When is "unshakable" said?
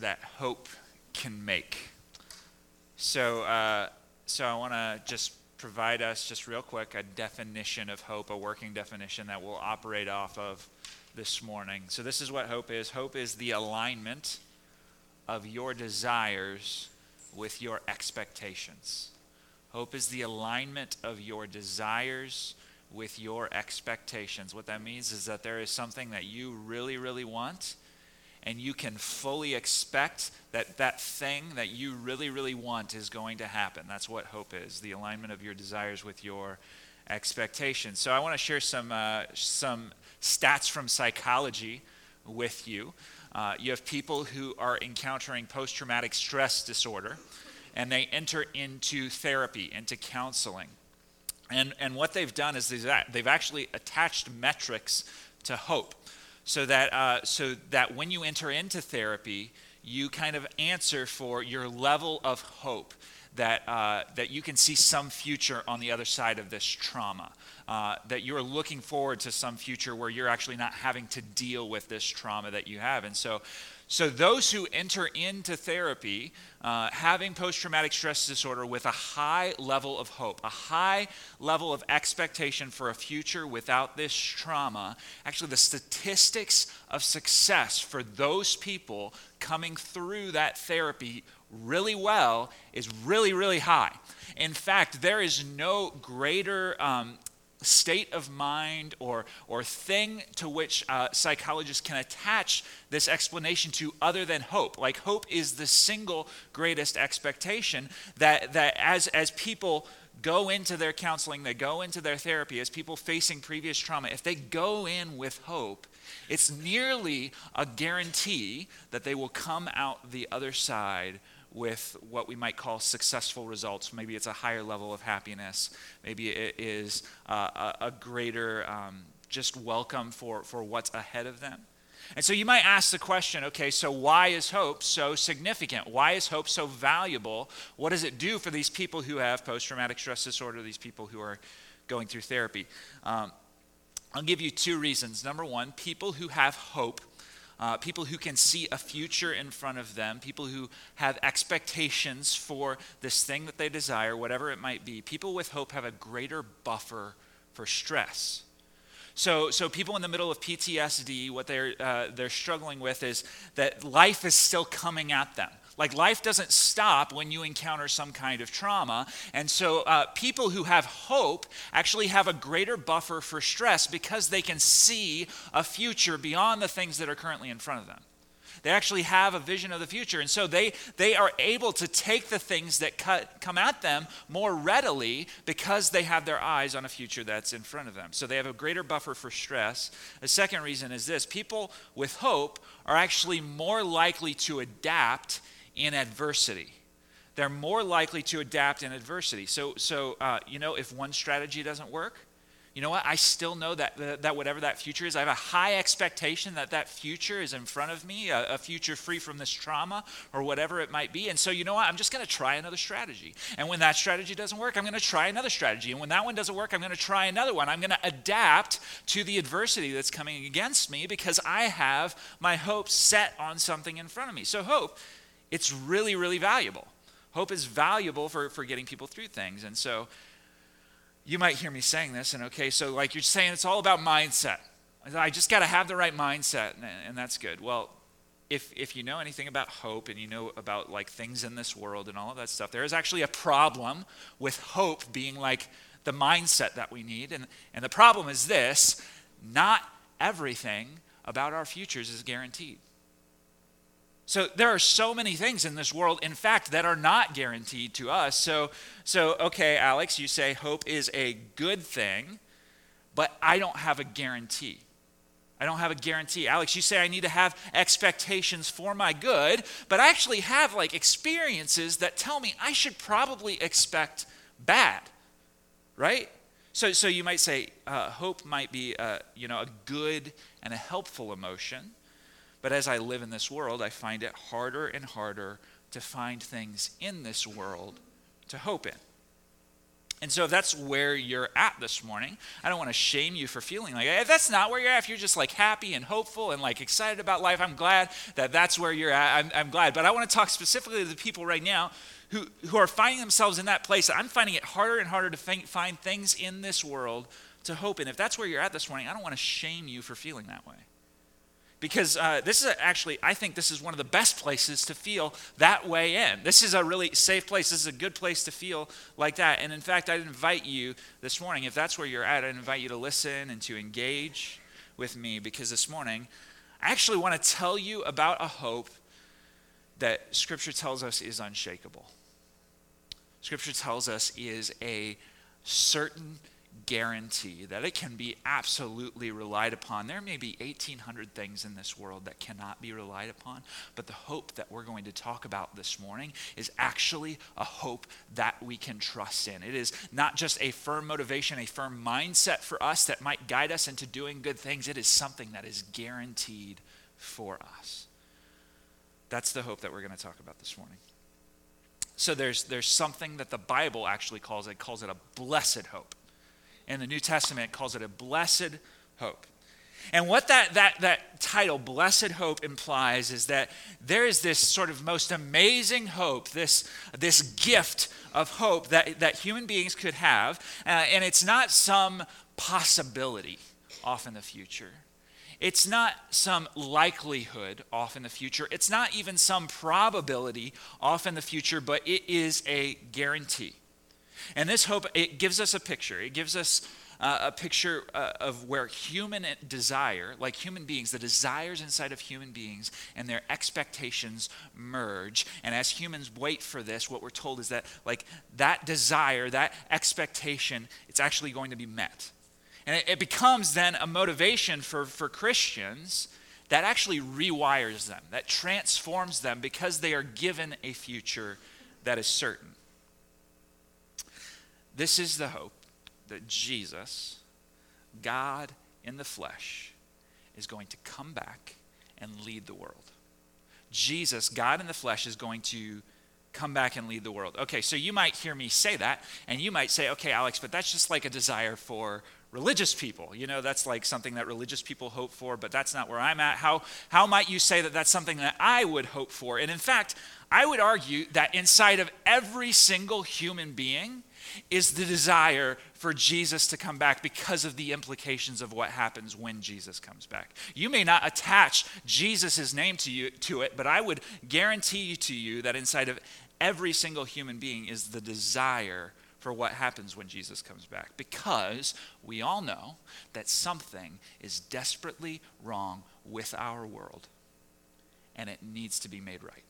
331.38-332.06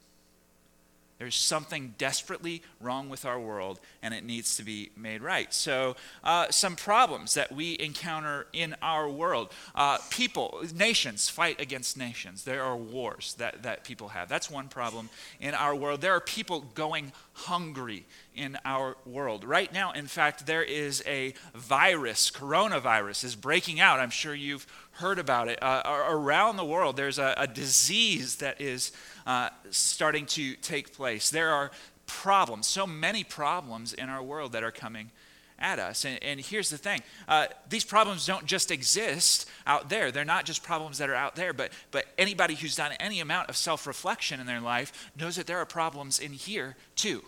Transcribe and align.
There's 1.24 1.36
something 1.36 1.94
desperately 1.96 2.60
wrong 2.82 3.08
with 3.08 3.24
our 3.24 3.40
world, 3.40 3.80
and 4.02 4.12
it 4.12 4.24
needs 4.24 4.58
to 4.58 4.62
be 4.62 4.90
made 4.94 5.22
right. 5.22 5.54
So, 5.54 5.96
uh, 6.22 6.50
some 6.50 6.76
problems 6.76 7.32
that 7.32 7.50
we 7.50 7.78
encounter 7.80 8.46
in 8.52 8.76
our 8.82 9.08
world 9.08 9.50
uh, 9.74 9.96
people, 10.10 10.62
nations 10.74 11.30
fight 11.30 11.62
against 11.62 11.96
nations. 11.96 12.44
There 12.44 12.62
are 12.62 12.76
wars 12.76 13.36
that, 13.38 13.62
that 13.62 13.84
people 13.84 14.08
have. 14.08 14.28
That's 14.28 14.50
one 14.50 14.68
problem 14.68 15.08
in 15.40 15.54
our 15.54 15.74
world. 15.74 16.02
There 16.02 16.12
are 16.12 16.20
people 16.20 16.60
going 16.74 17.10
hungry 17.34 18.06
in 18.34 18.56
our 18.64 18.96
world. 19.04 19.44
Right 19.44 19.72
now, 19.72 19.92
in 19.92 20.06
fact, 20.06 20.46
there 20.46 20.62
is 20.62 21.02
a 21.06 21.34
virus, 21.54 22.30
coronavirus, 22.30 23.24
is 23.24 23.36
breaking 23.36 23.80
out. 23.80 24.00
I'm 24.00 24.10
sure 24.10 24.34
you've 24.34 24.66
heard 24.92 25.18
about 25.18 25.48
it. 25.48 25.62
Uh, 25.62 25.82
around 26.08 26.56
the 26.56 26.64
world, 26.64 26.96
there's 26.96 27.18
a, 27.18 27.34
a 27.36 27.46
disease 27.46 28.36
that 28.36 28.60
is 28.60 28.92
uh, 29.26 29.50
starting 29.70 30.26
to 30.26 30.54
take 30.56 30.94
place. 30.94 31.30
There 31.30 31.50
are 31.50 31.70
problems, 32.06 32.66
so 32.66 32.86
many 32.86 33.24
problems 33.24 33.92
in 33.92 34.08
our 34.08 34.22
world 34.22 34.52
that 34.52 34.62
are 34.62 34.70
coming 34.70 35.10
at 35.58 35.78
us. 35.78 36.04
And, 36.04 36.22
and 36.22 36.40
here's 36.40 36.70
the 36.70 36.78
thing 36.78 37.02
uh, 37.28 37.46
these 37.68 37.84
problems 37.84 38.26
don't 38.26 38.46
just 38.46 38.70
exist 38.70 39.48
out 39.66 39.88
there. 39.88 40.10
They're 40.10 40.24
not 40.24 40.44
just 40.44 40.62
problems 40.62 40.98
that 40.98 41.08
are 41.08 41.14
out 41.14 41.36
there, 41.36 41.52
but, 41.52 41.72
but 41.90 42.06
anybody 42.18 42.54
who's 42.54 42.76
done 42.76 42.92
any 43.00 43.20
amount 43.20 43.48
of 43.48 43.56
self 43.56 43.86
reflection 43.86 44.40
in 44.40 44.46
their 44.46 44.60
life 44.60 45.10
knows 45.18 45.36
that 45.36 45.46
there 45.46 45.58
are 45.58 45.66
problems 45.66 46.18
in 46.18 46.32
here 46.32 46.76
too. 46.96 47.22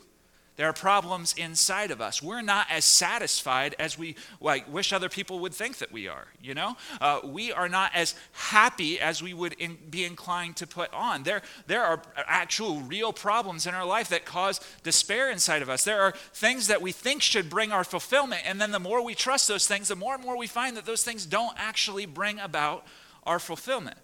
There 0.56 0.66
are 0.66 0.72
problems 0.72 1.34
inside 1.36 1.90
of 1.90 2.00
us. 2.00 2.22
We're 2.22 2.40
not 2.40 2.66
as 2.70 2.86
satisfied 2.86 3.76
as 3.78 3.98
we 3.98 4.16
like, 4.40 4.72
wish 4.72 4.90
other 4.90 5.10
people 5.10 5.38
would 5.40 5.52
think 5.52 5.78
that 5.78 5.92
we 5.92 6.08
are. 6.08 6.28
You 6.40 6.54
know, 6.54 6.76
uh, 6.98 7.20
we 7.25 7.52
are 7.52 7.68
not 7.68 7.90
as 7.94 8.14
happy 8.32 8.98
as 8.98 9.22
we 9.22 9.34
would 9.34 9.52
in, 9.54 9.76
be 9.90 10.04
inclined 10.04 10.56
to 10.56 10.66
put 10.66 10.92
on. 10.94 11.25
There, 11.25 11.42
there 11.66 11.84
are 11.84 12.00
actual, 12.16 12.80
real 12.80 13.12
problems 13.12 13.66
in 13.66 13.75
our 13.75 13.84
life 13.84 14.08
that 14.08 14.25
cause 14.25 14.60
despair 14.82 15.30
inside 15.30 15.60
of 15.60 15.68
us. 15.68 15.84
There 15.84 16.00
are 16.00 16.12
things 16.32 16.68
that 16.68 16.80
we 16.80 16.90
think 16.90 17.20
should 17.20 17.50
bring 17.50 17.70
our 17.70 17.84
fulfillment, 17.84 18.42
and 18.46 18.58
then 18.58 18.70
the 18.70 18.80
more 18.80 19.04
we 19.04 19.14
trust 19.14 19.48
those 19.48 19.66
things, 19.66 19.88
the 19.88 19.96
more 19.96 20.14
and 20.14 20.25
more 20.25 20.38
we 20.38 20.46
find 20.46 20.75
that 20.78 20.86
those 20.86 21.04
things 21.04 21.26
don't 21.26 21.54
actually 21.58 22.06
bring 22.06 22.40
about 22.40 22.86
our 23.25 23.38
fulfillment. 23.38 23.98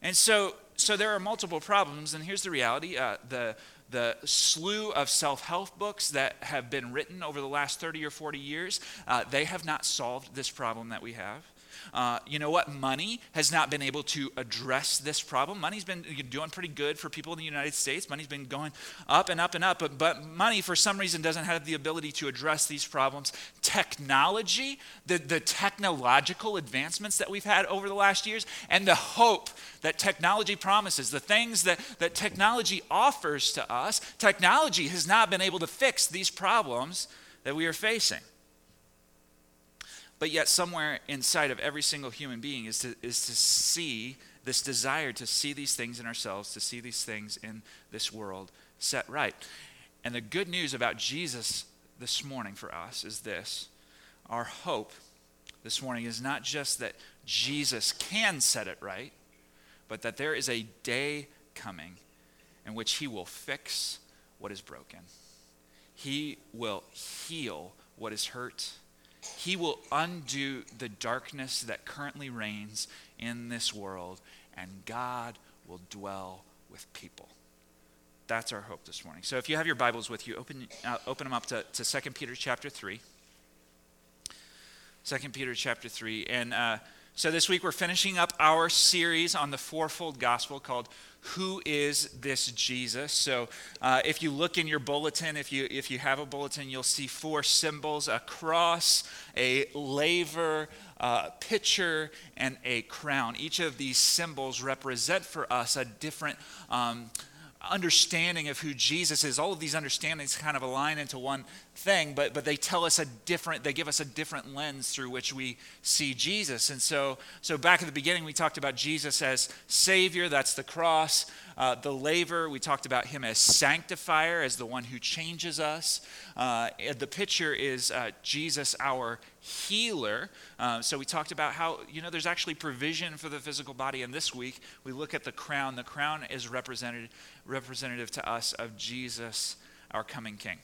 And 0.00 0.16
so, 0.16 0.54
so 0.76 0.96
there 0.96 1.10
are 1.10 1.20
multiple 1.20 1.60
problems. 1.60 2.14
And 2.14 2.24
here's 2.24 2.42
the 2.42 2.50
reality: 2.50 2.96
uh, 2.96 3.16
the 3.28 3.56
the 3.90 4.16
slew 4.24 4.90
of 4.92 5.08
self 5.08 5.42
help 5.42 5.78
books 5.78 6.10
that 6.10 6.36
have 6.40 6.70
been 6.70 6.92
written 6.92 7.22
over 7.22 7.40
the 7.40 7.48
last 7.48 7.80
30 7.80 8.04
or 8.04 8.10
40 8.10 8.38
years, 8.38 8.80
uh, 9.06 9.24
they 9.30 9.44
have 9.44 9.64
not 9.64 9.84
solved 9.84 10.34
this 10.34 10.50
problem 10.50 10.88
that 10.90 11.02
we 11.02 11.12
have. 11.12 11.44
Uh, 11.96 12.18
you 12.26 12.38
know 12.38 12.50
what? 12.50 12.70
Money 12.70 13.22
has 13.32 13.50
not 13.50 13.70
been 13.70 13.80
able 13.80 14.02
to 14.02 14.30
address 14.36 14.98
this 14.98 15.22
problem. 15.22 15.58
Money's 15.58 15.82
been 15.82 16.04
doing 16.28 16.50
pretty 16.50 16.68
good 16.68 16.98
for 16.98 17.08
people 17.08 17.32
in 17.32 17.38
the 17.38 17.44
United 17.44 17.72
States. 17.72 18.10
Money's 18.10 18.26
been 18.26 18.44
going 18.44 18.70
up 19.08 19.30
and 19.30 19.40
up 19.40 19.54
and 19.54 19.64
up, 19.64 19.78
but, 19.78 19.96
but 19.96 20.22
money, 20.26 20.60
for 20.60 20.76
some 20.76 20.98
reason, 20.98 21.22
doesn't 21.22 21.46
have 21.46 21.64
the 21.64 21.72
ability 21.72 22.12
to 22.12 22.28
address 22.28 22.66
these 22.66 22.86
problems. 22.86 23.32
Technology, 23.62 24.78
the, 25.06 25.16
the 25.16 25.40
technological 25.40 26.58
advancements 26.58 27.16
that 27.16 27.30
we've 27.30 27.44
had 27.44 27.64
over 27.64 27.88
the 27.88 27.94
last 27.94 28.26
years, 28.26 28.44
and 28.68 28.86
the 28.86 28.94
hope 28.94 29.48
that 29.80 29.98
technology 29.98 30.54
promises, 30.54 31.10
the 31.10 31.18
things 31.18 31.62
that, 31.62 31.80
that 31.98 32.14
technology 32.14 32.82
offers 32.90 33.52
to 33.52 33.72
us, 33.72 34.00
technology 34.18 34.88
has 34.88 35.08
not 35.08 35.30
been 35.30 35.40
able 35.40 35.60
to 35.60 35.66
fix 35.66 36.06
these 36.06 36.28
problems 36.28 37.08
that 37.44 37.56
we 37.56 37.64
are 37.64 37.72
facing. 37.72 38.20
But 40.18 40.30
yet, 40.30 40.48
somewhere 40.48 41.00
inside 41.08 41.50
of 41.50 41.58
every 41.60 41.82
single 41.82 42.10
human 42.10 42.40
being 42.40 42.64
is 42.64 42.78
to, 42.80 42.94
is 43.02 43.26
to 43.26 43.32
see 43.32 44.16
this 44.44 44.62
desire 44.62 45.12
to 45.12 45.26
see 45.26 45.52
these 45.52 45.74
things 45.74 46.00
in 46.00 46.06
ourselves, 46.06 46.54
to 46.54 46.60
see 46.60 46.80
these 46.80 47.04
things 47.04 47.36
in 47.42 47.62
this 47.90 48.12
world 48.12 48.52
set 48.78 49.06
right. 49.08 49.34
And 50.04 50.14
the 50.14 50.20
good 50.20 50.48
news 50.48 50.72
about 50.72 50.96
Jesus 50.96 51.64
this 51.98 52.24
morning 52.24 52.54
for 52.54 52.72
us 52.74 53.04
is 53.04 53.20
this 53.20 53.68
our 54.30 54.44
hope 54.44 54.92
this 55.64 55.82
morning 55.82 56.04
is 56.04 56.22
not 56.22 56.44
just 56.44 56.78
that 56.78 56.94
Jesus 57.24 57.92
can 57.92 58.40
set 58.40 58.68
it 58.68 58.78
right, 58.80 59.12
but 59.88 60.02
that 60.02 60.16
there 60.16 60.34
is 60.34 60.48
a 60.48 60.66
day 60.84 61.26
coming 61.54 61.96
in 62.64 62.74
which 62.74 62.94
he 62.94 63.08
will 63.08 63.24
fix 63.24 63.98
what 64.38 64.52
is 64.52 64.60
broken. 64.60 65.00
He 65.94 66.38
will 66.52 66.84
heal 66.92 67.72
what 67.96 68.12
is 68.12 68.26
hurt. 68.26 68.70
He 69.36 69.56
will 69.56 69.80
undo 69.90 70.62
the 70.78 70.88
darkness 70.88 71.62
that 71.62 71.84
currently 71.84 72.30
reigns 72.30 72.88
in 73.18 73.48
this 73.48 73.74
world, 73.74 74.20
and 74.56 74.70
God 74.86 75.38
will 75.66 75.80
dwell 75.90 76.44
with 76.70 76.90
people. 76.92 77.28
That's 78.26 78.52
our 78.52 78.62
hope 78.62 78.84
this 78.84 79.04
morning. 79.04 79.22
So 79.22 79.36
if 79.36 79.48
you 79.48 79.56
have 79.56 79.66
your 79.66 79.76
Bibles 79.76 80.10
with 80.10 80.26
you, 80.26 80.34
open, 80.34 80.66
uh, 80.84 80.98
open 81.06 81.26
them 81.26 81.32
up 81.32 81.46
to, 81.46 81.64
to 81.72 81.84
2 81.84 82.10
Peter 82.10 82.34
chapter 82.34 82.68
3. 82.68 83.00
2 85.04 85.28
Peter 85.30 85.54
chapter 85.54 85.88
3. 85.88 86.26
And 86.26 86.52
uh, 86.52 86.78
so 87.14 87.30
this 87.30 87.48
week 87.48 87.62
we're 87.62 87.72
finishing 87.72 88.18
up 88.18 88.32
our 88.40 88.68
series 88.68 89.34
on 89.36 89.50
the 89.50 89.58
fourfold 89.58 90.18
gospel 90.18 90.58
called 90.58 90.88
Who 91.34 91.60
is 91.66 92.08
This 92.20 92.50
Jesus? 92.52 93.12
So 93.12 93.48
uh, 93.82 94.00
if 94.04 94.22
you 94.22 94.30
look 94.30 94.58
in 94.58 94.66
your 94.66 94.78
bulletin, 94.78 95.36
if 95.36 95.52
you, 95.52 95.66
if 95.70 95.90
you 95.90 95.98
have 95.98 96.18
a 96.18 96.26
bulletin, 96.26 96.68
you'll 96.70 96.82
see 96.82 97.06
four 97.06 97.42
symbols 97.42 98.08
a 98.08 98.20
cross, 98.20 99.04
a 99.36 99.66
laver, 99.74 100.68
a 100.98 101.32
pitcher, 101.40 102.10
and 102.36 102.56
a 102.64 102.82
crown. 102.82 103.34
Each 103.36 103.60
of 103.60 103.76
these 103.76 103.98
symbols 103.98 104.62
represent 104.62 105.24
for 105.24 105.52
us 105.52 105.76
a 105.76 105.84
different. 105.84 106.38
Um, 106.70 107.10
understanding 107.62 108.48
of 108.48 108.60
who 108.60 108.74
Jesus 108.74 109.24
is. 109.24 109.38
All 109.38 109.52
of 109.52 109.60
these 109.60 109.74
understandings 109.74 110.36
kind 110.36 110.56
of 110.56 110.62
align 110.62 110.98
into 110.98 111.18
one 111.18 111.44
thing, 111.74 112.14
but, 112.14 112.32
but 112.34 112.44
they 112.44 112.56
tell 112.56 112.84
us 112.84 112.98
a 112.98 113.04
different, 113.04 113.64
they 113.64 113.72
give 113.72 113.88
us 113.88 114.00
a 114.00 114.04
different 114.04 114.54
lens 114.54 114.90
through 114.90 115.10
which 115.10 115.32
we 115.32 115.56
see 115.82 116.14
Jesus. 116.14 116.70
And 116.70 116.80
so, 116.80 117.18
so 117.40 117.58
back 117.58 117.82
at 117.82 117.86
the 117.86 117.92
beginning, 117.92 118.24
we 118.24 118.32
talked 118.32 118.58
about 118.58 118.76
Jesus 118.76 119.22
as 119.22 119.48
Savior, 119.66 120.28
that's 120.28 120.54
the 120.54 120.64
cross. 120.64 121.26
Uh, 121.56 121.74
the 121.74 121.92
laver, 121.92 122.50
we 122.50 122.58
talked 122.58 122.84
about 122.84 123.06
him 123.06 123.24
as 123.24 123.38
sanctifier, 123.38 124.42
as 124.42 124.56
the 124.56 124.66
one 124.66 124.84
who 124.84 124.98
changes 124.98 125.58
us. 125.58 126.02
Uh, 126.36 126.68
the 126.98 127.06
picture 127.06 127.54
is 127.54 127.90
uh, 127.90 128.10
Jesus, 128.22 128.76
our 128.78 129.18
healer. 129.40 130.28
Uh, 130.58 130.82
so 130.82 130.98
we 130.98 131.06
talked 131.06 131.32
about 131.32 131.52
how, 131.52 131.78
you 131.90 132.02
know, 132.02 132.10
there's 132.10 132.26
actually 132.26 132.54
provision 132.54 133.16
for 133.16 133.30
the 133.30 133.38
physical 133.38 133.72
body. 133.72 134.02
And 134.02 134.12
this 134.12 134.34
week, 134.34 134.60
we 134.84 134.92
look 134.92 135.14
at 135.14 135.24
the 135.24 135.32
crown. 135.32 135.76
The 135.76 135.82
crown 135.82 136.24
is 136.28 136.46
represented, 136.46 137.08
representative 137.46 138.10
to 138.12 138.28
us 138.28 138.52
of 138.54 138.76
Jesus, 138.76 139.56
our 139.90 140.04
coming 140.04 140.36
King. 140.36 140.58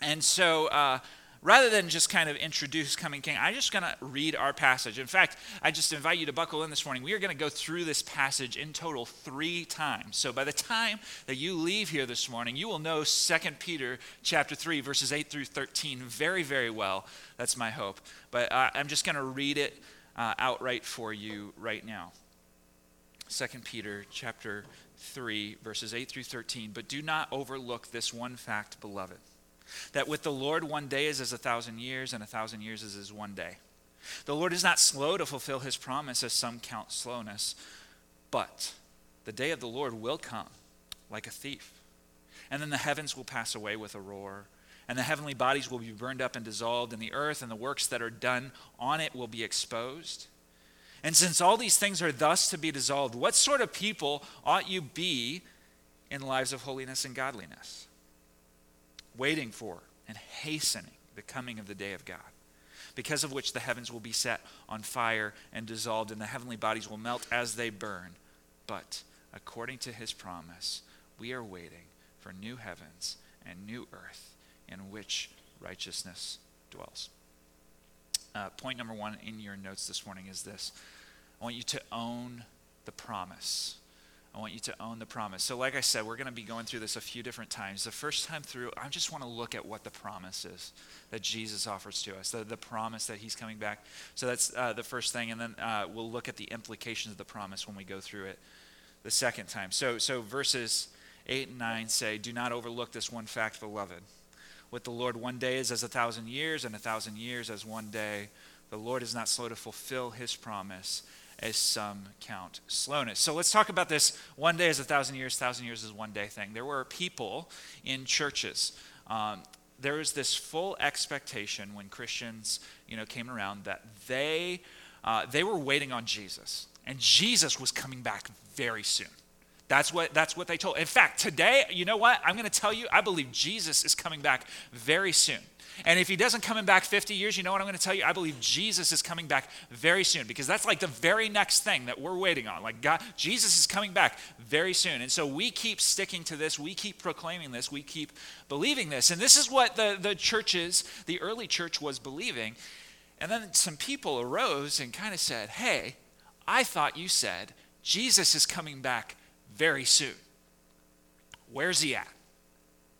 And 0.00 0.22
so, 0.22 0.68
uh, 0.68 1.00
rather 1.42 1.70
than 1.70 1.88
just 1.88 2.08
kind 2.10 2.28
of 2.28 2.36
introduce 2.36 2.96
coming 2.96 3.20
king 3.20 3.36
i'm 3.40 3.54
just 3.54 3.72
going 3.72 3.82
to 3.82 3.94
read 4.00 4.34
our 4.34 4.52
passage. 4.52 4.98
In 4.98 5.06
fact 5.06 5.36
i 5.62 5.70
just 5.70 5.92
invite 5.92 6.18
you 6.18 6.26
to 6.26 6.32
buckle 6.32 6.64
in 6.64 6.70
this 6.70 6.84
morning. 6.84 7.02
We 7.02 7.12
are 7.12 7.18
going 7.18 7.32
to 7.32 7.38
go 7.38 7.48
through 7.48 7.84
this 7.84 8.02
passage 8.02 8.56
in 8.56 8.72
total 8.72 9.06
three 9.06 9.64
times. 9.64 10.16
So 10.16 10.32
by 10.32 10.44
the 10.44 10.52
time 10.52 10.98
that 11.26 11.36
you 11.36 11.54
leave 11.54 11.90
here 11.90 12.06
this 12.06 12.28
morning 12.28 12.56
you 12.56 12.68
will 12.68 12.78
know 12.78 13.04
2 13.04 13.36
peter 13.58 13.98
chapter 14.22 14.54
3 14.54 14.80
verses 14.80 15.12
8 15.12 15.28
through 15.28 15.44
13 15.46 16.00
very 16.00 16.42
very 16.42 16.70
well. 16.70 17.06
That's 17.36 17.56
my 17.56 17.70
hope. 17.70 18.00
But 18.30 18.50
uh, 18.52 18.70
i'm 18.74 18.88
just 18.88 19.04
going 19.04 19.16
to 19.16 19.22
read 19.22 19.58
it 19.58 19.80
uh, 20.16 20.34
outright 20.38 20.84
for 20.84 21.12
you 21.12 21.52
right 21.56 21.84
now. 21.84 22.12
2 23.28 23.46
peter 23.64 24.04
chapter 24.10 24.64
3 24.98 25.56
verses 25.62 25.94
8 25.94 26.08
through 26.08 26.24
13 26.24 26.70
but 26.74 26.88
do 26.88 27.02
not 27.02 27.28
overlook 27.30 27.90
this 27.90 28.12
one 28.12 28.36
fact 28.36 28.80
beloved 28.80 29.18
that 29.92 30.08
with 30.08 30.22
the 30.22 30.32
Lord, 30.32 30.64
one 30.64 30.88
day 30.88 31.06
is 31.06 31.20
as 31.20 31.32
a 31.32 31.38
thousand 31.38 31.80
years, 31.80 32.12
and 32.12 32.22
a 32.22 32.26
thousand 32.26 32.62
years 32.62 32.82
is 32.82 32.96
as 32.96 33.12
one 33.12 33.34
day. 33.34 33.58
The 34.24 34.34
Lord 34.34 34.52
is 34.52 34.64
not 34.64 34.78
slow 34.78 35.16
to 35.16 35.26
fulfill 35.26 35.60
his 35.60 35.76
promise, 35.76 36.22
as 36.22 36.32
some 36.32 36.60
count 36.60 36.92
slowness, 36.92 37.54
but 38.30 38.74
the 39.24 39.32
day 39.32 39.50
of 39.50 39.60
the 39.60 39.68
Lord 39.68 39.94
will 39.94 40.18
come 40.18 40.48
like 41.10 41.26
a 41.26 41.30
thief. 41.30 41.72
And 42.50 42.62
then 42.62 42.70
the 42.70 42.78
heavens 42.78 43.16
will 43.16 43.24
pass 43.24 43.54
away 43.54 43.76
with 43.76 43.94
a 43.94 44.00
roar, 44.00 44.44
and 44.88 44.96
the 44.96 45.02
heavenly 45.02 45.34
bodies 45.34 45.70
will 45.70 45.78
be 45.78 45.92
burned 45.92 46.22
up 46.22 46.36
and 46.36 46.44
dissolved, 46.44 46.92
and 46.92 47.02
the 47.02 47.12
earth 47.12 47.42
and 47.42 47.50
the 47.50 47.56
works 47.56 47.86
that 47.88 48.00
are 48.00 48.10
done 48.10 48.52
on 48.78 49.00
it 49.00 49.14
will 49.14 49.26
be 49.26 49.44
exposed. 49.44 50.28
And 51.02 51.16
since 51.16 51.40
all 51.40 51.56
these 51.56 51.78
things 51.78 52.02
are 52.02 52.12
thus 52.12 52.50
to 52.50 52.58
be 52.58 52.70
dissolved, 52.70 53.14
what 53.14 53.34
sort 53.34 53.60
of 53.60 53.72
people 53.72 54.24
ought 54.44 54.68
you 54.68 54.80
be 54.82 55.42
in 56.10 56.22
lives 56.22 56.52
of 56.52 56.62
holiness 56.62 57.04
and 57.04 57.14
godliness? 57.14 57.88
waiting 59.18 59.50
for 59.50 59.82
and 60.06 60.16
hastening 60.16 60.92
the 61.16 61.22
coming 61.22 61.58
of 61.58 61.66
the 61.66 61.74
day 61.74 61.92
of 61.92 62.04
God, 62.04 62.18
because 62.94 63.24
of 63.24 63.32
which 63.32 63.52
the 63.52 63.60
heavens 63.60 63.92
will 63.92 64.00
be 64.00 64.12
set 64.12 64.40
on 64.68 64.80
fire 64.80 65.34
and 65.52 65.66
dissolved, 65.66 66.10
and 66.10 66.20
the 66.20 66.26
heavenly 66.26 66.56
bodies 66.56 66.88
will 66.88 66.96
melt 66.96 67.26
as 67.30 67.56
they 67.56 67.68
burn. 67.68 68.14
But 68.66 69.02
according 69.34 69.78
to 69.78 69.92
his 69.92 70.12
promise, 70.12 70.82
we 71.18 71.32
are 71.32 71.44
waiting 71.44 71.88
for 72.20 72.32
new 72.32 72.56
heavens 72.56 73.16
and 73.44 73.66
new 73.66 73.88
earth 73.92 74.34
in 74.68 74.90
which 74.90 75.30
righteousness 75.60 76.38
dwells. 76.70 77.10
Uh, 78.34 78.50
point 78.50 78.78
number 78.78 78.94
one 78.94 79.16
in 79.26 79.40
your 79.40 79.56
notes 79.56 79.86
this 79.86 80.04
morning 80.04 80.26
is 80.30 80.42
this 80.42 80.72
I 81.40 81.44
want 81.44 81.56
you 81.56 81.62
to 81.62 81.80
own 81.92 82.44
the 82.84 82.92
promise 82.92 83.76
I 84.38 84.40
want 84.40 84.52
you 84.52 84.60
to 84.60 84.74
own 84.80 84.98
the 84.98 85.06
promise. 85.06 85.42
So, 85.42 85.56
like 85.56 85.74
I 85.74 85.80
said, 85.80 86.06
we're 86.06 86.16
going 86.16 86.26
to 86.26 86.32
be 86.32 86.42
going 86.42 86.64
through 86.64 86.80
this 86.80 86.96
a 86.96 87.00
few 87.00 87.22
different 87.24 87.50
times. 87.50 87.84
The 87.84 87.90
first 87.90 88.26
time 88.26 88.42
through, 88.42 88.70
I 88.76 88.88
just 88.88 89.10
want 89.10 89.24
to 89.24 89.28
look 89.28 89.54
at 89.54 89.66
what 89.66 89.84
the 89.84 89.90
promise 89.90 90.44
is 90.44 90.72
that 91.10 91.22
Jesus 91.22 91.66
offers 91.66 92.02
to 92.04 92.16
us, 92.16 92.30
the, 92.30 92.44
the 92.44 92.56
promise 92.56 93.06
that 93.06 93.18
he's 93.18 93.34
coming 93.34 93.58
back. 93.58 93.84
So, 94.14 94.26
that's 94.26 94.54
uh, 94.54 94.74
the 94.74 94.82
first 94.82 95.12
thing. 95.12 95.32
And 95.32 95.40
then 95.40 95.54
uh, 95.60 95.86
we'll 95.92 96.10
look 96.10 96.28
at 96.28 96.36
the 96.36 96.44
implications 96.44 97.12
of 97.12 97.18
the 97.18 97.24
promise 97.24 97.66
when 97.66 97.76
we 97.76 97.84
go 97.84 98.00
through 98.00 98.26
it 98.26 98.38
the 99.02 99.10
second 99.10 99.48
time. 99.48 99.72
So, 99.72 99.98
so 99.98 100.20
verses 100.20 100.88
8 101.26 101.48
and 101.48 101.58
9 101.58 101.88
say, 101.88 102.18
Do 102.18 102.32
not 102.32 102.52
overlook 102.52 102.92
this 102.92 103.10
one 103.10 103.26
fact, 103.26 103.58
beloved. 103.60 104.02
With 104.70 104.84
the 104.84 104.90
Lord, 104.90 105.16
one 105.16 105.38
day 105.38 105.58
is 105.58 105.72
as 105.72 105.82
a 105.82 105.88
thousand 105.88 106.28
years, 106.28 106.64
and 106.64 106.74
a 106.74 106.78
thousand 106.78 107.16
years 107.16 107.50
as 107.50 107.64
one 107.64 107.90
day. 107.90 108.28
The 108.70 108.76
Lord 108.76 109.02
is 109.02 109.14
not 109.14 109.28
slow 109.28 109.48
to 109.48 109.56
fulfill 109.56 110.10
his 110.10 110.36
promise 110.36 111.02
as 111.40 111.56
some 111.56 112.04
count 112.20 112.60
slowness. 112.66 113.18
So 113.18 113.32
let's 113.32 113.50
talk 113.50 113.68
about 113.68 113.88
this 113.88 114.18
one 114.36 114.56
day 114.56 114.68
is 114.68 114.80
a 114.80 114.84
thousand 114.84 115.16
years, 115.16 115.38
thousand 115.38 115.66
years 115.66 115.84
is 115.84 115.92
one 115.92 116.12
day 116.12 116.26
thing. 116.26 116.52
There 116.52 116.64
were 116.64 116.84
people 116.84 117.48
in 117.84 118.04
churches. 118.04 118.72
Um, 119.06 119.42
there 119.80 119.94
was 119.94 120.12
this 120.12 120.34
full 120.34 120.76
expectation 120.80 121.74
when 121.74 121.88
Christians, 121.88 122.60
you 122.88 122.96
know, 122.96 123.06
came 123.06 123.30
around 123.30 123.64
that 123.64 123.84
they 124.06 124.60
uh, 125.04 125.26
they 125.26 125.44
were 125.44 125.56
waiting 125.56 125.92
on 125.92 126.04
Jesus, 126.04 126.66
and 126.84 126.98
Jesus 126.98 127.60
was 127.60 127.70
coming 127.70 128.02
back 128.02 128.28
very 128.54 128.82
soon. 128.82 129.08
That's 129.68 129.92
what, 129.92 130.14
that's 130.14 130.36
what 130.36 130.46
they 130.46 130.56
told. 130.56 130.78
In 130.78 130.86
fact, 130.86 131.20
today, 131.20 131.64
you 131.70 131.84
know 131.84 131.98
what? 131.98 132.20
I'm 132.24 132.34
going 132.34 132.48
to 132.48 132.60
tell 132.60 132.72
you, 132.72 132.86
I 132.90 133.02
believe 133.02 133.30
Jesus 133.30 133.84
is 133.84 133.94
coming 133.94 134.20
back 134.20 134.46
very 134.72 135.12
soon. 135.12 135.40
And 135.84 136.00
if 136.00 136.08
he 136.08 136.16
doesn't 136.16 136.42
come 136.42 136.64
back 136.64 136.84
50 136.84 137.14
years, 137.14 137.36
you 137.36 137.42
know 137.42 137.52
what 137.52 137.60
I'm 137.60 137.66
going 137.66 137.76
to 137.76 137.82
tell 137.82 137.94
you? 137.94 138.02
I 138.04 138.12
believe 138.12 138.40
Jesus 138.40 138.90
is 138.90 139.02
coming 139.02 139.26
back 139.26 139.48
very 139.70 140.02
soon 140.02 140.26
because 140.26 140.46
that's 140.46 140.64
like 140.64 140.80
the 140.80 140.88
very 140.88 141.28
next 141.28 141.62
thing 141.62 141.86
that 141.86 142.00
we're 142.00 142.16
waiting 142.16 142.48
on. 142.48 142.62
Like 142.62 142.80
God, 142.80 143.00
Jesus 143.16 143.58
is 143.58 143.66
coming 143.66 143.92
back 143.92 144.18
very 144.40 144.72
soon. 144.72 145.02
And 145.02 145.12
so 145.12 145.26
we 145.26 145.50
keep 145.50 145.80
sticking 145.80 146.24
to 146.24 146.36
this, 146.36 146.58
we 146.58 146.74
keep 146.74 147.00
proclaiming 147.00 147.52
this, 147.52 147.70
we 147.70 147.82
keep 147.82 148.12
believing 148.48 148.88
this. 148.88 149.10
And 149.10 149.20
this 149.20 149.36
is 149.36 149.50
what 149.50 149.76
the, 149.76 149.96
the 150.00 150.14
churches, 150.14 150.82
the 151.06 151.20
early 151.20 151.46
church 151.46 151.80
was 151.80 151.98
believing. 151.98 152.56
And 153.20 153.30
then 153.30 153.52
some 153.52 153.76
people 153.76 154.20
arose 154.20 154.80
and 154.80 154.92
kind 154.92 155.14
of 155.14 155.20
said, 155.20 155.50
Hey, 155.50 155.96
I 156.46 156.64
thought 156.64 156.96
you 156.96 157.08
said 157.08 157.52
Jesus 157.82 158.34
is 158.34 158.46
coming 158.46 158.80
back 158.80 159.14
very 159.58 159.84
soon. 159.84 160.14
Where's 161.52 161.80
he 161.80 161.94
at? 161.94 162.08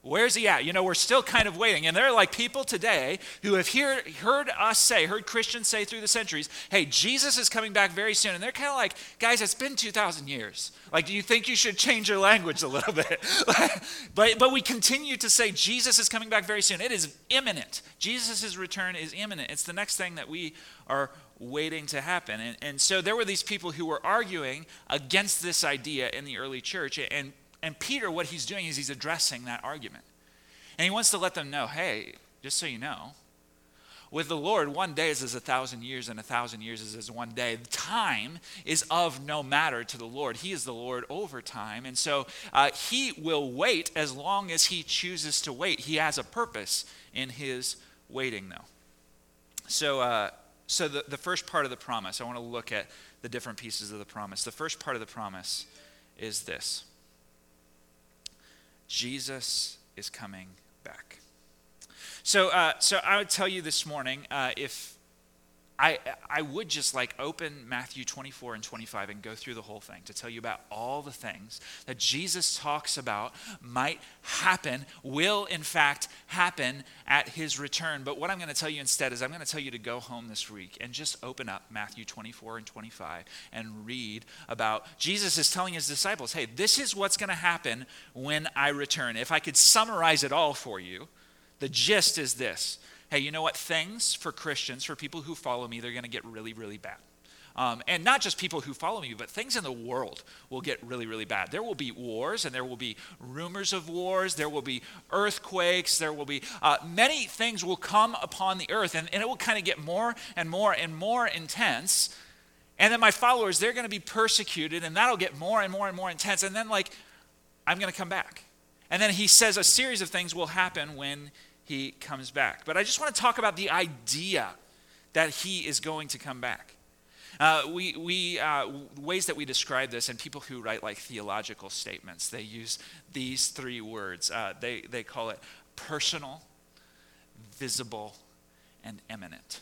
Where's 0.03 0.37
he 0.37 0.47
at? 0.47 0.65
You 0.65 0.73
know, 0.73 0.85
we're 0.85 0.95
still 0.95 1.23
kind 1.23 1.49
of 1.49 1.57
waiting. 1.57 1.87
And 1.87 1.97
there 1.97 2.07
are 2.07 2.15
like 2.15 2.33
people 2.33 2.63
today 2.63 3.19
who 3.43 3.55
have 3.55 3.67
hear, 3.67 4.01
heard 4.21 4.49
us 4.59 4.79
say, 4.79 5.07
heard 5.07 5.27
Christians 5.27 5.67
say 5.67 5.85
through 5.85 6.01
the 6.01 6.09
centuries, 6.09 6.49
hey, 6.71 6.85
Jesus 6.85 7.37
is 7.37 7.49
coming 7.49 7.73
back 7.73 7.91
very 7.93 8.15
soon. 8.15 8.35
And 8.35 8.43
they're 8.43 8.53
kind 8.53 8.71
of 8.71 8.77
like, 8.77 8.95
guys, 9.19 9.43
it's 9.43 9.55
been 9.55 9.77
2,000 9.77 10.29
years. 10.29 10.71
Like, 10.93 11.07
do 11.07 11.13
you 11.13 11.21
think 11.21 11.49
you 11.49 11.57
should 11.57 11.77
change 11.77 12.09
your 12.09 12.19
language 12.19 12.63
a 12.63 12.69
little 12.69 12.93
bit? 12.95 13.23
but, 14.15 14.39
but 14.39 14.53
we 14.53 14.63
continue 14.63 15.17
to 15.17 15.29
say 15.29 15.51
Jesus 15.51 15.99
is 15.99 16.09
coming 16.09 16.29
back 16.29 16.47
very 16.47 16.63
soon. 16.63 16.81
It 16.81 16.93
is 16.93 17.15
imminent. 17.29 17.83
Jesus' 17.99 18.57
return 18.57 18.95
is 18.95 19.13
imminent. 19.13 19.51
It's 19.51 19.65
the 19.65 19.73
next 19.73 19.97
thing 19.97 20.15
that 20.15 20.29
we 20.29 20.55
are 20.87 21.11
waiting 21.41 21.87
to 21.87 22.01
happen. 22.01 22.41
And, 22.41 22.57
and 22.63 22.81
so 22.81 23.01
there 23.01 23.15
were 23.15 23.25
these 23.25 23.43
people 23.43 23.73
who 23.73 23.87
were 23.87 24.05
arguing 24.05 24.67
against 24.89 25.43
this 25.43 25.65
idea 25.65 26.11
in 26.11 26.25
the 26.25 26.39
early 26.39 26.61
church. 26.61 26.99
And 27.11 27.33
and 27.63 27.79
Peter, 27.79 28.11
what 28.11 28.27
he's 28.27 28.47
doing 28.47 28.67
is 28.67 28.77
he's 28.77 28.91
addressing 28.91 29.45
that 29.45 29.65
argument. 29.65 30.05
And 30.79 30.85
he 30.85 30.91
wants 30.91 31.11
to 31.11 31.19
let 31.19 31.35
them 31.35 31.51
know 31.51 31.67
hey, 31.67 32.15
just 32.43 32.57
so 32.57 32.67
you 32.67 32.79
know, 32.79 33.15
With 34.11 34.29
the 34.29 34.37
Lord, 34.37 34.69
one 34.69 34.95
day 34.95 35.11
is 35.11 35.23
as 35.23 35.35
a 35.35 35.41
thousand 35.41 35.83
years, 35.83 36.09
and 36.09 36.19
a 36.19 36.23
thousand 36.23 36.63
years 36.63 36.81
is 36.81 36.97
as 36.97 37.11
one 37.11 37.31
day. 37.31 37.59
Time 37.71 38.39
is 38.65 38.85
of 38.91 39.25
no 39.25 39.43
matter 39.43 39.85
to 39.85 39.99
the 39.99 40.07
Lord. 40.07 40.39
He 40.39 40.53
is 40.53 40.65
the 40.65 40.73
Lord 40.73 41.05
over 41.11 41.43
time. 41.43 41.85
And 41.85 41.97
so 41.99 42.27
uh, 42.53 42.71
he 42.73 43.13
will 43.13 43.53
wait 43.53 43.91
as 43.95 44.15
long 44.15 44.51
as 44.51 44.67
he 44.67 44.83
chooses 44.83 45.43
to 45.43 45.53
wait. 45.53 45.81
He 45.81 45.97
has 45.97 46.17
a 46.17 46.25
purpose 46.25 46.87
in 47.13 47.29
his 47.31 47.77
waiting, 48.09 48.49
though. 48.49 48.65
So, 49.67 50.01
uh, 50.01 50.31
so 50.69 50.87
the, 50.87 51.03
the 51.09 51.17
first 51.17 51.47
part 51.47 51.65
of 51.65 51.71
the 51.71 51.79
promise, 51.79 52.21
I 52.21 52.25
want 52.25 52.37
to 52.37 52.43
look 52.43 52.73
at 52.73 52.89
the 53.23 53.29
different 53.29 53.59
pieces 53.59 53.91
of 53.91 53.99
the 53.99 54.05
promise. 54.05 54.45
The 54.45 54.53
first 54.53 54.79
part 54.79 54.97
of 54.97 55.01
the 55.01 55.07
promise 55.07 55.65
is 56.19 56.43
this 56.43 56.85
Jesus 58.87 59.79
is 59.97 60.11
coming 60.11 60.49
back. 60.85 61.21
So, 62.23 62.51
uh, 62.51 62.75
so 62.81 62.99
I 63.03 63.17
would 63.17 63.31
tell 63.31 63.49
you 63.49 63.63
this 63.63 63.87
morning 63.87 64.27
uh, 64.31 64.51
if 64.59 64.98
I, 65.81 65.99
I 66.29 66.43
would 66.43 66.69
just 66.69 66.93
like 66.93 67.15
open 67.21 67.69
Matthew 67.69 68.05
24 68.05 68.55
and 68.55 68.63
25 68.65 69.11
and 69.11 69.23
go 69.23 69.37
through 69.37 69.55
the 69.55 69.63
whole 69.63 69.81
thing 69.81 70.03
to 70.07 70.15
tell 70.15 70.29
you 70.29 70.41
about 70.41 70.61
all 70.73 71.03
the 71.03 71.13
things 71.13 71.61
that 71.87 71.99
Jesus 71.99 72.59
talks 72.59 72.99
about 72.99 73.33
might 73.61 74.01
happen, 74.23 74.87
will 75.05 75.45
in 75.45 75.63
fact 75.63 76.09
happen 76.27 76.83
at 77.07 77.29
his 77.29 77.61
return. 77.61 78.03
But 78.03 78.19
what 78.19 78.29
I'm 78.29 78.39
going 78.39 78.49
to 78.49 78.55
tell 78.55 78.69
you 78.69 78.81
instead 78.81 79.13
is 79.13 79.23
I'm 79.23 79.31
going 79.31 79.41
to 79.41 79.47
tell 79.47 79.61
you 79.61 79.71
to 79.71 79.79
go 79.79 80.01
home 80.01 80.27
this 80.27 80.51
week 80.51 80.77
and 80.81 80.93
just 80.93 81.17
open 81.23 81.49
up 81.49 81.63
Matthew 81.71 82.05
24 82.05 82.59
and 82.59 82.67
25 82.67 83.25
and 83.53 83.87
read 83.87 84.25
about 84.49 84.85
Jesus 84.99 85.39
is 85.39 85.49
telling 85.49 85.75
his 85.75 85.87
disciples, 85.87 86.33
hey, 86.33 86.47
this 86.47 86.81
is 86.81 86.97
what's 86.97 87.17
going 87.17 87.29
to 87.29 87.37
happen 87.37 87.87
when 88.15 88.49
I 88.57 88.71
return. 88.71 89.17
If 89.17 89.31
I 89.31 89.39
could 89.39 89.57
summarize 89.57 90.25
it 90.25 90.33
all 90.33 90.55
for 90.55 90.81
you, 90.81 91.07
the 91.61 91.69
gist 91.69 92.19
is 92.19 92.35
this 92.35 92.79
hey, 93.11 93.19
you 93.19 93.31
know 93.31 93.43
what? 93.43 93.57
Things 93.57 94.15
for 94.15 94.33
Christians, 94.33 94.85
for 94.85 94.95
people 94.95 95.23
who 95.23 95.35
follow 95.35 95.67
me, 95.67 95.81
they're 95.81 95.93
going 95.93 96.03
to 96.05 96.11
get 96.11 96.25
really, 96.25 96.53
really 96.53 96.79
bad. 96.79 96.97
Um, 97.57 97.83
and 97.89 98.05
not 98.05 98.21
just 98.21 98.39
people 98.39 98.61
who 98.61 98.73
follow 98.73 99.01
me, 99.01 99.15
but 99.15 99.29
things 99.29 99.57
in 99.57 99.65
the 99.65 99.73
world 99.73 100.23
will 100.49 100.61
get 100.61 100.79
really, 100.85 101.07
really 101.07 101.25
bad. 101.25 101.51
There 101.51 101.63
will 101.63 101.75
be 101.75 101.91
wars, 101.91 102.45
and 102.45 102.55
there 102.55 102.65
will 102.65 102.77
be 102.77 102.97
rumors 103.19 103.73
of 103.73 103.89
wars. 103.89 104.37
There 104.37 104.49
will 104.49 104.63
be 104.63 104.81
earthquakes. 105.11 105.99
There 105.99 106.13
will 106.13 106.25
be 106.25 106.43
uh, 106.63 106.77
many 106.87 107.25
things 107.25 107.65
will 107.65 107.77
come 107.77 108.17
upon 108.23 108.59
the 108.59 108.71
earth, 108.71 108.95
and, 108.95 109.13
and 109.13 109.21
it 109.21 109.29
will 109.29 109.37
kind 109.37 109.59
of 109.59 109.65
get 109.65 109.83
more 109.83 110.15
and 110.37 110.49
more 110.49 110.73
and 110.73 110.95
more 110.95 111.27
intense. 111.27 112.17
And 112.79 112.93
then 112.93 113.01
my 113.01 113.11
followers, 113.11 113.59
they're 113.59 113.73
going 113.73 113.83
to 113.83 113.91
be 113.91 113.99
persecuted, 113.99 114.85
and 114.85 114.97
that'll 114.97 115.17
get 115.17 115.37
more 115.37 115.61
and 115.61 115.73
more 115.73 115.89
and 115.89 115.97
more 115.97 116.11
intense. 116.13 116.45
And 116.45 116.55
then, 116.55 116.69
like, 116.69 116.91
I'm 117.67 117.81
going 117.81 117.91
to 117.91 117.99
come 117.99 118.09
back. 118.09 118.45
And 118.89 119.03
then 119.03 119.11
he 119.11 119.27
says 119.27 119.57
a 119.57 119.65
series 119.65 120.01
of 120.01 120.11
things 120.11 120.33
will 120.33 120.47
happen 120.47 120.95
when 120.95 121.33
he 121.69 121.91
comes 121.93 122.31
back. 122.31 122.65
But 122.65 122.79
I 122.79 122.83
just 122.83 122.99
want 122.99 123.15
to 123.15 123.21
talk 123.21 123.37
about 123.37 123.57
the 123.57 123.69
idea 123.69 124.49
that 125.13 125.31
he 125.31 125.67
is 125.67 125.81
going 125.81 126.09
to 126.09 126.19
come 126.19 126.41
back. 126.41 126.75
Uh, 127.39 127.65
we, 127.71 127.95
we 127.95 128.39
uh, 128.41 128.67
ways 128.99 129.27
that 129.27 129.37
we 129.37 129.45
describe 129.45 129.91
this, 129.91 130.09
and 130.09 130.19
people 130.19 130.41
who 130.41 130.63
write 130.63 130.83
like 130.83 130.97
theological 130.97 131.69
statements, 131.69 132.31
they 132.31 132.41
use 132.41 132.79
these 133.13 133.49
three 133.49 133.83
words. 133.83 134.31
Uh, 134.31 134.55
they, 134.59 134.81
they 134.91 135.03
call 135.03 135.29
it 135.29 135.39
personal, 135.77 136.43
visible, 137.57 138.17
and 138.83 139.01
imminent. 139.11 139.61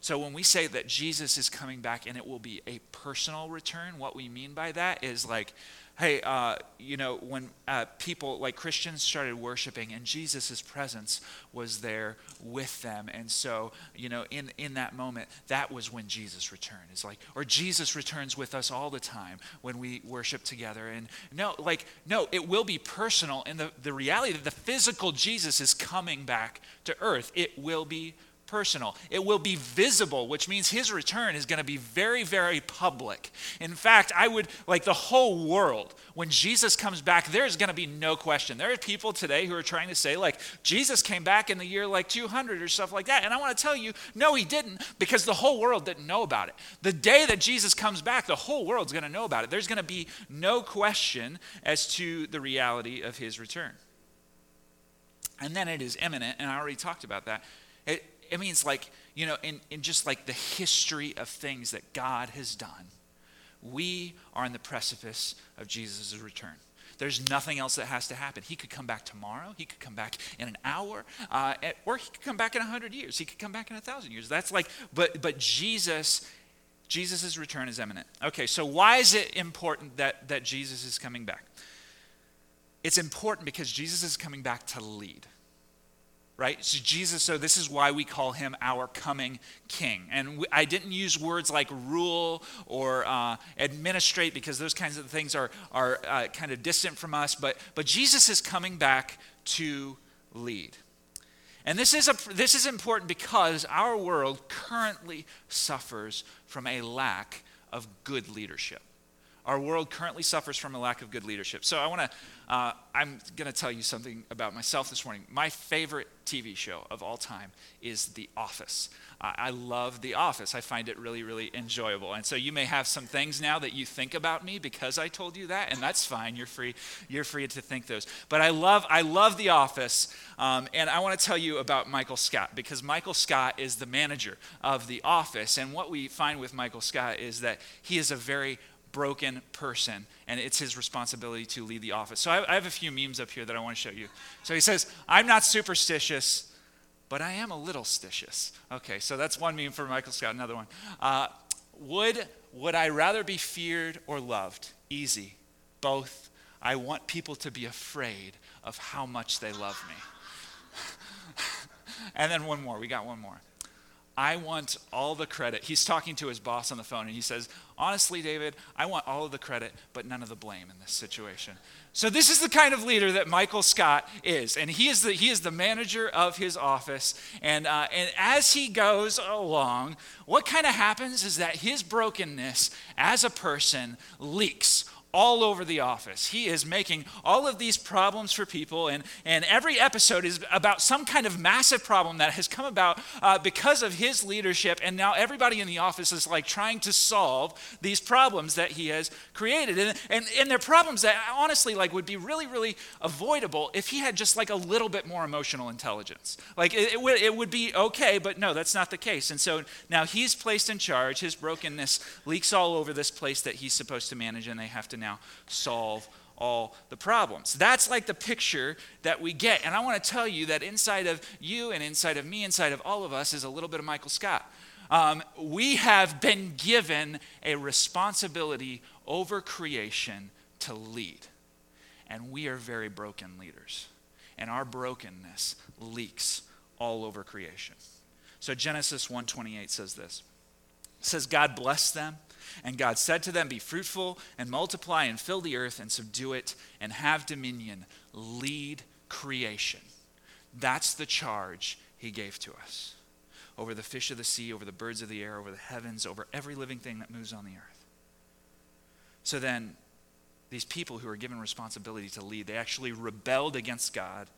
So 0.00 0.18
when 0.18 0.32
we 0.32 0.42
say 0.42 0.66
that 0.66 0.86
Jesus 0.86 1.36
is 1.36 1.48
coming 1.48 1.80
back 1.80 2.06
and 2.06 2.16
it 2.16 2.26
will 2.26 2.38
be 2.38 2.62
a 2.66 2.80
personal 2.90 3.48
return, 3.48 3.98
what 3.98 4.16
we 4.16 4.28
mean 4.28 4.54
by 4.54 4.72
that 4.72 5.04
is 5.04 5.28
like 5.28 5.52
hey, 6.00 6.18
uh, 6.22 6.56
you 6.78 6.96
know, 6.96 7.16
when 7.16 7.50
uh, 7.68 7.84
people 7.98 8.38
like 8.38 8.56
Christians 8.56 9.02
started 9.02 9.34
worshiping 9.34 9.92
and 9.92 10.02
Jesus' 10.06 10.62
presence 10.62 11.20
was 11.52 11.82
there 11.82 12.16
with 12.42 12.80
them. 12.80 13.10
And 13.12 13.30
so, 13.30 13.72
you 13.94 14.08
know, 14.08 14.24
in, 14.30 14.50
in 14.56 14.74
that 14.74 14.94
moment, 14.94 15.28
that 15.48 15.70
was 15.70 15.92
when 15.92 16.08
Jesus 16.08 16.52
returned. 16.52 16.88
It's 16.90 17.04
like, 17.04 17.18
or 17.34 17.44
Jesus 17.44 17.94
returns 17.94 18.34
with 18.34 18.54
us 18.54 18.70
all 18.70 18.88
the 18.88 18.98
time 18.98 19.40
when 19.60 19.78
we 19.78 20.00
worship 20.02 20.42
together. 20.42 20.88
And 20.88 21.08
no, 21.36 21.54
like, 21.58 21.84
no, 22.06 22.28
it 22.32 22.48
will 22.48 22.64
be 22.64 22.78
personal. 22.78 23.42
And 23.44 23.60
the, 23.60 23.70
the 23.82 23.92
reality 23.92 24.32
that 24.32 24.44
the 24.44 24.50
physical 24.50 25.12
Jesus 25.12 25.60
is 25.60 25.74
coming 25.74 26.24
back 26.24 26.62
to 26.84 26.96
earth, 27.02 27.30
it 27.34 27.58
will 27.58 27.84
be 27.84 28.14
personal. 28.50 28.96
It 29.10 29.24
will 29.24 29.38
be 29.38 29.54
visible, 29.56 30.26
which 30.26 30.48
means 30.48 30.70
his 30.70 30.92
return 30.92 31.36
is 31.36 31.46
going 31.46 31.58
to 31.58 31.64
be 31.64 31.76
very, 31.76 32.24
very 32.24 32.60
public. 32.60 33.30
In 33.60 33.74
fact, 33.74 34.10
I 34.16 34.26
would 34.26 34.48
like 34.66 34.84
the 34.84 34.92
whole 34.92 35.46
world, 35.46 35.94
when 36.14 36.30
Jesus 36.30 36.74
comes 36.74 37.00
back, 37.00 37.28
there's 37.28 37.56
going 37.56 37.68
to 37.68 37.74
be 37.74 37.86
no 37.86 38.16
question. 38.16 38.58
There 38.58 38.72
are 38.72 38.76
people 38.76 39.12
today 39.12 39.46
who 39.46 39.54
are 39.54 39.62
trying 39.62 39.88
to 39.88 39.94
say, 39.94 40.16
like, 40.16 40.40
Jesus 40.62 41.00
came 41.02 41.22
back 41.22 41.48
in 41.48 41.58
the 41.58 41.64
year 41.64 41.86
like 41.86 42.08
200 42.08 42.60
or 42.60 42.68
stuff 42.68 42.92
like 42.92 43.06
that. 43.06 43.24
And 43.24 43.32
I 43.32 43.38
want 43.38 43.56
to 43.56 43.62
tell 43.62 43.76
you, 43.76 43.92
no, 44.14 44.34
he 44.34 44.44
didn't, 44.44 44.82
because 44.98 45.24
the 45.24 45.34
whole 45.34 45.60
world 45.60 45.84
didn't 45.84 46.06
know 46.06 46.22
about 46.22 46.48
it. 46.48 46.54
The 46.82 46.92
day 46.92 47.26
that 47.26 47.40
Jesus 47.40 47.72
comes 47.72 48.02
back, 48.02 48.26
the 48.26 48.34
whole 48.34 48.66
world's 48.66 48.92
going 48.92 49.04
to 49.04 49.08
know 49.08 49.24
about 49.24 49.44
it. 49.44 49.50
There's 49.50 49.68
going 49.68 49.76
to 49.78 49.82
be 49.84 50.08
no 50.28 50.60
question 50.60 51.38
as 51.62 51.86
to 51.94 52.26
the 52.26 52.40
reality 52.40 53.02
of 53.02 53.18
his 53.18 53.38
return. 53.38 53.72
And 55.40 55.54
then 55.56 55.68
it 55.68 55.80
is 55.80 55.96
imminent, 56.00 56.36
and 56.38 56.50
I 56.50 56.58
already 56.58 56.76
talked 56.76 57.04
about 57.04 57.24
that. 57.24 57.42
It, 58.30 58.40
means 58.40 58.64
like, 58.64 58.90
you 59.14 59.26
know, 59.26 59.36
in, 59.42 59.60
in 59.70 59.82
just 59.82 60.06
like 60.06 60.26
the 60.26 60.32
history 60.32 61.16
of 61.16 61.28
things 61.28 61.72
that 61.72 61.92
God 61.92 62.30
has 62.30 62.54
done, 62.54 62.86
we 63.62 64.14
are 64.34 64.44
in 64.44 64.52
the 64.52 64.58
precipice 64.58 65.34
of 65.58 65.66
Jesus' 65.66 66.18
return. 66.18 66.54
There's 66.98 67.30
nothing 67.30 67.58
else 67.58 67.76
that 67.76 67.86
has 67.86 68.08
to 68.08 68.14
happen. 68.14 68.42
He 68.46 68.56
could 68.56 68.68
come 68.68 68.86
back 68.86 69.06
tomorrow. 69.06 69.54
He 69.56 69.64
could 69.64 69.80
come 69.80 69.94
back 69.94 70.16
in 70.38 70.48
an 70.48 70.58
hour, 70.66 71.06
uh, 71.30 71.54
or 71.86 71.96
he 71.96 72.10
could 72.10 72.20
come 72.20 72.36
back 72.36 72.54
in 72.54 72.60
a 72.60 72.66
hundred 72.66 72.92
years. 72.92 73.16
He 73.16 73.24
could 73.24 73.38
come 73.38 73.52
back 73.52 73.70
in 73.70 73.76
a 73.76 73.80
thousand 73.80 74.12
years. 74.12 74.28
That's 74.28 74.52
like, 74.52 74.68
but 74.92 75.22
but 75.22 75.38
Jesus, 75.38 76.30
Jesus' 76.88 77.38
return 77.38 77.70
is 77.70 77.78
imminent. 77.78 78.06
Okay, 78.22 78.46
so 78.46 78.66
why 78.66 78.98
is 78.98 79.14
it 79.14 79.34
important 79.34 79.96
that 79.96 80.28
that 80.28 80.42
Jesus 80.42 80.84
is 80.84 80.98
coming 80.98 81.24
back? 81.24 81.44
It's 82.84 82.98
important 82.98 83.46
because 83.46 83.72
Jesus 83.72 84.02
is 84.02 84.18
coming 84.18 84.42
back 84.42 84.66
to 84.68 84.84
lead 84.84 85.26
right? 86.40 86.64
So 86.64 86.78
Jesus, 86.82 87.22
so 87.22 87.36
this 87.36 87.58
is 87.58 87.68
why 87.68 87.90
we 87.90 88.02
call 88.02 88.32
him 88.32 88.56
our 88.62 88.86
coming 88.86 89.38
king. 89.68 90.04
And 90.10 90.46
I 90.50 90.64
didn't 90.64 90.90
use 90.90 91.20
words 91.20 91.50
like 91.50 91.68
rule 91.70 92.42
or 92.64 93.06
uh, 93.06 93.36
administrate 93.58 94.32
because 94.32 94.58
those 94.58 94.72
kinds 94.72 94.96
of 94.96 95.04
things 95.04 95.34
are, 95.34 95.50
are 95.70 96.00
uh, 96.08 96.28
kind 96.28 96.50
of 96.50 96.62
distant 96.62 96.96
from 96.96 97.12
us, 97.12 97.34
but, 97.34 97.58
but 97.74 97.84
Jesus 97.84 98.30
is 98.30 98.40
coming 98.40 98.78
back 98.78 99.18
to 99.44 99.98
lead. 100.32 100.78
And 101.66 101.78
this 101.78 101.92
is, 101.92 102.08
a, 102.08 102.16
this 102.32 102.54
is 102.54 102.64
important 102.64 103.06
because 103.06 103.66
our 103.68 103.94
world 103.94 104.48
currently 104.48 105.26
suffers 105.50 106.24
from 106.46 106.66
a 106.66 106.80
lack 106.80 107.44
of 107.70 107.86
good 108.02 108.30
leadership. 108.30 108.80
Our 109.46 109.58
world 109.58 109.90
currently 109.90 110.22
suffers 110.22 110.56
from 110.56 110.74
a 110.74 110.78
lack 110.78 111.02
of 111.02 111.10
good 111.10 111.24
leadership. 111.24 111.64
So 111.64 111.78
I 111.78 111.86
want 111.86 112.02
to, 112.02 112.10
uh, 112.48 112.72
I'm 112.94 113.18
going 113.36 113.46
to 113.50 113.58
tell 113.58 113.72
you 113.72 113.82
something 113.82 114.24
about 114.30 114.54
myself 114.54 114.90
this 114.90 115.04
morning. 115.04 115.24
My 115.30 115.48
favorite 115.48 116.08
TV 116.26 116.56
show 116.56 116.86
of 116.90 117.02
all 117.02 117.16
time 117.16 117.50
is 117.82 118.06
The 118.08 118.28
Office. 118.36 118.90
Uh, 119.20 119.32
I 119.36 119.50
love 119.50 120.00
The 120.00 120.14
Office. 120.14 120.54
I 120.54 120.60
find 120.60 120.88
it 120.88 120.98
really, 120.98 121.22
really 121.22 121.50
enjoyable. 121.52 122.14
And 122.14 122.24
so 122.24 122.36
you 122.36 122.52
may 122.52 122.64
have 122.64 122.86
some 122.86 123.04
things 123.04 123.40
now 123.40 123.58
that 123.58 123.72
you 123.72 123.84
think 123.84 124.14
about 124.14 124.44
me 124.44 124.58
because 124.58 124.96
I 124.96 125.08
told 125.08 125.36
you 125.36 125.48
that, 125.48 125.72
and 125.72 125.82
that's 125.82 126.06
fine. 126.06 126.36
You're 126.36 126.46
free. 126.46 126.74
You're 127.08 127.24
free 127.24 127.46
to 127.46 127.60
think 127.60 127.86
those. 127.86 128.06
But 128.28 128.40
I 128.40 128.50
love, 128.50 128.86
I 128.88 129.02
love 129.02 129.36
The 129.36 129.50
Office, 129.50 130.14
um, 130.38 130.68
and 130.72 130.88
I 130.88 131.00
want 131.00 131.18
to 131.18 131.24
tell 131.24 131.36
you 131.36 131.58
about 131.58 131.90
Michael 131.90 132.16
Scott 132.16 132.50
because 132.54 132.82
Michael 132.82 133.14
Scott 133.14 133.58
is 133.58 133.76
the 133.76 133.86
manager 133.86 134.38
of 134.62 134.86
The 134.86 135.02
Office. 135.02 135.58
And 135.58 135.72
what 135.72 135.90
we 135.90 136.08
find 136.08 136.40
with 136.40 136.54
Michael 136.54 136.80
Scott 136.80 137.18
is 137.18 137.40
that 137.40 137.60
he 137.82 137.98
is 137.98 138.10
a 138.10 138.16
very 138.16 138.58
broken 138.92 139.42
person, 139.52 140.06
and 140.26 140.40
it's 140.40 140.58
his 140.58 140.76
responsibility 140.76 141.46
to 141.46 141.64
lead 141.64 141.82
the 141.82 141.92
office. 141.92 142.20
So 142.20 142.30
I, 142.30 142.50
I 142.50 142.54
have 142.54 142.66
a 142.66 142.70
few 142.70 142.90
memes 142.90 143.20
up 143.20 143.30
here 143.30 143.44
that 143.44 143.56
I 143.56 143.60
want 143.60 143.76
to 143.76 143.80
show 143.80 143.90
you. 143.90 144.08
So 144.42 144.54
he 144.54 144.60
says, 144.60 144.86
I'm 145.08 145.26
not 145.26 145.44
superstitious, 145.44 146.52
but 147.08 147.20
I 147.20 147.32
am 147.32 147.50
a 147.50 147.60
little 147.60 147.82
stitious. 147.82 148.52
Okay, 148.70 148.98
so 148.98 149.16
that's 149.16 149.38
one 149.38 149.56
meme 149.56 149.72
for 149.72 149.86
Michael 149.86 150.12
Scott. 150.12 150.34
Another 150.34 150.54
one. 150.54 150.66
Uh, 151.00 151.28
would, 151.78 152.26
would 152.52 152.74
I 152.74 152.88
rather 152.88 153.24
be 153.24 153.36
feared 153.36 153.98
or 154.06 154.20
loved? 154.20 154.70
Easy. 154.90 155.34
Both. 155.80 156.30
I 156.62 156.76
want 156.76 157.06
people 157.06 157.34
to 157.36 157.50
be 157.50 157.64
afraid 157.64 158.32
of 158.62 158.76
how 158.76 159.06
much 159.06 159.40
they 159.40 159.52
love 159.52 159.82
me. 159.88 159.94
and 162.14 162.30
then 162.30 162.44
one 162.44 162.62
more. 162.62 162.78
We 162.78 162.86
got 162.86 163.06
one 163.06 163.18
more. 163.18 163.40
I 164.20 164.36
want 164.36 164.76
all 164.92 165.14
the 165.14 165.24
credit. 165.24 165.64
He's 165.64 165.82
talking 165.82 166.14
to 166.16 166.28
his 166.28 166.38
boss 166.38 166.70
on 166.70 166.76
the 166.76 166.84
phone 166.84 167.06
and 167.06 167.14
he 167.14 167.22
says, 167.22 167.48
Honestly, 167.78 168.20
David, 168.20 168.54
I 168.76 168.84
want 168.84 169.08
all 169.08 169.24
of 169.24 169.32
the 169.32 169.38
credit, 169.38 169.72
but 169.94 170.04
none 170.04 170.22
of 170.22 170.28
the 170.28 170.36
blame 170.36 170.64
in 170.70 170.78
this 170.78 170.92
situation. 170.92 171.56
So, 171.94 172.10
this 172.10 172.28
is 172.28 172.38
the 172.38 172.50
kind 172.50 172.74
of 172.74 172.84
leader 172.84 173.12
that 173.12 173.28
Michael 173.28 173.62
Scott 173.62 174.06
is. 174.22 174.58
And 174.58 174.70
he 174.70 174.88
is 174.88 175.00
the, 175.00 175.12
he 175.12 175.30
is 175.30 175.40
the 175.40 175.50
manager 175.50 176.06
of 176.06 176.36
his 176.36 176.54
office. 176.54 177.14
And, 177.40 177.66
uh, 177.66 177.86
and 177.90 178.10
as 178.18 178.52
he 178.52 178.68
goes 178.68 179.18
along, 179.18 179.96
what 180.26 180.44
kind 180.44 180.66
of 180.66 180.74
happens 180.74 181.24
is 181.24 181.38
that 181.38 181.56
his 181.56 181.82
brokenness 181.82 182.70
as 182.98 183.24
a 183.24 183.30
person 183.30 183.96
leaks 184.18 184.84
all 185.12 185.42
over 185.42 185.64
the 185.64 185.80
office. 185.80 186.28
He 186.28 186.46
is 186.46 186.64
making 186.64 187.04
all 187.24 187.46
of 187.46 187.58
these 187.58 187.76
problems 187.76 188.32
for 188.32 188.46
people, 188.46 188.88
and, 188.88 189.02
and 189.24 189.44
every 189.46 189.78
episode 189.78 190.24
is 190.24 190.40
about 190.52 190.80
some 190.80 191.04
kind 191.04 191.26
of 191.26 191.38
massive 191.38 191.82
problem 191.84 192.18
that 192.18 192.32
has 192.34 192.46
come 192.46 192.64
about 192.64 193.00
uh, 193.22 193.38
because 193.38 193.82
of 193.82 193.94
his 193.94 194.24
leadership. 194.24 194.80
And 194.82 194.96
now 194.96 195.14
everybody 195.14 195.60
in 195.60 195.66
the 195.66 195.78
office 195.78 196.12
is 196.12 196.26
like 196.26 196.46
trying 196.46 196.80
to 196.80 196.92
solve 196.92 197.78
these 197.80 198.00
problems 198.00 198.54
that 198.54 198.72
he 198.72 198.88
has 198.88 199.10
created. 199.34 199.78
And, 199.78 199.98
and, 200.08 200.26
and 200.38 200.50
they're 200.50 200.58
problems 200.58 201.02
that 201.02 201.16
honestly 201.36 201.74
like 201.74 201.92
would 201.92 202.06
be 202.06 202.16
really, 202.16 202.46
really 202.46 202.76
avoidable 203.00 203.70
if 203.74 203.88
he 203.88 203.98
had 203.98 204.16
just 204.16 204.36
like 204.36 204.50
a 204.50 204.54
little 204.54 204.88
bit 204.88 205.06
more 205.06 205.24
emotional 205.24 205.68
intelligence. 205.68 206.36
Like 206.56 206.74
it, 206.74 206.92
it, 206.92 207.00
would, 207.00 207.20
it 207.20 207.34
would 207.34 207.50
be 207.50 207.74
okay, 207.74 208.18
but 208.18 208.38
no, 208.38 208.54
that's 208.54 208.74
not 208.74 208.90
the 208.90 208.98
case. 208.98 209.30
And 209.30 209.40
so 209.40 209.64
now 209.88 210.04
he's 210.04 210.34
placed 210.34 210.70
in 210.70 210.78
charge. 210.78 211.20
His 211.20 211.34
brokenness 211.34 212.00
leaks 212.26 212.52
all 212.52 212.74
over 212.74 212.92
this 212.92 213.10
place 213.10 213.40
that 213.42 213.56
he's 213.56 213.72
supposed 213.72 214.08
to 214.10 214.16
manage, 214.16 214.46
and 214.46 214.58
they 214.58 214.66
have 214.66 214.88
to 214.88 214.99
now 215.00 215.18
solve 215.46 216.08
all 216.40 216.74
the 216.88 216.96
problems. 216.96 217.54
That's 217.54 217.90
like 217.90 218.06
the 218.06 218.14
picture 218.14 218.76
that 219.02 219.20
we 219.20 219.32
get. 219.32 219.60
And 219.64 219.74
I 219.74 219.80
want 219.80 220.02
to 220.02 220.10
tell 220.10 220.26
you 220.26 220.46
that 220.46 220.62
inside 220.62 221.06
of 221.06 221.20
you 221.38 221.70
and 221.70 221.82
inside 221.82 222.16
of 222.16 222.24
me, 222.24 222.44
inside 222.44 222.72
of 222.72 222.80
all 222.84 223.04
of 223.04 223.12
us, 223.12 223.34
is 223.34 223.44
a 223.44 223.50
little 223.50 223.68
bit 223.68 223.78
of 223.78 223.86
Michael 223.86 224.10
Scott. 224.10 224.50
Um, 224.90 225.22
we 225.38 225.76
have 225.76 226.20
been 226.20 226.54
given 226.56 227.20
a 227.44 227.54
responsibility 227.54 228.82
over 229.06 229.40
creation 229.40 230.30
to 230.60 230.74
lead. 230.74 231.26
And 232.08 232.32
we 232.32 232.48
are 232.48 232.56
very 232.56 232.88
broken 232.88 233.38
leaders. 233.38 233.88
And 234.36 234.50
our 234.50 234.64
brokenness 234.64 235.56
leaks 235.78 236.42
all 236.78 237.04
over 237.04 237.22
creation. 237.22 237.76
So 238.40 238.54
Genesis 238.54 239.08
1:28 239.08 239.70
says 239.70 239.94
this. 239.94 240.22
It 240.98 241.06
says 241.06 241.26
God 241.26 241.54
blessed 241.54 241.94
them 241.94 242.18
and 242.64 242.78
God 242.78 242.98
said 242.98 243.22
to 243.24 243.32
them, 243.32 243.48
Be 243.48 243.58
fruitful 243.58 244.18
and 244.38 244.50
multiply 244.50 245.04
and 245.04 245.18
fill 245.18 245.40
the 245.40 245.56
earth 245.56 245.80
and 245.80 245.90
subdue 245.90 246.32
it 246.32 246.54
and 246.80 246.92
have 246.92 247.26
dominion. 247.26 247.86
Lead 248.12 248.82
creation. 249.08 249.80
That's 250.58 250.94
the 250.94 251.06
charge 251.06 251.78
he 251.98 252.10
gave 252.10 252.38
to 252.40 252.52
us 252.62 252.94
over 253.58 253.74
the 253.74 253.82
fish 253.82 254.10
of 254.10 254.16
the 254.16 254.24
sea, 254.24 254.52
over 254.52 254.64
the 254.64 254.72
birds 254.72 255.02
of 255.02 255.10
the 255.10 255.22
air, 255.22 255.38
over 255.38 255.50
the 255.50 255.56
heavens, 255.56 256.06
over 256.06 256.26
every 256.32 256.54
living 256.54 256.78
thing 256.78 256.98
that 256.98 257.10
moves 257.10 257.32
on 257.32 257.44
the 257.44 257.50
earth. 257.50 257.84
So 259.22 259.38
then, 259.38 259.76
these 260.48 260.64
people 260.64 260.98
who 260.98 261.08
are 261.08 261.16
given 261.16 261.38
responsibility 261.38 262.08
to 262.08 262.24
lead, 262.24 262.46
they 262.46 262.56
actually 262.56 262.90
rebelled 262.90 263.56
against 263.56 263.92
God. 263.92 264.28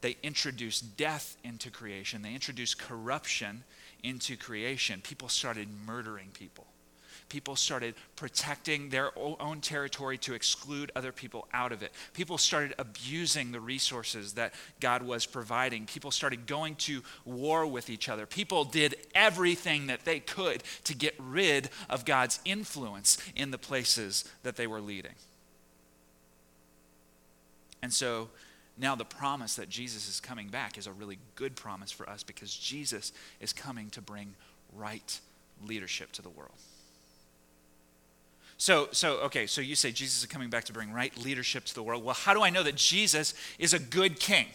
They 0.00 0.16
introduced 0.22 0.96
death 0.96 1.36
into 1.44 1.70
creation. 1.70 2.22
They 2.22 2.32
introduced 2.32 2.78
corruption 2.78 3.64
into 4.02 4.36
creation. 4.36 5.00
People 5.02 5.28
started 5.28 5.68
murdering 5.86 6.28
people 6.32 6.66
people 7.32 7.56
started 7.56 7.94
protecting 8.14 8.90
their 8.90 9.10
own 9.18 9.62
territory 9.62 10.18
to 10.18 10.34
exclude 10.34 10.92
other 10.94 11.12
people 11.12 11.48
out 11.54 11.72
of 11.72 11.82
it. 11.82 11.90
People 12.12 12.36
started 12.36 12.74
abusing 12.78 13.52
the 13.52 13.58
resources 13.58 14.34
that 14.34 14.52
God 14.80 15.02
was 15.02 15.24
providing. 15.24 15.86
People 15.86 16.10
started 16.10 16.46
going 16.46 16.74
to 16.74 17.00
war 17.24 17.66
with 17.66 17.88
each 17.88 18.10
other. 18.10 18.26
People 18.26 18.64
did 18.64 18.96
everything 19.14 19.86
that 19.86 20.04
they 20.04 20.20
could 20.20 20.62
to 20.84 20.94
get 20.94 21.14
rid 21.18 21.70
of 21.88 22.04
God's 22.04 22.38
influence 22.44 23.16
in 23.34 23.50
the 23.50 23.56
places 23.56 24.28
that 24.42 24.56
they 24.56 24.66
were 24.66 24.82
leading. 24.82 25.14
And 27.80 27.94
so 27.94 28.28
now 28.76 28.94
the 28.94 29.06
promise 29.06 29.56
that 29.56 29.70
Jesus 29.70 30.06
is 30.06 30.20
coming 30.20 30.48
back 30.48 30.76
is 30.76 30.86
a 30.86 30.92
really 30.92 31.16
good 31.34 31.56
promise 31.56 31.90
for 31.90 32.06
us 32.10 32.22
because 32.22 32.54
Jesus 32.54 33.10
is 33.40 33.54
coming 33.54 33.88
to 33.90 34.02
bring 34.02 34.34
right 34.74 35.18
leadership 35.66 36.12
to 36.12 36.20
the 36.20 36.28
world. 36.28 36.58
So, 38.62 38.86
so, 38.92 39.14
okay, 39.22 39.48
so 39.48 39.60
you 39.60 39.74
say 39.74 39.90
Jesus 39.90 40.20
is 40.20 40.26
coming 40.26 40.48
back 40.48 40.62
to 40.66 40.72
bring 40.72 40.92
right 40.92 41.12
leadership 41.18 41.64
to 41.64 41.74
the 41.74 41.82
world. 41.82 42.04
Well, 42.04 42.14
how 42.14 42.32
do 42.32 42.44
I 42.44 42.50
know 42.50 42.62
that 42.62 42.76
Jesus 42.76 43.34
is 43.58 43.74
a 43.74 43.78
good 43.80 44.20
king? 44.20 44.46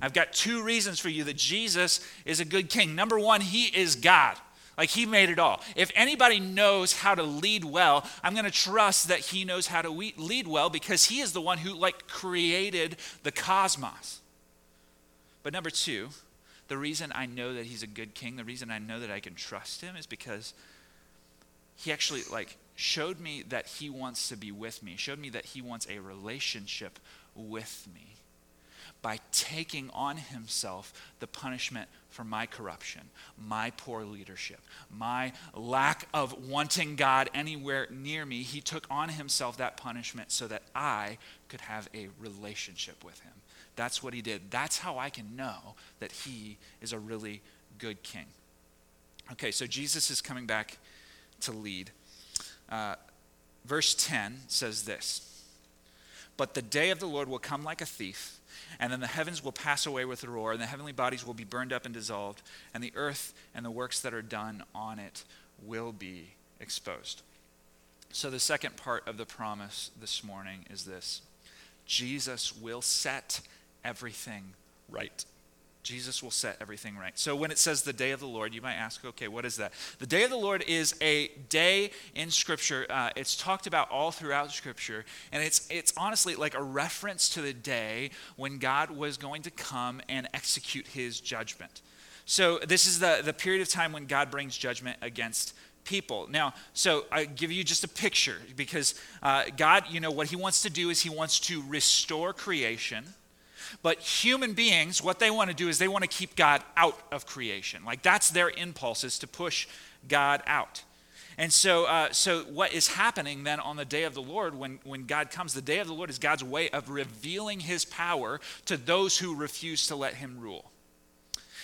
I've 0.00 0.12
got 0.12 0.32
two 0.32 0.64
reasons 0.64 0.98
for 0.98 1.08
you 1.08 1.22
that 1.22 1.36
Jesus 1.36 2.04
is 2.24 2.40
a 2.40 2.44
good 2.44 2.68
king. 2.68 2.96
Number 2.96 3.20
one, 3.20 3.40
he 3.40 3.66
is 3.66 3.94
God. 3.94 4.36
Like 4.76 4.88
he 4.88 5.06
made 5.06 5.30
it 5.30 5.38
all. 5.38 5.60
If 5.76 5.92
anybody 5.94 6.40
knows 6.40 6.92
how 6.92 7.14
to 7.14 7.22
lead 7.22 7.62
well, 7.62 8.04
I'm 8.24 8.32
going 8.32 8.46
to 8.46 8.50
trust 8.50 9.06
that 9.06 9.20
he 9.20 9.44
knows 9.44 9.68
how 9.68 9.80
to 9.80 9.90
lead 9.90 10.48
well 10.48 10.68
because 10.68 11.04
he 11.04 11.20
is 11.20 11.32
the 11.32 11.40
one 11.40 11.58
who 11.58 11.72
like 11.72 12.08
created 12.08 12.96
the 13.22 13.30
cosmos. 13.30 14.22
But 15.44 15.52
number 15.52 15.70
2, 15.70 16.08
the 16.66 16.76
reason 16.76 17.12
I 17.14 17.26
know 17.26 17.54
that 17.54 17.66
he's 17.66 17.84
a 17.84 17.86
good 17.86 18.14
king, 18.14 18.34
the 18.34 18.42
reason 18.42 18.72
I 18.72 18.80
know 18.80 18.98
that 18.98 19.12
I 19.12 19.20
can 19.20 19.36
trust 19.36 19.82
him 19.82 19.94
is 19.94 20.06
because 20.06 20.52
he 21.76 21.92
actually 21.92 22.22
like 22.28 22.56
showed 22.82 23.20
me 23.20 23.44
that 23.48 23.66
he 23.66 23.88
wants 23.88 24.28
to 24.28 24.36
be 24.36 24.50
with 24.50 24.82
me, 24.82 24.96
showed 24.96 25.18
me 25.18 25.30
that 25.30 25.46
he 25.46 25.62
wants 25.62 25.86
a 25.88 26.00
relationship 26.00 26.98
with 27.34 27.86
me 27.94 28.16
by 29.00 29.18
taking 29.30 29.88
on 29.90 30.16
himself 30.16 30.92
the 31.20 31.26
punishment 31.26 31.88
for 32.08 32.24
my 32.24 32.44
corruption, 32.44 33.02
my 33.38 33.70
poor 33.76 34.04
leadership, 34.04 34.60
my 34.90 35.32
lack 35.54 36.06
of 36.12 36.48
wanting 36.48 36.94
God 36.96 37.30
anywhere 37.34 37.86
near 37.90 38.26
me. 38.26 38.42
He 38.42 38.60
took 38.60 38.86
on 38.90 39.08
himself 39.08 39.56
that 39.56 39.76
punishment 39.76 40.30
so 40.30 40.46
that 40.48 40.62
I 40.74 41.18
could 41.48 41.62
have 41.62 41.88
a 41.94 42.08
relationship 42.20 43.04
with 43.04 43.20
him. 43.20 43.32
That's 43.76 44.02
what 44.02 44.12
he 44.12 44.22
did. 44.22 44.50
That's 44.50 44.78
how 44.78 44.98
I 44.98 45.08
can 45.08 45.36
know 45.36 45.74
that 46.00 46.12
he 46.12 46.58
is 46.80 46.92
a 46.92 46.98
really 46.98 47.42
good 47.78 48.02
king. 48.02 48.26
Okay, 49.32 49.50
so 49.50 49.66
Jesus 49.66 50.10
is 50.10 50.20
coming 50.20 50.46
back 50.46 50.78
to 51.40 51.52
lead. 51.52 51.90
Uh, 52.68 52.94
verse 53.64 53.94
10 53.94 54.40
says 54.48 54.84
this 54.84 55.44
But 56.36 56.54
the 56.54 56.62
day 56.62 56.90
of 56.90 57.00
the 57.00 57.06
Lord 57.06 57.28
will 57.28 57.38
come 57.38 57.64
like 57.64 57.80
a 57.80 57.86
thief, 57.86 58.38
and 58.80 58.92
then 58.92 59.00
the 59.00 59.06
heavens 59.06 59.42
will 59.42 59.52
pass 59.52 59.86
away 59.86 60.04
with 60.04 60.24
a 60.24 60.30
roar, 60.30 60.52
and 60.52 60.60
the 60.60 60.66
heavenly 60.66 60.92
bodies 60.92 61.26
will 61.26 61.34
be 61.34 61.44
burned 61.44 61.72
up 61.72 61.84
and 61.84 61.94
dissolved, 61.94 62.42
and 62.74 62.82
the 62.82 62.92
earth 62.94 63.34
and 63.54 63.64
the 63.64 63.70
works 63.70 64.00
that 64.00 64.14
are 64.14 64.22
done 64.22 64.62
on 64.74 64.98
it 64.98 65.24
will 65.64 65.92
be 65.92 66.30
exposed. 66.60 67.22
So, 68.12 68.28
the 68.28 68.40
second 68.40 68.76
part 68.76 69.08
of 69.08 69.16
the 69.16 69.24
promise 69.24 69.90
this 69.98 70.22
morning 70.22 70.66
is 70.70 70.84
this 70.84 71.22
Jesus 71.86 72.54
will 72.54 72.82
set 72.82 73.40
everything 73.84 74.52
right. 74.90 75.24
Jesus 75.82 76.22
will 76.22 76.30
set 76.30 76.56
everything 76.60 76.96
right. 76.96 77.18
So 77.18 77.34
when 77.34 77.50
it 77.50 77.58
says 77.58 77.82
the 77.82 77.92
day 77.92 78.12
of 78.12 78.20
the 78.20 78.26
Lord, 78.26 78.54
you 78.54 78.62
might 78.62 78.74
ask, 78.74 79.04
okay, 79.04 79.26
what 79.26 79.44
is 79.44 79.56
that? 79.56 79.72
The 79.98 80.06
day 80.06 80.22
of 80.22 80.30
the 80.30 80.36
Lord 80.36 80.62
is 80.68 80.94
a 81.00 81.28
day 81.48 81.90
in 82.14 82.30
Scripture. 82.30 82.86
Uh, 82.88 83.10
it's 83.16 83.36
talked 83.36 83.66
about 83.66 83.90
all 83.90 84.12
throughout 84.12 84.52
Scripture, 84.52 85.04
and 85.32 85.42
it's 85.42 85.66
it's 85.70 85.92
honestly 85.96 86.36
like 86.36 86.54
a 86.54 86.62
reference 86.62 87.28
to 87.30 87.42
the 87.42 87.52
day 87.52 88.10
when 88.36 88.58
God 88.58 88.90
was 88.90 89.16
going 89.16 89.42
to 89.42 89.50
come 89.50 90.00
and 90.08 90.28
execute 90.32 90.86
His 90.86 91.20
judgment. 91.20 91.82
So 92.26 92.58
this 92.58 92.86
is 92.86 93.00
the 93.00 93.20
the 93.24 93.32
period 93.32 93.62
of 93.62 93.68
time 93.68 93.92
when 93.92 94.06
God 94.06 94.30
brings 94.30 94.56
judgment 94.56 94.98
against 95.02 95.54
people. 95.84 96.28
Now, 96.30 96.54
so 96.74 97.06
I 97.10 97.24
give 97.24 97.50
you 97.50 97.64
just 97.64 97.82
a 97.82 97.88
picture 97.88 98.36
because 98.54 98.94
uh, 99.20 99.46
God, 99.56 99.84
you 99.90 99.98
know, 99.98 100.12
what 100.12 100.28
He 100.28 100.36
wants 100.36 100.62
to 100.62 100.70
do 100.70 100.90
is 100.90 101.02
He 101.02 101.10
wants 101.10 101.40
to 101.40 101.60
restore 101.66 102.32
creation 102.32 103.14
but 103.82 103.98
human 104.00 104.52
beings, 104.52 105.02
what 105.02 105.18
they 105.18 105.30
want 105.30 105.50
to 105.50 105.56
do 105.56 105.68
is 105.68 105.78
they 105.78 105.88
want 105.88 106.02
to 106.02 106.08
keep 106.08 106.36
God 106.36 106.62
out 106.76 106.98
of 107.10 107.26
creation. 107.26 107.84
Like 107.84 108.02
that's 108.02 108.30
their 108.30 108.50
impulse 108.50 109.04
is 109.04 109.18
to 109.20 109.26
push 109.26 109.66
God 110.08 110.42
out. 110.46 110.82
And 111.38 111.52
so, 111.52 111.84
uh, 111.86 112.12
so 112.12 112.42
what 112.44 112.72
is 112.72 112.88
happening 112.88 113.44
then 113.44 113.60
on 113.60 113.76
the 113.76 113.84
day 113.84 114.04
of 114.04 114.14
the 114.14 114.22
Lord 114.22 114.54
when, 114.54 114.80
when 114.84 115.06
God 115.06 115.30
comes? 115.30 115.54
The 115.54 115.62
day 115.62 115.78
of 115.78 115.86
the 115.86 115.94
Lord 115.94 116.10
is 116.10 116.18
God's 116.18 116.44
way 116.44 116.68
of 116.70 116.90
revealing 116.90 117.60
his 117.60 117.84
power 117.84 118.40
to 118.66 118.76
those 118.76 119.18
who 119.18 119.34
refuse 119.34 119.86
to 119.86 119.96
let 119.96 120.14
him 120.14 120.38
rule. 120.38 120.71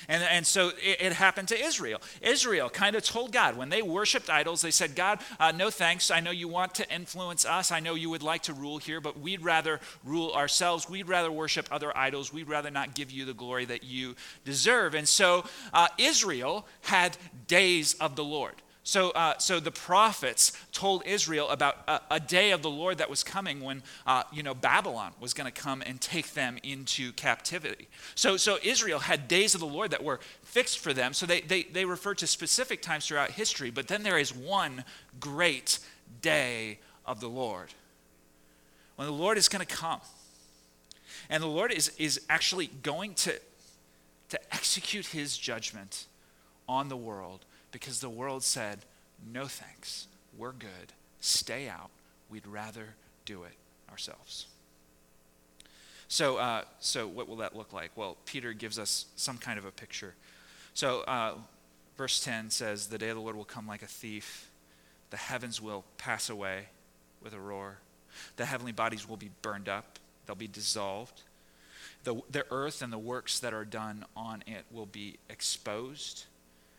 And, 0.09 0.23
and 0.23 0.47
so 0.47 0.69
it, 0.83 1.01
it 1.01 1.13
happened 1.13 1.49
to 1.49 1.59
Israel. 1.59 2.01
Israel 2.21 2.69
kind 2.69 2.97
of 2.97 3.03
told 3.03 3.33
God, 3.33 3.57
when 3.57 3.69
they 3.69 3.83
worshiped 3.83 4.31
idols, 4.31 4.63
they 4.63 4.71
said, 4.71 4.95
God, 4.95 5.21
uh, 5.41 5.53
no 5.53 5.71
thanks. 5.71 6.11
I 6.11 6.21
know 6.21 6.31
you 6.31 6.49
want 6.49 6.75
to 6.77 6.95
influence 6.95 7.45
us. 7.45 7.73
I 7.73 7.81
know 7.81 7.95
you 7.95 8.11
would 8.11 8.23
like 8.23 8.43
to 8.45 8.53
rule 8.53 8.79
here, 8.79 9.01
but 9.01 9.19
we'd 9.19 9.43
rather 9.43 9.81
rule 10.05 10.33
ourselves. 10.33 10.89
We'd 10.89 11.09
rather 11.09 11.31
worship 11.31 11.69
other 11.71 11.97
idols. 11.97 12.33
We'd 12.33 12.49
rather 12.49 12.71
not 12.71 12.95
give 12.95 13.11
you 13.11 13.25
the 13.25 13.35
glory 13.35 13.65
that 13.65 13.85
you 13.85 14.15
deserve. 14.45 14.95
And 14.95 15.09
so 15.09 15.45
uh, 15.73 15.89
Israel 15.99 16.67
had 16.83 17.17
days 17.47 17.95
of 17.95 18.17
the 18.17 18.25
Lord. 18.25 18.55
So, 18.89 19.11
uh, 19.11 19.37
so 19.37 19.61
the 19.61 19.71
prophets 19.71 20.51
told 20.73 21.03
Israel 21.05 21.51
about 21.51 21.77
a, 21.87 22.01
a, 22.13 22.19
day 22.19 22.53
of 22.53 22.63
the 22.63 22.71
Lord 22.71 22.97
that 22.97 23.11
was 23.11 23.23
coming 23.23 23.61
when, 23.61 23.83
uh, 24.07 24.23
you 24.33 24.43
know, 24.43 24.55
Babylon 24.55 25.13
was 25.21 25.35
going 25.35 25.45
to 25.45 25.53
come 25.53 25.83
and 25.85 26.01
take 26.01 26.33
them 26.33 26.57
into 26.63 27.13
captivity. 27.13 27.89
So, 28.15 28.39
so 28.39 28.57
Israel 28.63 29.01
had 29.01 29.29
days 29.29 29.53
of 29.53 29.61
the 29.61 29.67
Lord 29.67 29.91
that 29.91 30.03
were 30.03 30.21
fixed 30.41 30.79
for 30.79 30.95
them. 30.95 31.13
So 31.13 31.27
they, 31.27 31.43
they, 31.43 31.65
they 31.65 31.85
refer 31.85 32.15
to 32.15 32.27
specific 32.27 32.81
times 32.81 33.07
throughout 33.07 33.33
history, 33.33 33.71
but 33.71 33.89
then 33.89 34.05
there 34.05 34.17
is 34.17 34.35
one 34.35 34.85
great 35.21 35.81
day 36.23 36.79
of 37.05 37.21
the 37.21 37.29
Lord 37.29 37.75
when 38.97 39.07
the 39.07 39.13
Lord 39.13 39.37
is 39.37 39.51
going 39.51 39.67
to 39.67 39.71
come. 39.71 40.01
And 41.29 41.43
the 41.43 41.47
Lord 41.47 41.73
is, 41.73 41.93
is 41.99 42.23
actually 42.31 42.69
going 42.83 43.13
to, 43.17 43.39
to 44.31 44.55
execute 44.55 45.09
his 45.09 45.37
judgment 45.37 46.07
on 46.67 46.89
the 46.89 46.97
world 46.97 47.45
because 47.79 48.01
the 48.01 48.11
world 48.11 48.43
said, 48.43 48.81
no 49.33 49.47
thanks, 49.47 50.09
we're 50.37 50.51
good, 50.51 50.93
stay 51.21 51.69
out, 51.69 51.91
we'd 52.29 52.45
rather 52.45 52.97
do 53.25 53.45
it 53.45 53.53
ourselves. 53.89 54.47
So, 56.09 56.39
uh, 56.39 56.63
so 56.81 57.07
what 57.07 57.29
will 57.29 57.37
that 57.37 57.55
look 57.55 57.73
like? 57.73 57.93
Well, 57.95 58.17
Peter 58.25 58.53
gives 58.53 58.81
us 58.81 59.07
some 59.15 59.39
kind 59.39 59.61
of 59.61 59.65
a 59.65 59.71
picture. 59.71 60.15
So, 60.75 61.03
uh, 61.03 61.35
verse 61.97 62.19
10 62.25 62.51
says, 62.51 62.89
The 62.89 62.99
day 62.99 63.11
of 63.11 63.17
the 63.17 63.23
Lord 63.23 63.37
will 63.37 63.45
come 63.45 63.69
like 63.69 63.83
a 63.83 63.87
thief. 63.87 64.51
The 65.11 65.17
heavens 65.17 65.63
will 65.63 65.85
pass 65.99 66.29
away 66.29 66.65
with 67.23 67.33
a 67.33 67.41
roar. 67.41 67.79
The 68.37 68.47
heavenly 68.47 68.73
bodies 68.73 69.09
will 69.09 69.17
be 69.17 69.31
burned 69.41 69.69
up, 69.69 70.01
they'll 70.27 70.35
be 70.35 70.49
dissolved. 70.49 71.23
The, 72.03 72.21
the 72.29 72.45
earth 72.51 72.83
and 72.83 72.93
the 72.93 72.99
works 72.99 73.39
that 73.39 73.55
are 73.55 73.65
done 73.65 74.05
on 74.17 74.43
it 74.49 74.65
will 74.73 74.87
be 74.87 75.19
exposed. 75.31 76.25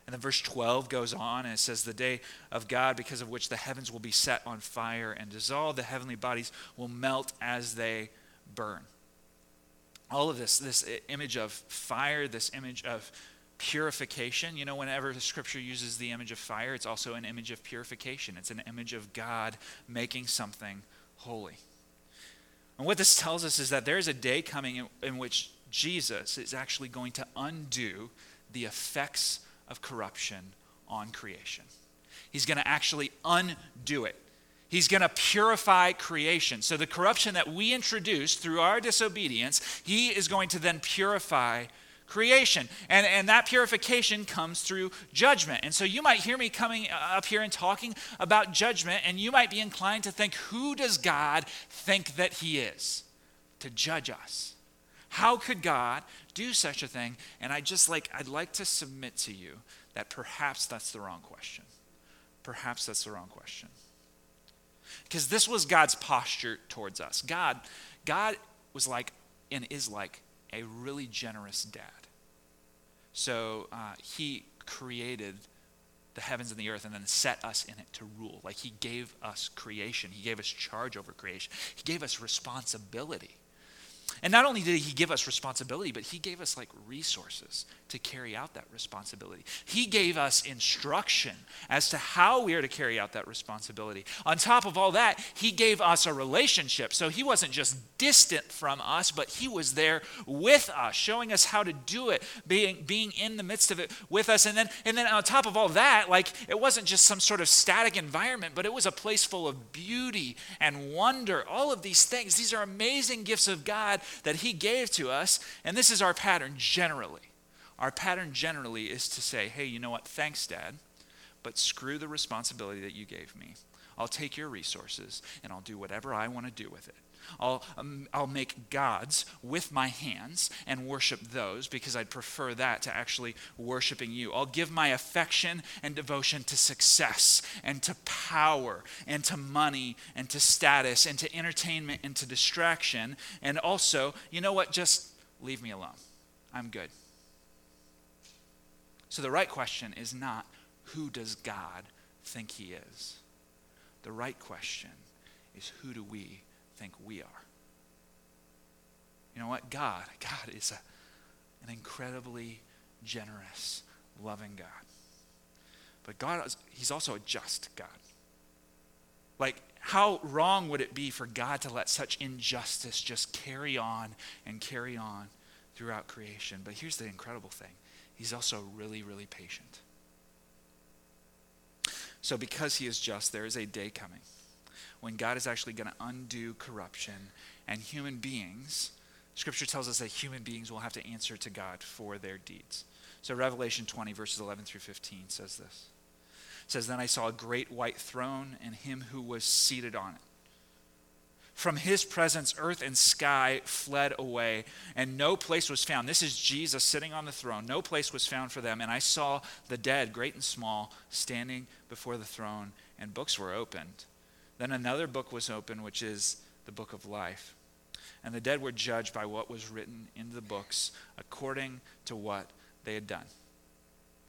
And 0.09 0.13
then 0.15 0.21
verse 0.21 0.41
12 0.41 0.89
goes 0.89 1.13
on 1.13 1.45
and 1.45 1.53
it 1.53 1.59
says, 1.59 1.83
The 1.83 1.93
day 1.93 2.21
of 2.51 2.67
God, 2.67 2.97
because 2.97 3.21
of 3.21 3.29
which 3.29 3.47
the 3.47 3.55
heavens 3.55 3.91
will 3.91 3.99
be 3.99 4.09
set 4.09 4.41
on 4.43 4.57
fire 4.57 5.11
and 5.11 5.29
dissolved, 5.29 5.77
the 5.77 5.83
heavenly 5.83 6.15
bodies 6.15 6.51
will 6.77 6.87
melt 6.87 7.31
as 7.39 7.75
they 7.75 8.09
burn 8.55 8.79
all 10.09 10.31
of 10.31 10.39
this, 10.39 10.57
this 10.57 10.83
image 11.09 11.37
of 11.37 11.51
fire, 11.51 12.27
this 12.27 12.49
image 12.55 12.83
of 12.85 13.11
purification. 13.59 14.57
You 14.57 14.65
know, 14.65 14.77
whenever 14.77 15.13
the 15.13 15.19
scripture 15.19 15.59
uses 15.59 15.99
the 15.99 16.09
image 16.09 16.31
of 16.31 16.39
fire, 16.39 16.73
it's 16.73 16.87
also 16.87 17.13
an 17.13 17.23
image 17.23 17.51
of 17.51 17.63
purification. 17.63 18.33
It's 18.35 18.49
an 18.49 18.63
image 18.65 18.93
of 18.93 19.13
God 19.13 19.57
making 19.87 20.25
something 20.25 20.81
holy. 21.17 21.57
And 22.79 22.87
what 22.87 22.97
this 22.97 23.15
tells 23.15 23.45
us 23.45 23.59
is 23.59 23.69
that 23.69 23.85
there's 23.85 24.07
a 24.07 24.13
day 24.15 24.41
coming 24.41 24.77
in, 24.77 24.87
in 25.03 25.19
which 25.19 25.51
Jesus 25.69 26.39
is 26.39 26.55
actually 26.55 26.89
going 26.89 27.11
to 27.11 27.27
undo 27.35 28.09
the 28.51 28.65
effects 28.65 29.41
of 29.69 29.82
corruption 29.82 30.53
on 30.88 31.12
creation. 31.12 31.65
He's 32.32 32.45
going 32.45 32.58
to 32.58 32.67
actually 32.67 33.12
undo 33.23 34.05
it. 34.05 34.15
He's 34.69 34.88
going 34.88 35.01
to 35.01 35.10
purify 35.10 35.93
creation. 35.93 36.62
So, 36.62 36.77
the 36.77 36.86
corruption 36.86 37.34
that 37.34 37.51
we 37.51 37.73
introduce 37.73 38.36
through 38.36 38.60
our 38.60 38.79
disobedience, 38.79 39.82
he 39.84 40.10
is 40.10 40.27
going 40.27 40.49
to 40.49 40.60
then 40.60 40.79
purify 40.79 41.65
creation. 42.05 42.69
And, 42.88 43.05
and 43.05 43.29
that 43.29 43.47
purification 43.47 44.25
comes 44.25 44.62
through 44.62 44.91
judgment. 45.12 45.62
And 45.63 45.73
so, 45.73 45.86
you 45.86 46.03
might 46.03 46.19
hear 46.19 46.38
me 46.38 46.49
coming 46.49 46.88
up 46.91 47.25
here 47.25 47.41
and 47.41 47.51
talking 47.51 47.95
about 48.19 48.51
judgment, 48.51 49.01
and 49.08 49.19
you 49.19 49.32
might 49.32 49.49
be 49.49 49.60
inclined 49.60 50.03
to 50.03 50.12
think, 50.12 50.36
who 50.36 50.75
does 50.75 50.99
God 50.99 51.45
think 51.69 52.15
that 52.17 52.34
he 52.34 52.60
is 52.60 53.03
to 53.62 53.71
judge 53.71 54.12
us? 54.12 54.53
How 55.10 55.38
could 55.38 55.63
God 55.63 56.03
do 56.39 56.54
such 56.54 56.84
a 56.84 56.88
thing? 56.88 57.17
And 57.41 57.52
I 57.52 57.60
just 57.60 57.89
like, 57.89 58.10
I'd 58.17 58.30
like 58.30 58.54
to 58.54 58.65
submit 58.65 59.17
to 59.17 59.34
you 59.34 59.58
that 59.93 60.10
perhaps 60.10 60.67
that's 60.67 60.91
the 60.91 61.02
wrong 61.02 61.19
question. 61.21 61.65
Perhaps 62.43 62.86
that's 62.86 63.04
the 63.04 63.12
wrong 63.12 63.28
question. 63.28 63.67
Because 65.04 65.28
this 65.28 65.49
was 65.49 65.65
God's 65.65 65.95
posture 65.95 66.58
towards 66.69 67.02
us. 67.02 67.21
God, 67.21 67.60
God 68.06 68.38
was 68.71 68.88
like 68.88 69.12
and 69.52 69.67
is 69.69 69.89
like 69.89 70.21
a 70.54 70.63
really 70.63 71.08
generous 71.08 71.65
dad. 71.65 71.84
So 73.12 73.67
uh, 73.73 73.95
he 74.02 74.45
created 74.65 75.36
the 76.13 76.21
heavens 76.21 76.52
and 76.52 76.60
the 76.60 76.69
earth 76.69 76.86
and 76.86 76.93
then 76.93 77.06
set 77.06 77.43
us 77.43 77.65
in 77.65 77.73
it 77.73 77.91
to 77.93 78.06
rule. 78.17 78.39
Like 78.45 78.56
he 78.56 78.71
gave 78.80 79.13
us 79.21 79.49
creation, 79.49 80.12
he 80.12 80.23
gave 80.23 80.39
us 80.39 80.47
charge 80.47 80.95
over 80.95 81.12
creation, 81.12 81.52
he 81.75 81.84
gave 81.84 82.02
us 82.02 82.21
responsibility. 82.21 83.36
And 84.21 84.31
not 84.31 84.45
only 84.45 84.61
did 84.61 84.77
he 84.79 84.93
give 84.93 85.11
us 85.11 85.27
responsibility, 85.27 85.91
but 85.91 86.03
he 86.03 86.19
gave 86.19 86.41
us 86.41 86.57
like 86.57 86.69
resources 86.87 87.65
to 87.89 87.99
carry 87.99 88.35
out 88.35 88.53
that 88.53 88.65
responsibility. 88.71 89.43
He 89.65 89.85
gave 89.85 90.17
us 90.17 90.45
instruction 90.45 91.35
as 91.69 91.89
to 91.89 91.97
how 91.97 92.43
we 92.43 92.53
are 92.53 92.61
to 92.61 92.67
carry 92.67 92.99
out 92.99 93.13
that 93.13 93.27
responsibility. 93.27 94.05
On 94.25 94.37
top 94.37 94.65
of 94.65 94.77
all 94.77 94.91
that, 94.91 95.23
he 95.33 95.51
gave 95.51 95.81
us 95.81 96.05
a 96.05 96.13
relationship. 96.13 96.93
So 96.93 97.09
he 97.09 97.23
wasn't 97.23 97.51
just 97.51 97.77
distant 97.97 98.51
from 98.51 98.81
us, 98.83 99.11
but 99.11 99.29
he 99.29 99.47
was 99.47 99.73
there 99.73 100.01
with 100.25 100.69
us, 100.69 100.95
showing 100.95 101.33
us 101.33 101.45
how 101.45 101.63
to 101.63 101.73
do 101.73 102.09
it, 102.09 102.23
being, 102.47 102.83
being 102.85 103.11
in 103.11 103.37
the 103.37 103.43
midst 103.43 103.71
of 103.71 103.79
it 103.79 103.91
with 104.09 104.29
us. 104.29 104.45
And 104.45 104.57
then, 104.57 104.69
and 104.85 104.97
then 104.97 105.07
on 105.07 105.23
top 105.23 105.45
of 105.45 105.57
all 105.57 105.69
that, 105.69 106.09
like 106.09 106.31
it 106.47 106.59
wasn't 106.59 106.87
just 106.87 107.05
some 107.05 107.19
sort 107.19 107.41
of 107.41 107.47
static 107.47 107.97
environment, 107.97 108.53
but 108.55 108.65
it 108.65 108.73
was 108.73 108.85
a 108.85 108.91
place 108.91 109.23
full 109.23 109.47
of 109.47 109.71
beauty 109.71 110.35
and 110.59 110.93
wonder. 110.93 111.47
All 111.47 111.71
of 111.71 111.81
these 111.81 112.05
things, 112.05 112.35
these 112.35 112.53
are 112.53 112.63
amazing 112.63 113.23
gifts 113.23 113.47
of 113.47 113.63
God 113.63 113.98
that 114.23 114.38
He 114.38 114.53
gave 114.53 114.91
to 114.91 115.09
us, 115.09 115.39
and 115.63 115.75
this 115.75 115.91
is 115.91 116.01
our 116.01 116.13
pattern 116.13 116.53
generally. 116.57 117.21
Our 117.77 117.91
pattern 117.91 118.33
generally 118.33 118.85
is 118.85 119.07
to 119.09 119.21
say, 119.21 119.47
hey, 119.47 119.65
you 119.65 119.79
know 119.79 119.89
what? 119.89 120.05
Thanks, 120.05 120.45
Dad, 120.45 120.75
but 121.43 121.57
screw 121.57 121.97
the 121.97 122.07
responsibility 122.07 122.81
that 122.81 122.93
you 122.93 123.05
gave 123.05 123.35
me. 123.39 123.53
I'll 123.97 124.07
take 124.07 124.38
your 124.38 124.49
resources 124.49 125.21
and 125.43 125.51
I'll 125.51 125.62
do 125.62 125.77
whatever 125.77 126.13
I 126.13 126.27
want 126.27 126.45
to 126.45 126.51
do 126.51 126.69
with 126.69 126.88
it. 126.88 126.95
I'll, 127.39 127.63
um, 127.77 128.07
I'll 128.13 128.27
make 128.27 128.69
gods 128.69 129.25
with 129.43 129.71
my 129.71 129.87
hands 129.87 130.49
and 130.67 130.87
worship 130.87 131.19
those 131.19 131.67
because 131.67 131.95
I'd 131.95 132.09
prefer 132.09 132.53
that 132.55 132.81
to 132.83 132.95
actually 132.95 133.35
worshiping 133.57 134.11
you. 134.11 134.31
I'll 134.33 134.45
give 134.45 134.71
my 134.71 134.89
affection 134.89 135.63
and 135.83 135.95
devotion 135.95 136.43
to 136.45 136.57
success 136.57 137.41
and 137.63 137.81
to 137.83 137.95
power 138.05 138.83
and 139.07 139.23
to 139.25 139.37
money 139.37 139.95
and 140.15 140.29
to 140.29 140.39
status 140.39 141.05
and 141.05 141.17
to 141.19 141.35
entertainment 141.35 142.01
and 142.03 142.15
to 142.15 142.25
distraction. 142.25 143.17
And 143.41 143.57
also, 143.57 144.13
you 144.31 144.41
know 144.41 144.53
what? 144.53 144.71
Just 144.71 145.09
leave 145.41 145.61
me 145.61 145.71
alone. 145.71 145.89
I'm 146.53 146.69
good. 146.69 146.89
So 149.09 149.21
the 149.21 149.31
right 149.31 149.49
question 149.49 149.93
is 149.97 150.13
not 150.13 150.45
who 150.83 151.09
does 151.09 151.35
God 151.35 151.83
think 152.23 152.51
he 152.51 152.73
is? 152.73 153.17
The 154.03 154.11
right 154.11 154.37
question 154.39 154.91
is 155.55 155.71
who 155.81 155.93
do 155.93 156.03
we 156.03 156.41
think 156.79 156.93
we 157.05 157.21
are. 157.21 157.43
You 159.35 159.41
know 159.41 159.49
what? 159.49 159.69
God, 159.69 160.03
God 160.19 160.55
is 160.55 160.71
a, 160.71 160.79
an 161.65 161.73
incredibly 161.73 162.61
generous, 163.03 163.83
loving 164.23 164.53
God. 164.55 164.67
But 166.05 166.17
God, 166.17 166.45
is, 166.47 166.57
He's 166.71 166.89
also 166.89 167.15
a 167.15 167.19
just 167.19 167.69
God. 167.75 167.87
Like, 169.37 169.57
how 169.79 170.19
wrong 170.23 170.69
would 170.69 170.81
it 170.81 170.93
be 170.93 171.09
for 171.09 171.25
God 171.25 171.61
to 171.61 171.73
let 171.73 171.89
such 171.89 172.17
injustice 172.19 173.01
just 173.01 173.31
carry 173.31 173.77
on 173.77 174.15
and 174.45 174.59
carry 174.59 174.97
on 174.97 175.27
throughout 175.75 176.07
creation? 176.07 176.61
But 176.63 176.75
here's 176.75 176.97
the 176.97 177.05
incredible 177.05 177.49
thing 177.49 177.71
He's 178.15 178.33
also 178.33 178.63
really, 178.75 179.03
really 179.03 179.25
patient. 179.25 179.79
So, 182.21 182.37
because 182.37 182.77
He 182.77 182.87
is 182.87 182.99
just, 182.99 183.33
there 183.33 183.45
is 183.45 183.57
a 183.57 183.65
day 183.65 183.89
coming 183.89 184.21
when 185.01 185.15
God 185.15 185.38
is 185.38 185.47
actually 185.47 185.73
going 185.73 185.89
to 185.89 185.95
undo 185.99 186.53
corruption 186.55 187.31
and 187.67 187.79
human 187.79 188.17
beings, 188.17 188.91
Scripture 189.35 189.65
tells 189.65 189.88
us 189.88 189.99
that 189.99 190.07
human 190.07 190.43
beings 190.43 190.71
will 190.71 190.79
have 190.79 190.93
to 190.93 191.07
answer 191.07 191.38
to 191.38 191.49
God 191.49 191.81
for 191.81 192.17
their 192.17 192.38
deeds. 192.38 192.83
So 193.21 193.35
Revelation 193.35 193.85
20, 193.85 194.13
verses 194.13 194.39
11 194.39 194.65
through 194.65 194.81
15 194.81 195.25
says 195.27 195.57
this. 195.57 195.85
It 196.65 196.71
says, 196.71 196.88
Then 196.88 196.99
I 196.99 197.05
saw 197.05 197.27
a 197.27 197.33
great 197.33 197.71
white 197.71 197.97
throne 197.97 198.57
and 198.63 198.75
him 198.75 199.05
who 199.12 199.21
was 199.21 199.43
seated 199.43 199.95
on 199.95 200.15
it. 200.15 200.21
From 201.53 201.75
his 201.75 202.05
presence, 202.05 202.55
earth 202.57 202.81
and 202.81 202.97
sky 202.97 203.59
fled 203.65 204.13
away, 204.17 204.63
and 204.95 205.17
no 205.17 205.35
place 205.35 205.69
was 205.69 205.83
found. 205.83 206.07
This 206.07 206.21
is 206.21 206.39
Jesus 206.39 206.85
sitting 206.85 207.12
on 207.12 207.25
the 207.25 207.33
throne. 207.33 207.65
No 207.65 207.81
place 207.81 208.13
was 208.13 208.25
found 208.25 208.53
for 208.53 208.62
them. 208.62 208.79
And 208.79 208.89
I 208.89 208.99
saw 208.99 209.41
the 209.67 209.77
dead, 209.77 210.13
great 210.13 210.35
and 210.35 210.43
small, 210.43 210.93
standing 211.09 211.67
before 211.89 212.15
the 212.15 212.23
throne, 212.23 212.71
and 212.97 213.13
books 213.13 213.38
were 213.38 213.53
opened. 213.53 214.05
Then 214.59 214.71
another 214.71 215.07
book 215.07 215.31
was 215.31 215.49
opened, 215.49 215.83
which 215.83 216.03
is 216.03 216.37
the 216.65 216.71
book 216.71 216.93
of 216.93 217.05
life. 217.05 217.55
And 218.23 218.35
the 218.35 218.41
dead 218.41 218.61
were 218.61 218.71
judged 218.71 219.13
by 219.13 219.25
what 219.25 219.49
was 219.49 219.71
written 219.71 220.09
in 220.15 220.33
the 220.33 220.41
books 220.41 220.91
according 221.17 221.81
to 222.05 222.15
what 222.15 222.47
they 222.83 222.93
had 222.93 223.07
done. 223.07 223.25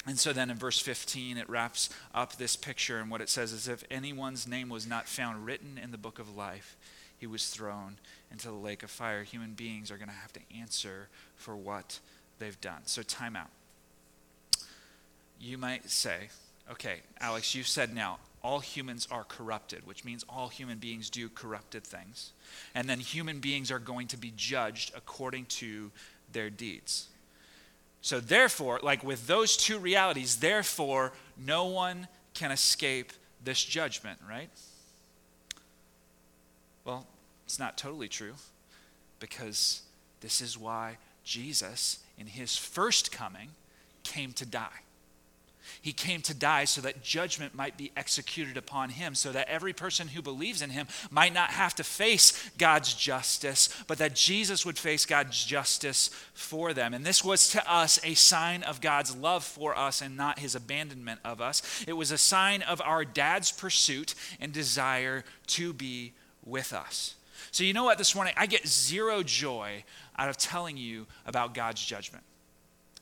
And 0.06 0.18
so 0.18 0.32
then 0.32 0.48
in 0.48 0.56
verse 0.56 0.78
15, 0.78 1.36
it 1.36 1.48
wraps 1.50 1.90
up 2.14 2.36
this 2.36 2.56
picture, 2.56 2.98
and 2.98 3.10
what 3.10 3.20
it 3.20 3.28
says 3.28 3.52
is 3.52 3.68
if 3.68 3.84
anyone's 3.90 4.48
name 4.48 4.70
was 4.70 4.86
not 4.86 5.06
found 5.06 5.44
written 5.44 5.78
in 5.82 5.90
the 5.90 5.98
book 5.98 6.18
of 6.18 6.34
life, 6.34 6.76
he 7.18 7.26
was 7.26 7.50
thrown 7.50 7.98
into 8.32 8.48
the 8.48 8.54
lake 8.54 8.82
of 8.82 8.90
fire. 8.90 9.24
Human 9.24 9.52
beings 9.52 9.90
are 9.90 9.98
going 9.98 10.08
to 10.08 10.14
have 10.14 10.32
to 10.32 10.40
answer 10.58 11.08
for 11.36 11.54
what 11.54 11.98
they've 12.38 12.58
done. 12.62 12.80
So, 12.86 13.02
time 13.02 13.36
out. 13.36 13.50
You 15.38 15.58
might 15.58 15.90
say, 15.90 16.28
okay, 16.70 17.00
Alex, 17.20 17.54
you 17.54 17.62
said 17.62 17.94
now, 17.94 18.18
all 18.42 18.60
humans 18.60 19.06
are 19.10 19.24
corrupted, 19.24 19.86
which 19.86 20.04
means 20.04 20.24
all 20.28 20.48
human 20.48 20.78
beings 20.78 21.10
do 21.10 21.28
corrupted 21.28 21.84
things. 21.84 22.32
And 22.74 22.88
then 22.88 23.00
human 23.00 23.40
beings 23.40 23.70
are 23.70 23.78
going 23.78 24.06
to 24.08 24.16
be 24.16 24.32
judged 24.36 24.92
according 24.96 25.46
to 25.46 25.90
their 26.32 26.48
deeds. 26.48 27.08
So, 28.02 28.18
therefore, 28.18 28.80
like 28.82 29.04
with 29.04 29.26
those 29.26 29.56
two 29.56 29.78
realities, 29.78 30.36
therefore, 30.36 31.12
no 31.36 31.66
one 31.66 32.08
can 32.32 32.50
escape 32.50 33.12
this 33.44 33.62
judgment, 33.62 34.18
right? 34.28 34.48
Well, 36.84 37.06
it's 37.44 37.58
not 37.58 37.76
totally 37.76 38.08
true 38.08 38.34
because 39.18 39.82
this 40.20 40.40
is 40.40 40.56
why 40.56 40.96
Jesus, 41.24 41.98
in 42.18 42.26
his 42.26 42.56
first 42.56 43.12
coming, 43.12 43.50
came 44.02 44.32
to 44.32 44.46
die. 44.46 44.80
He 45.82 45.92
came 45.92 46.20
to 46.22 46.34
die 46.34 46.64
so 46.64 46.82
that 46.82 47.02
judgment 47.02 47.54
might 47.54 47.78
be 47.78 47.90
executed 47.96 48.56
upon 48.56 48.90
him, 48.90 49.14
so 49.14 49.32
that 49.32 49.48
every 49.48 49.72
person 49.72 50.08
who 50.08 50.20
believes 50.20 50.60
in 50.60 50.70
him 50.70 50.86
might 51.10 51.32
not 51.32 51.50
have 51.50 51.74
to 51.76 51.84
face 51.84 52.50
God's 52.58 52.92
justice, 52.92 53.70
but 53.86 53.98
that 53.98 54.14
Jesus 54.14 54.66
would 54.66 54.78
face 54.78 55.06
God's 55.06 55.42
justice 55.42 56.10
for 56.34 56.74
them. 56.74 56.92
And 56.92 57.04
this 57.04 57.24
was 57.24 57.48
to 57.50 57.72
us 57.72 57.98
a 58.04 58.14
sign 58.14 58.62
of 58.62 58.82
God's 58.82 59.16
love 59.16 59.42
for 59.42 59.76
us 59.76 60.02
and 60.02 60.16
not 60.16 60.38
his 60.38 60.54
abandonment 60.54 61.20
of 61.24 61.40
us. 61.40 61.62
It 61.86 61.94
was 61.94 62.10
a 62.10 62.18
sign 62.18 62.60
of 62.62 62.82
our 62.82 63.04
dad's 63.04 63.50
pursuit 63.50 64.14
and 64.38 64.52
desire 64.52 65.24
to 65.48 65.72
be 65.72 66.12
with 66.44 66.74
us. 66.74 67.14
So, 67.52 67.64
you 67.64 67.72
know 67.72 67.84
what, 67.84 67.98
this 67.98 68.14
morning, 68.14 68.34
I 68.36 68.46
get 68.46 68.66
zero 68.66 69.22
joy 69.22 69.84
out 70.18 70.28
of 70.28 70.36
telling 70.36 70.76
you 70.76 71.06
about 71.26 71.54
God's 71.54 71.84
judgment. 71.84 72.24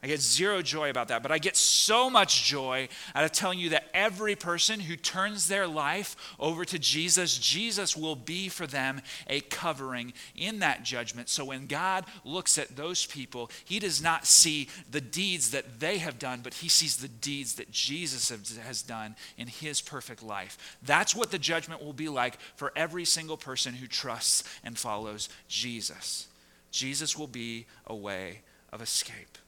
I 0.00 0.06
get 0.06 0.20
zero 0.20 0.62
joy 0.62 0.90
about 0.90 1.08
that, 1.08 1.24
but 1.24 1.32
I 1.32 1.38
get 1.38 1.56
so 1.56 2.08
much 2.08 2.44
joy 2.44 2.88
out 3.16 3.24
of 3.24 3.32
telling 3.32 3.58
you 3.58 3.70
that 3.70 3.88
every 3.92 4.37
person 4.37 4.78
who 4.78 4.94
turns 4.94 5.48
their 5.48 5.66
life 5.66 6.14
over 6.38 6.64
to 6.66 6.78
Jesus, 6.78 7.37
Jesus 7.37 7.96
will 7.96 8.14
be 8.14 8.48
for 8.48 8.64
them 8.64 9.00
a 9.26 9.40
covering 9.40 10.12
in 10.37 10.61
that 10.61 10.84
judgment. 10.84 11.28
So 11.28 11.44
when 11.44 11.66
God 11.66 12.04
looks 12.24 12.58
at 12.58 12.76
those 12.76 13.06
people, 13.06 13.50
he 13.64 13.80
does 13.80 14.00
not 14.00 14.24
see 14.24 14.68
the 14.88 15.00
deeds 15.00 15.50
that 15.50 15.80
they 15.80 15.98
have 15.98 16.20
done, 16.20 16.42
but 16.44 16.54
he 16.54 16.68
sees 16.68 16.98
the 16.98 17.08
deeds 17.08 17.54
that 17.54 17.72
Jesus 17.72 18.28
has 18.58 18.82
done 18.82 19.16
in 19.37 19.48
his 19.48 19.80
perfect 19.80 20.22
life. 20.22 20.78
That's 20.80 21.16
what 21.16 21.32
the 21.32 21.40
judgment 21.40 21.82
will 21.82 21.92
be 21.92 22.08
like 22.08 22.38
for 22.54 22.72
every 22.76 23.04
single 23.04 23.37
person 23.37 23.74
who 23.74 23.88
trusts 23.88 24.44
and 24.62 24.78
follows 24.78 25.28
Jesus. 25.48 26.28
Jesus 26.70 27.18
will 27.18 27.26
be 27.26 27.66
a 27.84 27.96
way 27.96 28.42
of 28.72 28.80
escape. 28.80 29.38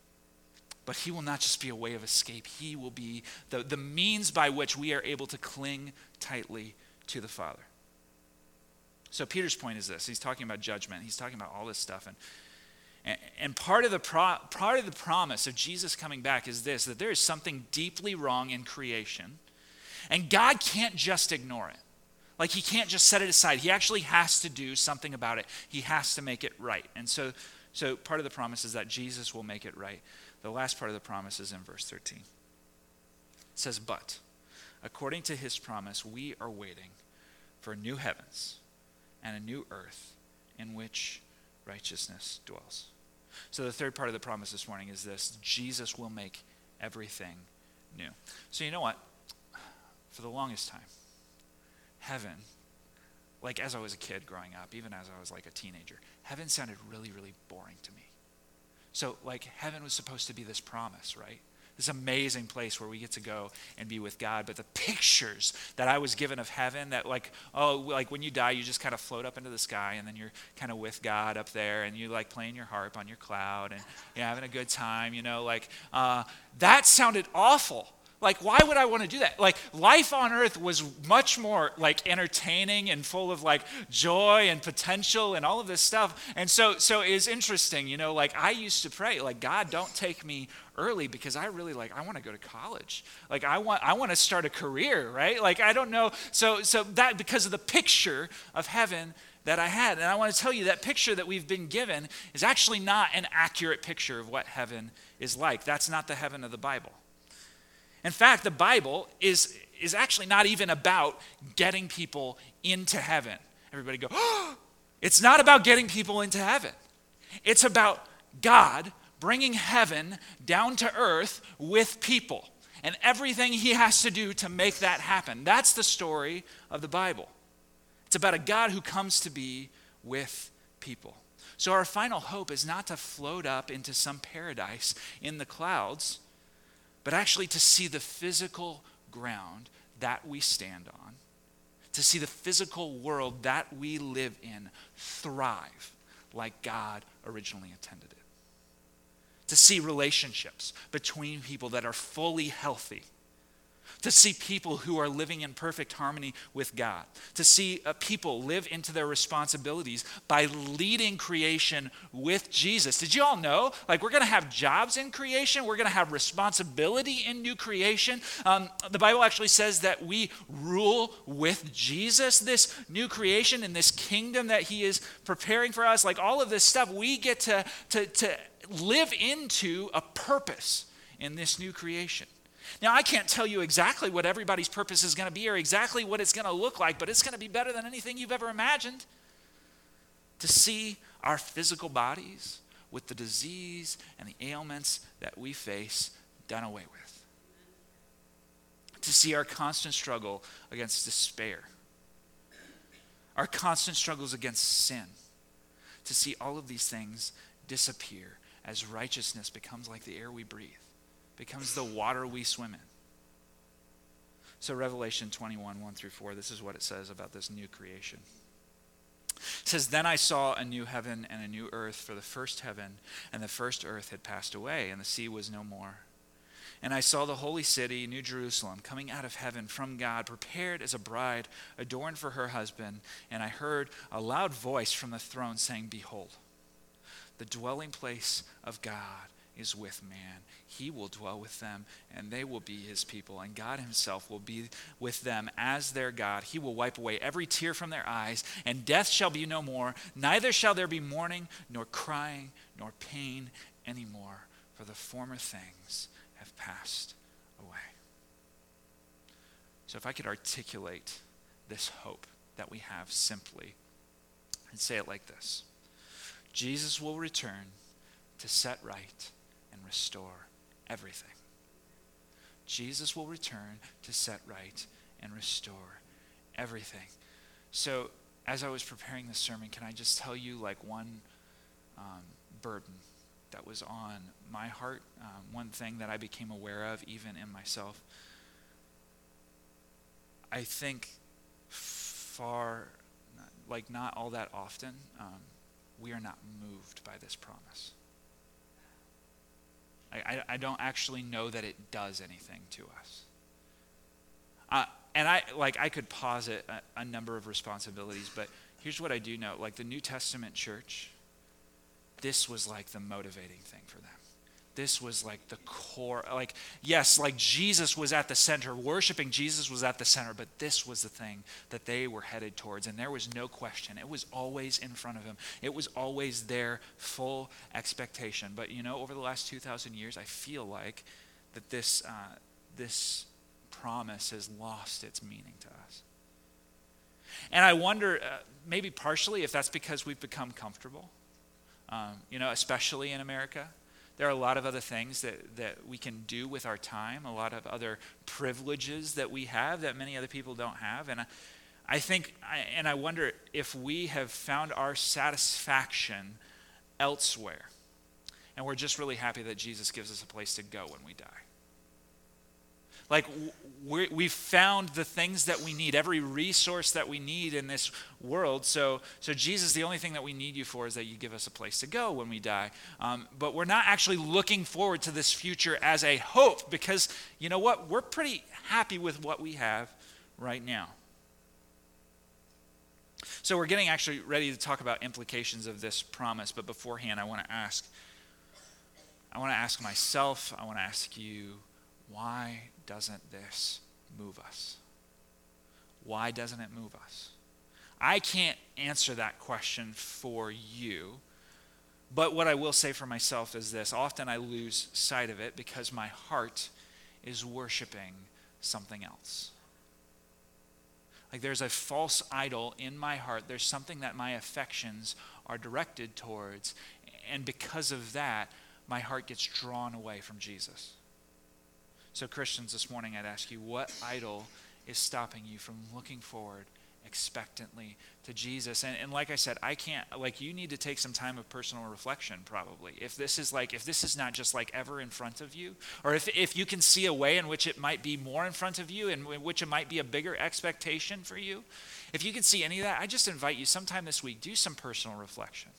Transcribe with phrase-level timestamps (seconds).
[0.90, 3.76] But he will not just be a way of escape, he will be the, the
[3.76, 6.74] means by which we are able to cling tightly
[7.06, 7.62] to the Father.
[9.08, 10.08] So Peter's point is this.
[10.08, 11.04] He's talking about judgment.
[11.04, 12.08] He's talking about all this stuff.
[13.04, 16.64] And, and, part, of the pro, part of the promise of Jesus coming back is
[16.64, 19.38] this, that there is something deeply wrong in creation.
[20.10, 21.78] And God can't just ignore it.
[22.36, 23.60] Like he can't just set it aside.
[23.60, 25.46] He actually has to do something about it.
[25.68, 26.86] He has to make it right.
[26.96, 27.32] And so,
[27.72, 30.00] so part of the promise is that Jesus will make it right.
[30.42, 32.18] The last part of the promise is in verse 13.
[32.18, 32.24] It
[33.54, 34.18] says, But
[34.82, 36.90] according to his promise, we are waiting
[37.60, 38.56] for new heavens
[39.22, 40.12] and a new earth
[40.58, 41.20] in which
[41.66, 42.86] righteousness dwells.
[43.50, 46.42] So the third part of the promise this morning is this Jesus will make
[46.80, 47.36] everything
[47.96, 48.08] new.
[48.50, 48.98] So you know what?
[50.10, 50.80] For the longest time,
[52.00, 52.32] heaven,
[53.42, 56.00] like as I was a kid growing up, even as I was like a teenager,
[56.22, 58.09] heaven sounded really, really boring to me.
[58.92, 61.38] So, like, heaven was supposed to be this promise, right?
[61.76, 64.44] This amazing place where we get to go and be with God.
[64.46, 68.30] But the pictures that I was given of heaven, that, like, oh, like when you
[68.30, 70.78] die, you just kind of float up into the sky and then you're kind of
[70.78, 73.80] with God up there and you like playing your harp on your cloud and
[74.14, 76.24] you're having a good time, you know, like, uh,
[76.58, 77.88] that sounded awful.
[78.22, 79.40] Like, why would I want to do that?
[79.40, 84.60] Like, life on earth was much more like entertaining and full of like joy and
[84.60, 86.32] potential and all of this stuff.
[86.36, 89.94] And so, so it's interesting, you know, like I used to pray, like, God, don't
[89.94, 93.04] take me early because I really like, I want to go to college.
[93.30, 95.40] Like, I want, I want to start a career, right?
[95.42, 96.10] Like, I don't know.
[96.30, 99.96] So, so that because of the picture of heaven that I had.
[99.96, 103.08] And I want to tell you that picture that we've been given is actually not
[103.14, 105.64] an accurate picture of what heaven is like.
[105.64, 106.92] That's not the heaven of the Bible.
[108.04, 111.20] In fact, the Bible is, is actually not even about
[111.56, 113.38] getting people into heaven.
[113.72, 114.56] Everybody go, oh!
[115.02, 116.72] it's not about getting people into heaven.
[117.44, 118.06] It's about
[118.42, 122.48] God bringing heaven down to earth with people
[122.82, 125.44] and everything he has to do to make that happen.
[125.44, 127.28] That's the story of the Bible.
[128.06, 129.68] It's about a God who comes to be
[130.02, 131.14] with people.
[131.56, 136.18] So, our final hope is not to float up into some paradise in the clouds
[137.04, 139.68] but actually to see the physical ground
[140.00, 141.12] that we stand on,
[141.92, 145.92] to see the physical world that we live in thrive
[146.32, 148.18] like God originally intended it,
[149.48, 153.02] to see relationships between people that are fully healthy
[154.00, 158.42] to see people who are living in perfect harmony with God, to see uh, people
[158.42, 162.98] live into their responsibilities by leading creation with Jesus.
[162.98, 163.72] Did you all know?
[163.88, 167.56] Like, we're going to have jobs in creation, we're going to have responsibility in new
[167.56, 168.20] creation.
[168.44, 173.90] Um, the Bible actually says that we rule with Jesus, this new creation and this
[173.90, 176.04] kingdom that He is preparing for us.
[176.04, 178.36] Like, all of this stuff, we get to, to, to
[178.70, 180.86] live into a purpose
[181.18, 182.26] in this new creation.
[182.80, 186.04] Now, I can't tell you exactly what everybody's purpose is going to be or exactly
[186.04, 188.32] what it's going to look like, but it's going to be better than anything you've
[188.32, 189.04] ever imagined.
[190.40, 196.10] To see our physical bodies with the disease and the ailments that we face
[196.48, 197.24] done away with.
[199.02, 201.60] To see our constant struggle against despair,
[203.36, 205.04] our constant struggles against sin.
[206.06, 207.32] To see all of these things
[207.68, 210.68] disappear as righteousness becomes like the air we breathe
[211.40, 212.80] becomes the water we swim in.
[214.60, 218.18] So, Revelation 21, 1 through 4, this is what it says about this new creation.
[219.36, 222.60] It says, Then I saw a new heaven and a new earth, for the first
[222.60, 222.98] heaven
[223.32, 226.00] and the first earth had passed away, and the sea was no more.
[226.82, 230.82] And I saw the holy city, New Jerusalem, coming out of heaven from God, prepared
[230.82, 231.48] as a bride,
[231.78, 233.00] adorned for her husband.
[233.30, 236.36] And I heard a loud voice from the throne saying, Behold,
[237.38, 240.40] the dwelling place of God is with man.
[240.66, 241.84] He will dwell with them,
[242.14, 246.10] and they will be his people, and God himself will be with them as their
[246.10, 246.44] God.
[246.44, 249.94] He will wipe away every tear from their eyes, and death shall be no more.
[250.14, 253.50] Neither shall there be mourning, nor crying, nor pain
[253.86, 257.14] anymore, for the former things have passed
[257.60, 257.76] away.
[259.86, 261.18] So, if I could articulate
[261.68, 262.26] this hope
[262.56, 263.74] that we have simply
[264.70, 265.64] and say it like this
[266.52, 267.72] Jesus will return
[268.38, 269.30] to set right
[269.80, 270.46] and restore
[270.88, 271.30] everything.
[272.66, 274.86] Jesus will return to set right
[275.22, 276.00] and restore
[276.56, 277.08] everything.
[277.72, 278.10] So,
[278.46, 281.20] as I was preparing this sermon, can I just tell you like one
[281.98, 282.22] um,
[282.62, 282.94] burden
[283.50, 284.16] that was on
[284.52, 288.00] my heart, um, one thing that I became aware of even in myself?
[290.52, 291.08] I think
[291.68, 292.88] far,
[293.68, 295.40] like not all that often, um,
[296.00, 297.92] we are not moved by this promise.
[300.12, 303.22] I, I, don't actually know that it does anything to us.
[304.70, 304.84] Uh,
[305.14, 308.48] and I like I could posit a, a number of responsibilities, but
[308.80, 311.10] here's what I do know: like the New Testament church,
[312.22, 314.19] this was like the motivating thing for them
[314.74, 318.74] this was like the core like yes like jesus was at the center.
[318.74, 322.56] Worshiping jesus was at the center but this was the thing that they were headed
[322.56, 323.98] towards and there was no question.
[323.98, 325.36] It was always in front of him.
[325.62, 328.52] It was always their full expectation.
[328.54, 331.04] But you know over the last 2000 years i feel like
[331.54, 332.36] that this uh,
[332.76, 333.26] this
[333.70, 336.02] promise has lost its meaning to us.
[337.52, 341.10] And i wonder uh, maybe partially if that's because we've become comfortable
[341.88, 343.68] um, you know especially in america
[344.20, 347.24] there are a lot of other things that, that we can do with our time,
[347.24, 351.08] a lot of other privileges that we have that many other people don't have.
[351.08, 351.26] And I,
[351.88, 352.34] I think,
[352.76, 356.36] and I wonder if we have found our satisfaction
[356.98, 357.70] elsewhere.
[358.58, 361.14] And we're just really happy that Jesus gives us a place to go when we
[361.14, 361.24] die.
[363.10, 363.26] Like,
[363.84, 367.90] we have found the things that we need, every resource that we need in this
[368.20, 368.64] world.
[368.64, 371.34] So, so, Jesus, the only thing that we need you for is that you give
[371.34, 372.70] us a place to go when we die.
[373.00, 377.08] Um, but we're not actually looking forward to this future as a hope because,
[377.38, 377.88] you know what?
[377.88, 379.90] We're pretty happy with what we have
[380.38, 380.88] right now.
[383.42, 386.52] So, we're getting actually ready to talk about implications of this promise.
[386.52, 387.86] But beforehand, I want to ask
[389.32, 391.52] I want to ask myself, I want to ask you,
[392.08, 393.78] why doesn't this
[394.18, 394.76] move us?
[396.02, 397.28] Why doesn't it move us?
[398.00, 401.12] I can't answer that question for you.
[402.12, 405.54] But what I will say for myself is this often I lose sight of it
[405.54, 406.68] because my heart
[407.22, 408.12] is worshiping
[408.60, 409.52] something else.
[411.32, 413.44] Like there's a false idol in my heart.
[413.46, 415.14] There's something that my affections
[415.46, 416.74] are directed towards.
[417.32, 418.50] And because of that,
[418.88, 420.94] my heart gets drawn away from Jesus.
[422.12, 424.46] So, Christians, this morning I'd ask you what idol
[424.86, 426.66] is stopping you from looking forward
[427.06, 428.84] expectantly to Jesus.
[428.84, 431.48] And, and like I said, I can't, like, you need to take some time of
[431.48, 432.92] personal reflection, probably.
[433.00, 435.76] If this is like, if this is not just like ever in front of you,
[436.04, 438.52] or if, if you can see a way in which it might be more in
[438.52, 441.64] front of you and in which it might be a bigger expectation for you,
[442.12, 444.54] if you can see any of that, I just invite you sometime this week, do
[444.54, 445.70] some personal reflection.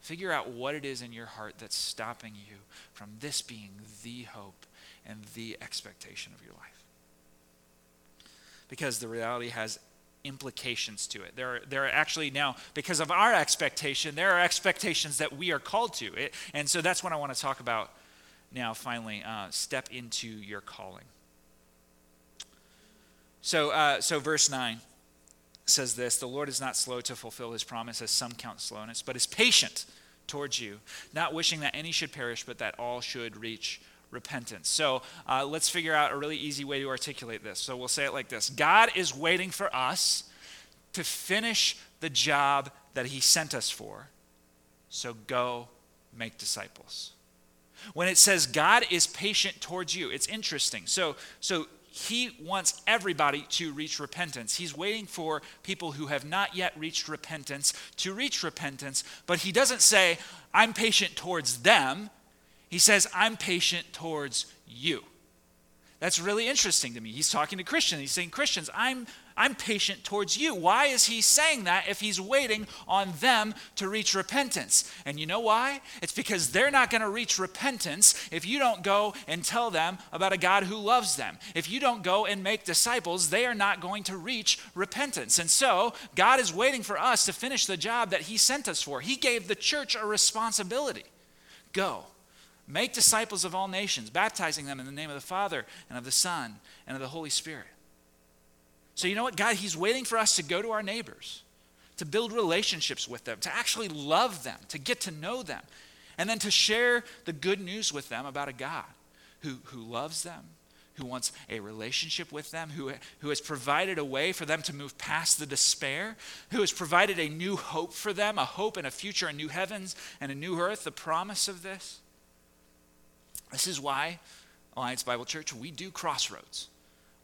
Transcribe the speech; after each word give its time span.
Figure 0.00 0.30
out 0.30 0.50
what 0.50 0.74
it 0.74 0.84
is 0.84 1.02
in 1.02 1.12
your 1.12 1.26
heart 1.26 1.54
that's 1.58 1.76
stopping 1.76 2.34
you 2.34 2.56
from 2.92 3.08
this 3.20 3.42
being 3.42 3.70
the 4.04 4.22
hope 4.22 4.66
and 5.06 5.24
the 5.34 5.56
expectation 5.60 6.32
of 6.34 6.44
your 6.44 6.54
life. 6.54 6.84
Because 8.68 8.98
the 8.98 9.08
reality 9.08 9.48
has 9.48 9.78
implications 10.24 11.06
to 11.06 11.22
it. 11.22 11.36
There 11.36 11.56
are, 11.56 11.60
there 11.68 11.84
are 11.84 11.88
actually 11.88 12.30
now, 12.30 12.56
because 12.74 13.00
of 13.00 13.10
our 13.10 13.32
expectation, 13.32 14.14
there 14.14 14.32
are 14.32 14.40
expectations 14.40 15.18
that 15.18 15.36
we 15.36 15.52
are 15.52 15.58
called 15.58 15.94
to. 15.94 16.12
It, 16.14 16.34
and 16.52 16.68
so 16.68 16.80
that's 16.80 17.02
what 17.02 17.12
I 17.12 17.16
want 17.16 17.32
to 17.32 17.40
talk 17.40 17.60
about 17.60 17.92
now, 18.52 18.74
finally. 18.74 19.22
Uh, 19.24 19.46
step 19.50 19.88
into 19.92 20.28
your 20.28 20.60
calling. 20.60 21.04
So, 23.40 23.70
uh, 23.70 24.00
so 24.00 24.18
verse 24.18 24.50
9 24.50 24.80
says 25.66 25.94
this 25.94 26.16
The 26.16 26.26
Lord 26.26 26.48
is 26.48 26.60
not 26.60 26.76
slow 26.76 27.00
to 27.02 27.14
fulfill 27.14 27.52
his 27.52 27.64
promise, 27.64 28.02
as 28.02 28.10
some 28.10 28.32
count 28.32 28.60
slowness, 28.60 29.02
but 29.02 29.16
is 29.16 29.26
patient 29.26 29.86
towards 30.26 30.60
you, 30.60 30.80
not 31.14 31.32
wishing 31.32 31.60
that 31.60 31.74
any 31.74 31.92
should 31.92 32.12
perish, 32.12 32.44
but 32.44 32.58
that 32.58 32.74
all 32.78 33.00
should 33.00 33.36
reach 33.36 33.80
repentance. 34.10 34.68
So 34.68 35.02
uh, 35.28 35.44
let's 35.46 35.68
figure 35.68 35.94
out 35.94 36.12
a 36.12 36.16
really 36.16 36.36
easy 36.36 36.64
way 36.64 36.80
to 36.80 36.88
articulate 36.88 37.42
this. 37.42 37.58
So 37.58 37.76
we'll 37.76 37.88
say 37.88 38.04
it 38.04 38.12
like 38.12 38.28
this 38.28 38.50
God 38.50 38.90
is 38.94 39.14
waiting 39.16 39.50
for 39.50 39.74
us 39.74 40.24
to 40.92 41.04
finish 41.04 41.76
the 42.00 42.10
job 42.10 42.70
that 42.94 43.06
He 43.06 43.20
sent 43.20 43.54
us 43.54 43.70
for. 43.70 44.08
So 44.88 45.14
go 45.26 45.68
make 46.16 46.38
disciples. 46.38 47.12
When 47.92 48.08
it 48.08 48.18
says 48.18 48.46
God 48.46 48.84
is 48.90 49.06
patient 49.06 49.60
towards 49.60 49.94
you, 49.94 50.10
it's 50.10 50.26
interesting. 50.26 50.86
So, 50.86 51.16
so 51.40 51.66
he 51.90 52.36
wants 52.42 52.82
everybody 52.86 53.46
to 53.50 53.72
reach 53.72 53.98
repentance. 53.98 54.56
He's 54.56 54.76
waiting 54.76 55.06
for 55.06 55.40
people 55.62 55.92
who 55.92 56.06
have 56.06 56.24
not 56.24 56.54
yet 56.54 56.72
reached 56.78 57.08
repentance 57.08 57.72
to 57.98 58.12
reach 58.12 58.42
repentance, 58.42 59.02
but 59.26 59.38
he 59.38 59.52
doesn't 59.52 59.80
say, 59.80 60.18
I'm 60.52 60.74
patient 60.74 61.16
towards 61.16 61.58
them. 61.58 62.10
He 62.68 62.78
says, 62.78 63.06
I'm 63.14 63.36
patient 63.36 63.92
towards 63.92 64.46
you. 64.66 65.04
That's 65.98 66.20
really 66.20 66.46
interesting 66.46 66.92
to 66.94 67.00
me. 67.00 67.10
He's 67.10 67.30
talking 67.30 67.56
to 67.56 67.64
Christians. 67.64 68.02
He's 68.02 68.12
saying, 68.12 68.28
Christians, 68.28 68.68
I'm, 68.74 69.06
I'm 69.34 69.54
patient 69.54 70.04
towards 70.04 70.36
you. 70.36 70.54
Why 70.54 70.86
is 70.86 71.06
he 71.06 71.22
saying 71.22 71.64
that 71.64 71.88
if 71.88 72.00
he's 72.00 72.20
waiting 72.20 72.66
on 72.86 73.12
them 73.20 73.54
to 73.76 73.88
reach 73.88 74.14
repentance? 74.14 74.92
And 75.06 75.18
you 75.18 75.24
know 75.24 75.40
why? 75.40 75.80
It's 76.02 76.12
because 76.12 76.50
they're 76.50 76.70
not 76.70 76.90
going 76.90 77.00
to 77.00 77.08
reach 77.08 77.38
repentance 77.38 78.28
if 78.30 78.46
you 78.46 78.58
don't 78.58 78.82
go 78.82 79.14
and 79.26 79.42
tell 79.42 79.70
them 79.70 79.96
about 80.12 80.34
a 80.34 80.38
God 80.38 80.64
who 80.64 80.76
loves 80.76 81.16
them. 81.16 81.38
If 81.54 81.70
you 81.70 81.80
don't 81.80 82.02
go 82.02 82.26
and 82.26 82.42
make 82.42 82.64
disciples, 82.64 83.30
they 83.30 83.46
are 83.46 83.54
not 83.54 83.80
going 83.80 84.02
to 84.04 84.18
reach 84.18 84.60
repentance. 84.74 85.38
And 85.38 85.48
so, 85.48 85.94
God 86.14 86.40
is 86.40 86.52
waiting 86.52 86.82
for 86.82 87.00
us 87.00 87.24
to 87.24 87.32
finish 87.32 87.64
the 87.64 87.78
job 87.78 88.10
that 88.10 88.22
he 88.22 88.36
sent 88.36 88.68
us 88.68 88.82
for. 88.82 89.00
He 89.00 89.16
gave 89.16 89.48
the 89.48 89.54
church 89.54 89.96
a 89.96 90.04
responsibility. 90.04 91.04
Go 91.72 92.04
Make 92.68 92.92
disciples 92.92 93.44
of 93.44 93.54
all 93.54 93.68
nations, 93.68 94.10
baptizing 94.10 94.66
them 94.66 94.80
in 94.80 94.86
the 94.86 94.92
name 94.92 95.08
of 95.08 95.14
the 95.14 95.20
Father 95.20 95.64
and 95.88 95.96
of 95.96 96.04
the 96.04 96.10
Son 96.10 96.56
and 96.86 96.96
of 96.96 97.00
the 97.00 97.08
Holy 97.08 97.30
Spirit. 97.30 97.66
So, 98.96 99.06
you 99.06 99.14
know 99.14 99.22
what? 99.22 99.36
God, 99.36 99.56
He's 99.56 99.76
waiting 99.76 100.04
for 100.04 100.18
us 100.18 100.36
to 100.36 100.42
go 100.42 100.62
to 100.62 100.72
our 100.72 100.82
neighbors, 100.82 101.42
to 101.98 102.04
build 102.04 102.32
relationships 102.32 103.06
with 103.06 103.24
them, 103.24 103.38
to 103.40 103.54
actually 103.54 103.88
love 103.88 104.42
them, 104.42 104.58
to 104.68 104.78
get 104.78 105.00
to 105.02 105.10
know 105.10 105.42
them, 105.42 105.62
and 106.18 106.28
then 106.28 106.38
to 106.40 106.50
share 106.50 107.04
the 107.24 107.32
good 107.32 107.60
news 107.60 107.92
with 107.92 108.08
them 108.08 108.26
about 108.26 108.48
a 108.48 108.52
God 108.52 108.84
who, 109.40 109.58
who 109.64 109.82
loves 109.82 110.22
them, 110.22 110.42
who 110.94 111.04
wants 111.04 111.30
a 111.50 111.60
relationship 111.60 112.32
with 112.32 112.50
them, 112.50 112.70
who, 112.70 112.90
who 113.18 113.28
has 113.28 113.40
provided 113.40 113.98
a 113.98 114.04
way 114.04 114.32
for 114.32 114.46
them 114.46 114.62
to 114.62 114.74
move 114.74 114.96
past 114.98 115.38
the 115.38 115.46
despair, 115.46 116.16
who 116.50 116.60
has 116.62 116.72
provided 116.72 117.18
a 117.18 117.28
new 117.28 117.54
hope 117.54 117.92
for 117.92 118.12
them, 118.12 118.38
a 118.38 118.44
hope 118.44 118.76
and 118.76 118.86
a 118.86 118.90
future, 118.90 119.28
a 119.28 119.32
new 119.32 119.48
heavens 119.48 119.94
and 120.20 120.32
a 120.32 120.34
new 120.34 120.58
earth, 120.58 120.84
the 120.84 120.90
promise 120.90 121.48
of 121.48 121.62
this. 121.62 122.00
This 123.50 123.66
is 123.66 123.80
why, 123.80 124.18
Alliance 124.76 125.02
Bible 125.02 125.24
Church, 125.24 125.52
we 125.52 125.70
do 125.70 125.90
Crossroads. 125.90 126.68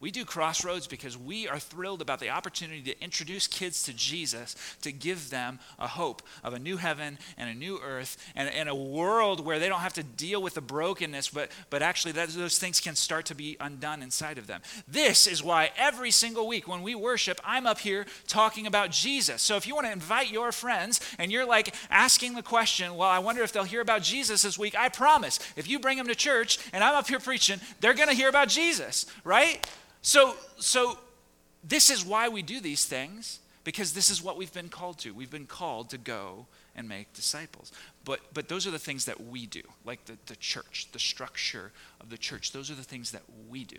We 0.02 0.10
do 0.10 0.24
Crossroads 0.24 0.88
because 0.88 1.16
we 1.16 1.46
are 1.46 1.60
thrilled 1.60 2.02
about 2.02 2.18
the 2.18 2.30
opportunity 2.30 2.82
to 2.82 3.00
introduce 3.00 3.46
kids 3.46 3.84
to 3.84 3.92
Jesus, 3.92 4.56
to 4.82 4.90
give 4.90 5.30
them 5.30 5.60
a 5.78 5.86
hope 5.86 6.22
of 6.42 6.54
a 6.54 6.58
new 6.58 6.76
heaven 6.76 7.18
and 7.38 7.48
a 7.48 7.54
new 7.54 7.78
earth 7.80 8.16
and, 8.34 8.48
and 8.48 8.68
a 8.68 8.74
world 8.74 9.46
where 9.46 9.60
they 9.60 9.68
don't 9.68 9.78
have 9.78 9.92
to 9.92 10.02
deal 10.02 10.42
with 10.42 10.54
the 10.54 10.60
brokenness, 10.60 11.28
but, 11.28 11.52
but 11.70 11.82
actually 11.82 12.10
that, 12.12 12.30
those 12.30 12.58
things 12.58 12.80
can 12.80 12.96
start 12.96 13.26
to 13.26 13.36
be 13.36 13.56
undone 13.60 14.02
inside 14.02 14.38
of 14.38 14.48
them. 14.48 14.60
This 14.88 15.28
is 15.28 15.40
why 15.40 15.70
every 15.76 16.10
single 16.10 16.48
week 16.48 16.66
when 16.66 16.82
we 16.82 16.96
worship, 16.96 17.40
I'm 17.44 17.64
up 17.64 17.78
here 17.78 18.04
talking 18.26 18.66
about 18.66 18.90
Jesus. 18.90 19.40
So 19.40 19.54
if 19.54 19.68
you 19.68 19.76
want 19.76 19.86
to 19.86 19.92
invite 19.92 20.32
your 20.32 20.50
friends 20.50 20.98
and 21.16 21.30
you're 21.30 21.46
like 21.46 21.76
asking 21.90 22.34
the 22.34 22.42
question, 22.42 22.96
well, 22.96 23.08
I 23.08 23.20
wonder 23.20 23.44
if 23.44 23.52
they'll 23.52 23.62
hear 23.62 23.80
about 23.80 24.02
Jesus 24.02 24.42
this 24.42 24.58
week, 24.58 24.74
I 24.76 24.88
promise, 24.88 25.38
if 25.54 25.68
you 25.68 25.78
bring 25.78 25.96
them 25.96 26.08
to 26.08 26.16
church 26.16 26.58
and 26.72 26.82
I'm 26.82 26.96
up 26.96 27.06
here 27.06 27.20
preaching, 27.20 27.60
they're 27.78 27.94
going 27.94 28.08
to 28.08 28.14
hear 28.14 28.28
about 28.28 28.48
Jesus, 28.48 29.06
right? 29.22 29.64
So, 30.02 30.34
so 30.58 30.98
this 31.62 31.90
is 31.90 32.04
why 32.04 32.28
we 32.28 32.42
do 32.42 32.60
these 32.60 32.84
things, 32.84 33.38
because 33.64 33.92
this 33.92 34.10
is 34.10 34.22
what 34.22 34.36
we've 34.36 34.52
been 34.52 34.68
called 34.68 34.98
to. 34.98 35.12
We've 35.12 35.30
been 35.30 35.46
called 35.46 35.90
to 35.90 35.98
go 35.98 36.46
and 36.74 36.88
make 36.88 37.12
disciples. 37.12 37.70
But, 38.04 38.20
but 38.34 38.48
those 38.48 38.66
are 38.66 38.70
the 38.72 38.78
things 38.78 39.04
that 39.04 39.24
we 39.24 39.46
do, 39.46 39.62
like 39.84 40.04
the, 40.06 40.18
the 40.26 40.36
church, 40.36 40.88
the 40.92 40.98
structure 40.98 41.70
of 42.00 42.10
the 42.10 42.18
church. 42.18 42.52
Those 42.52 42.70
are 42.70 42.74
the 42.74 42.82
things 42.82 43.12
that 43.12 43.22
we 43.48 43.64
do. 43.64 43.78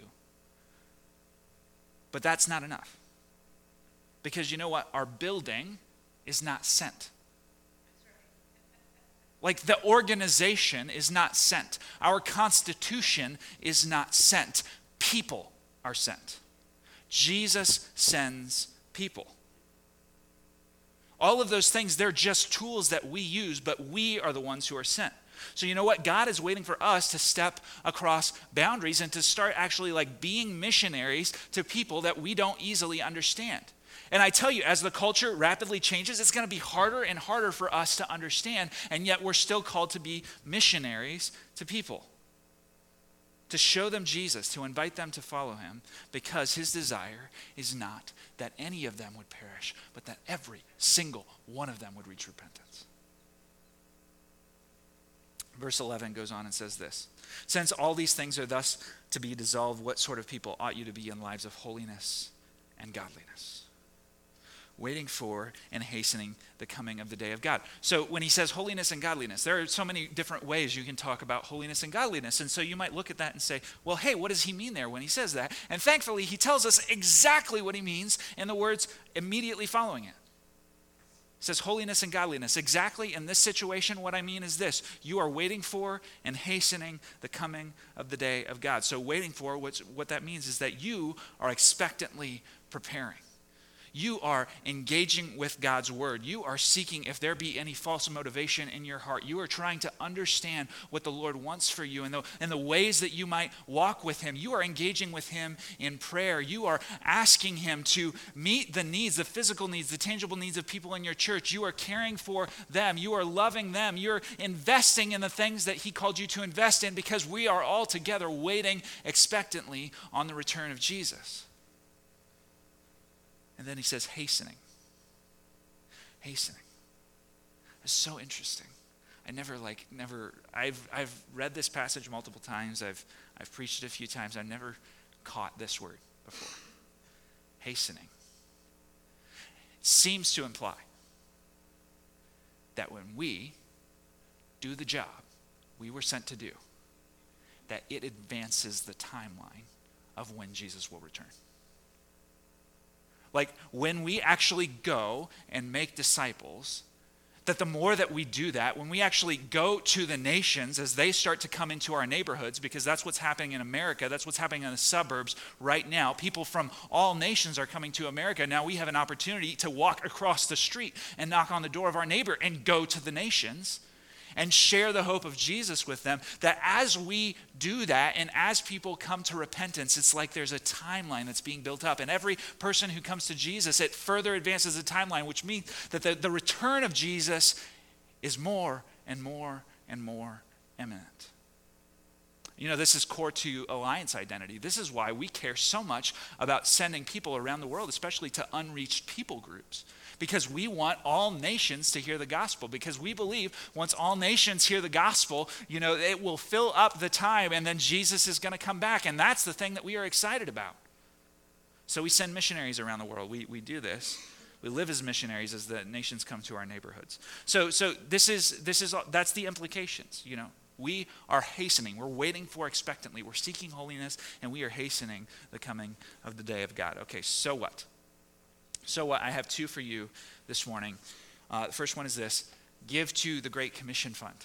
But 2.12 2.24
that's 2.24 2.48
not 2.48 2.64
enough. 2.64 2.96
Because 4.22 4.52
you 4.52 4.58
know 4.58 4.70
what? 4.70 4.88
Our 4.94 5.06
building 5.06 5.80
is 6.26 6.42
not 6.42 6.66
sent. 6.66 7.10
Like 9.42 9.62
the 9.62 9.84
organization 9.84 10.90
is 10.90 11.12
not 11.12 11.36
sent. 11.36 11.80
Our 12.00 12.22
constitution 12.22 13.38
is 13.62 13.86
not 13.86 14.16
sent. 14.16 14.64
People 15.00 15.52
are 15.84 15.94
sent. 15.94 16.40
Jesus 17.10 17.90
sends 17.96 18.70
people. 18.94 19.28
All 21.20 21.42
of 21.42 21.50
those 21.50 21.70
things, 21.70 21.96
they're 21.96 22.12
just 22.12 22.52
tools 22.52 22.90
that 22.90 23.08
we 23.08 23.22
use, 23.22 23.60
but 23.60 23.88
we 23.88 24.20
are 24.20 24.34
the 24.34 24.42
ones 24.42 24.68
who 24.68 24.76
are 24.76 24.84
sent. 24.84 25.14
So 25.56 25.66
you 25.66 25.76
know 25.76 25.84
what? 25.84 26.04
God 26.04 26.28
is 26.28 26.42
waiting 26.42 26.64
for 26.64 26.82
us 26.82 27.12
to 27.12 27.20
step 27.20 27.60
across 27.86 28.34
boundaries 28.54 29.02
and 29.02 29.12
to 29.14 29.22
start 29.22 29.54
actually 29.56 29.92
like 29.92 30.22
being 30.22 30.60
missionaries 30.60 31.34
to 31.52 31.64
people 31.64 32.02
that 32.02 32.20
we 32.20 32.34
don't 32.34 32.60
easily 32.62 33.02
understand. 33.02 33.64
And 34.12 34.22
I 34.22 34.30
tell 34.30 34.52
you, 34.52 34.64
as 34.64 34.82
the 34.82 34.92
culture 34.92 35.36
rapidly 35.36 35.80
changes, 35.80 36.20
it's 36.20 36.32
going 36.32 36.46
to 36.46 36.50
be 36.50 36.60
harder 36.60 37.04
and 37.04 37.18
harder 37.18 37.52
for 37.52 37.74
us 37.74 37.96
to 37.98 38.12
understand, 38.12 38.70
and 38.92 39.08
yet 39.08 39.24
we're 39.24 39.34
still 39.34 39.62
called 39.62 39.92
to 39.92 40.00
be 40.00 40.24
missionaries 40.46 41.32
to 41.56 41.66
people 41.66 42.06
to 43.54 43.58
show 43.60 43.88
them 43.88 44.04
Jesus, 44.04 44.50
to 44.50 44.64
invite 44.64 44.96
them 44.96 45.12
to 45.12 45.22
follow 45.22 45.54
him, 45.54 45.84
because 46.12 46.56
his 46.56 46.72
desire 46.72 47.30
is 47.56 47.76
not 47.76 48.12
that 48.38 48.52
any 48.58 48.88
of 48.88 48.98
them 48.98 49.14
would 49.16 49.30
perish, 49.30 49.76
but 49.94 50.06
that 50.06 50.18
every 50.28 50.64
single 50.80 51.28
one 51.46 51.70
of 51.70 51.78
them 51.78 51.94
would 51.96 52.08
reach 52.08 52.26
repentance. 52.26 52.86
Verse 55.60 55.80
11 55.80 56.14
goes 56.14 56.32
on 56.32 56.46
and 56.46 56.54
says 56.54 56.78
this 56.78 57.08
Since 57.46 57.72
all 57.72 57.94
these 57.94 58.16
things 58.16 58.40
are 58.40 58.48
thus 58.48 58.80
to 59.12 59.20
be 59.20 59.36
dissolved, 59.36 59.86
what 59.86 60.00
sort 60.00 60.18
of 60.18 60.26
people 60.26 60.56
ought 60.60 60.76
you 60.76 60.86
to 60.86 60.92
be 60.92 61.10
in 61.10 61.22
lives 61.22 61.46
of 61.46 61.54
holiness 61.54 62.32
and 62.80 62.92
godliness? 62.92 63.63
Waiting 64.78 65.06
for 65.06 65.54
and 65.72 65.84
hastening 65.84 66.36
the 66.58 66.66
coming 66.66 67.00
of 67.00 67.10
the 67.10 67.16
day 67.16 67.32
of 67.32 67.42
God. 67.42 67.62
So 67.82 68.04
when 68.04 68.22
he 68.22 68.30
says 68.30 68.52
holiness 68.52 68.92
and 68.92 69.02
godliness, 69.02 69.44
there 69.44 69.60
are 69.60 69.68
so 69.68 69.86
many 69.86 70.08
different 70.08 70.44
ways 70.44 70.76
you 70.76 70.84
can 70.84 70.96
talk 70.96 71.22
about 71.22 71.46
holiness 71.46 71.84
and 71.84 71.92
godliness. 71.92 72.40
And 72.40 72.50
so 72.50 72.62
you 72.62 72.76
might 72.76 72.94
look 72.94 73.12
at 73.12 73.18
that 73.20 73.34
and 73.34 73.42
say, 73.42 73.62
well, 73.86 73.98
hey, 73.98 74.16
what 74.16 74.30
does 74.30 74.44
he 74.44 74.54
mean 74.54 74.74
there 74.74 74.90
when 74.90 75.02
he 75.02 75.08
says 75.08 75.34
that? 75.34 75.56
And 75.70 75.82
thankfully, 75.82 76.24
he 76.24 76.38
tells 76.38 76.66
us 76.66 76.88
exactly 76.90 77.62
what 77.62 77.76
he 77.76 77.82
means 77.82 78.18
in 78.38 78.48
the 78.48 78.56
words 78.56 78.88
immediately 79.16 79.68
following 79.68 80.06
it. 80.06 80.16
It 81.40 81.46
says 81.46 81.60
holiness 81.60 82.02
and 82.02 82.12
godliness. 82.12 82.58
Exactly 82.58 83.14
in 83.14 83.26
this 83.26 83.38
situation, 83.38 84.02
what 84.02 84.16
I 84.16 84.22
mean 84.22 84.44
is 84.44 84.58
this 84.58 84.82
you 85.02 85.20
are 85.20 85.30
waiting 85.30 85.62
for 85.62 86.02
and 86.24 86.36
hastening 86.36 87.00
the 87.22 87.28
coming 87.28 87.74
of 87.96 88.10
the 88.10 88.18
day 88.18 88.46
of 88.46 88.62
God. 88.62 88.86
So, 88.86 88.98
waiting 89.00 89.32
for, 89.32 89.58
what 89.58 90.08
that 90.08 90.24
means 90.24 90.48
is 90.48 90.60
that 90.60 90.82
you 90.82 91.18
are 91.42 91.52
expectantly 91.52 92.44
preparing 92.70 93.18
you 93.94 94.20
are 94.22 94.48
engaging 94.66 95.38
with 95.38 95.62
God's 95.62 95.92
word. 95.92 96.24
You 96.24 96.44
are 96.44 96.58
seeking 96.58 97.04
if 97.04 97.20
there 97.20 97.36
be 97.36 97.60
any 97.60 97.74
false 97.74 98.10
motivation 98.10 98.68
in 98.68 98.86
your 98.86 98.98
heart. 98.98 99.24
You 99.24 99.40
are 99.40 99.48
trying 99.48 99.78
to 99.80 99.92
understand 100.02 100.68
what 100.90 101.04
the 101.04 101.12
Lord 101.12 101.36
wants 101.36 101.70
for 101.70 101.86
you 101.86 102.04
and 102.04 102.12
the, 102.12 102.24
and 102.40 102.52
the 102.52 102.58
ways 102.58 103.00
that 103.02 103.14
you 103.14 103.28
might 103.28 103.52
walk 103.68 104.04
with 104.04 104.22
Him. 104.22 104.36
You 104.36 104.54
are 104.54 104.64
engaging 104.64 105.12
with 105.12 105.30
Him 105.30 105.58
in 105.78 106.00
prayer. 106.00 106.42
You 106.42 106.66
are 106.66 106.80
asking 107.04 107.58
Him 107.58 107.84
to 107.84 108.14
meet 108.34 108.74
the 108.74 108.84
needs, 108.84 109.18
the 109.18 109.24
physical 109.24 109.68
needs, 109.68 109.92
the 109.92 109.98
tangible 110.00 110.38
needs 110.38 110.58
of 110.58 110.66
people 110.66 110.96
in 110.96 111.04
your 111.04 111.14
church. 111.14 111.52
You 111.52 111.64
are 111.64 111.72
caring 111.72 112.18
for 112.18 112.48
them. 112.72 112.98
You 112.98 113.14
are 113.14 113.24
loving 113.24 113.74
them. 113.74 113.96
You're 113.96 114.24
investing 114.40 115.12
in 115.12 115.22
the 115.22 115.30
things 115.30 115.66
that 115.66 115.78
He 115.78 115.92
called 115.92 116.18
you 116.18 116.26
to 116.28 116.42
invest 116.42 116.84
in 116.84 116.96
because 116.96 117.28
we 117.28 117.48
are 117.48 117.62
all 117.62 117.86
together 117.86 118.30
waiting 118.30 118.82
expectantly 119.06 119.92
on 120.12 120.26
the 120.26 120.34
return 120.34 120.72
of 120.72 120.80
Jesus. 120.80 121.46
And 123.58 123.68
then 123.68 123.78
he 123.78 123.84
says, 123.84 124.06
hastening. 124.06 124.56
Hastening. 126.22 126.62
It's 127.84 127.92
so 127.92 128.20
interesting. 128.20 128.68
I 129.28 129.32
never 129.32 129.58
like 129.58 129.86
never 129.92 130.34
I've 130.54 130.88
I've 130.92 131.14
read 131.34 131.54
this 131.54 131.70
passage 131.70 132.10
multiple 132.10 132.42
times. 132.42 132.84
I've 132.84 133.04
I've 133.38 133.52
preached 133.52 133.84
it 133.84 133.86
a 133.86 133.90
few 133.90 134.08
times. 134.08 134.36
I've 134.36 134.48
never 134.48 134.76
caught 135.24 135.58
this 135.58 135.80
word 135.80 135.98
before. 136.26 136.60
Hastening. 137.60 138.08
It 139.80 139.86
seems 139.86 140.34
to 140.34 140.44
imply 140.44 140.76
that 142.76 142.92
when 142.92 143.04
we 143.16 143.54
do 144.62 144.76
the 144.76 144.86
job 144.86 145.08
we 145.80 145.92
were 145.92 146.02
sent 146.02 146.26
to 146.28 146.36
do, 146.36 146.52
that 147.68 147.84
it 147.90 148.04
advances 148.04 148.82
the 148.82 148.94
timeline 148.94 149.66
of 150.16 150.36
when 150.36 150.54
Jesus 150.54 150.92
will 150.92 151.00
return. 151.00 151.28
Like 153.34 153.50
when 153.72 154.04
we 154.04 154.22
actually 154.22 154.68
go 154.68 155.30
and 155.50 155.72
make 155.72 155.96
disciples, 155.96 156.84
that 157.46 157.60
the 157.60 157.66
more 157.66 157.96
that 157.96 158.12
we 158.12 158.24
do 158.24 158.52
that, 158.52 158.78
when 158.78 158.90
we 158.90 159.02
actually 159.02 159.36
go 159.36 159.80
to 159.80 160.06
the 160.06 160.18
nations 160.18 160.80
as 160.80 160.96
they 160.96 161.12
start 161.12 161.42
to 161.42 161.48
come 161.48 161.72
into 161.72 161.94
our 161.94 162.08
neighborhoods, 162.08 162.60
because 162.60 162.86
that's 162.86 163.06
what's 163.06 163.18
happening 163.18 163.52
in 163.52 163.60
America, 163.60 164.08
that's 164.08 164.26
what's 164.26 164.38
happening 164.38 164.64
in 164.64 164.72
the 164.72 164.78
suburbs 164.78 165.36
right 165.60 165.90
now. 165.90 166.14
People 166.14 166.46
from 166.46 166.72
all 166.90 167.16
nations 167.16 167.60
are 167.60 167.66
coming 167.66 167.92
to 167.94 168.08
America. 168.08 168.48
Now 168.48 168.64
we 168.64 168.76
have 168.76 168.88
an 168.88 168.96
opportunity 168.96 169.56
to 169.58 169.70
walk 169.70 170.06
across 170.06 170.48
the 170.48 170.56
street 170.56 170.96
and 171.18 171.30
knock 171.30 171.52
on 171.52 171.64
the 171.64 171.70
door 171.70 171.90
of 171.90 171.96
our 171.96 172.06
neighbor 172.06 172.38
and 172.42 172.64
go 172.64 172.86
to 172.86 173.04
the 173.04 173.12
nations 173.12 173.82
and 174.36 174.54
share 174.54 174.94
the 174.94 175.04
hope 175.04 175.26
of 175.26 175.38
Jesus 175.38 175.88
with 175.88 176.04
them, 176.04 176.22
that 176.42 176.60
as 176.64 176.98
we 176.98 177.36
do 177.58 177.86
that 177.86 178.16
and 178.18 178.30
as 178.34 178.62
people 178.62 178.96
come 178.96 179.24
to 179.24 179.38
repentance, 179.38 179.98
it's 179.98 180.14
like 180.14 180.34
there's 180.34 180.54
a 180.54 180.60
timeline 180.60 181.26
that's 181.26 181.42
being 181.42 181.62
built 181.62 181.84
up. 181.84 182.00
And 182.00 182.10
every 182.10 182.38
person 182.60 182.90
who 182.90 183.02
comes 183.02 183.28
to 183.28 183.36
Jesus, 183.36 183.80
it 183.80 183.94
further 183.94 184.36
advances 184.36 184.76
the 184.76 184.84
timeline, 184.84 185.26
which 185.26 185.44
means 185.44 185.72
that 185.90 186.02
the, 186.02 186.16
the 186.16 186.32
return 186.32 186.84
of 186.84 186.94
Jesus 186.94 187.64
is 188.22 188.38
more 188.38 188.84
and 189.08 189.22
more 189.22 189.64
and 189.90 190.04
more 190.04 190.42
imminent. 190.80 191.30
You 192.58 192.70
know, 192.70 192.76
this 192.76 192.96
is 192.96 193.04
core 193.04 193.32
to 193.32 193.66
Alliance 193.68 194.16
identity. 194.16 194.58
This 194.58 194.78
is 194.78 194.92
why 194.92 195.12
we 195.12 195.28
care 195.28 195.56
so 195.56 195.84
much 195.84 196.14
about 196.40 196.68
sending 196.68 197.04
people 197.04 197.36
around 197.36 197.62
the 197.62 197.68
world, 197.68 197.90
especially 197.90 198.30
to 198.32 198.48
unreached 198.54 199.08
people 199.08 199.40
groups 199.40 199.86
because 200.24 200.50
we 200.50 200.70
want 200.70 200.98
all 201.04 201.32
nations 201.32 201.92
to 201.92 202.00
hear 202.00 202.18
the 202.18 202.26
gospel 202.26 202.70
because 202.70 202.98
we 202.98 203.14
believe 203.14 203.52
once 203.76 203.94
all 203.94 204.16
nations 204.16 204.64
hear 204.64 204.80
the 204.80 204.88
gospel 204.88 205.50
you 205.68 205.82
know 205.82 205.98
it 205.98 206.24
will 206.24 206.38
fill 206.38 206.72
up 206.78 206.98
the 207.02 207.10
time 207.10 207.52
and 207.52 207.68
then 207.68 207.78
jesus 207.78 208.26
is 208.26 208.40
going 208.40 208.54
to 208.54 208.58
come 208.58 208.80
back 208.80 209.06
and 209.06 209.20
that's 209.20 209.44
the 209.44 209.52
thing 209.52 209.74
that 209.74 209.84
we 209.84 209.98
are 209.98 210.06
excited 210.06 210.48
about 210.48 210.76
so 211.88 212.02
we 212.02 212.08
send 212.08 212.34
missionaries 212.34 212.80
around 212.80 213.00
the 213.00 213.06
world 213.06 213.30
we, 213.30 213.44
we 213.50 213.60
do 213.60 213.82
this 213.82 214.18
we 214.62 214.70
live 214.70 214.90
as 214.90 215.04
missionaries 215.04 215.54
as 215.54 215.68
the 215.68 215.84
nations 215.84 216.24
come 216.24 216.42
to 216.42 216.56
our 216.56 216.66
neighborhoods 216.66 217.20
so 217.44 217.70
so 217.70 217.92
this 218.08 218.30
is 218.30 218.64
this 218.64 218.82
is 218.82 218.96
that's 219.12 219.34
the 219.34 219.46
implications 219.46 220.22
you 220.26 220.38
know 220.38 220.48
We 220.78 221.08
are 221.30 221.42
hastening. 221.42 221.98
We're 221.98 222.08
waiting 222.08 222.48
for 222.48 222.66
expectantly. 222.66 223.22
We're 223.22 223.34
seeking 223.34 223.70
holiness, 223.72 224.18
and 224.42 224.52
we 224.52 224.64
are 224.64 224.70
hastening 224.70 225.28
the 225.52 225.60
coming 225.60 225.96
of 226.24 226.36
the 226.36 226.44
day 226.44 226.64
of 226.64 226.74
God. 226.74 226.98
Okay, 227.04 227.22
so 227.22 227.54
what? 227.54 227.86
So? 228.86 229.12
I 229.12 229.32
have 229.32 229.48
two 229.48 229.68
for 229.68 229.82
you 229.82 230.10
this 230.48 230.68
morning. 230.68 230.98
Uh, 231.50 231.68
the 231.68 231.74
first 231.74 231.96
one 231.96 232.06
is 232.06 232.16
this 232.16 232.50
give 232.88 233.14
to 233.14 233.42
the 233.42 233.50
Great 233.50 233.74
Commission 233.74 234.14
Fund. 234.14 234.36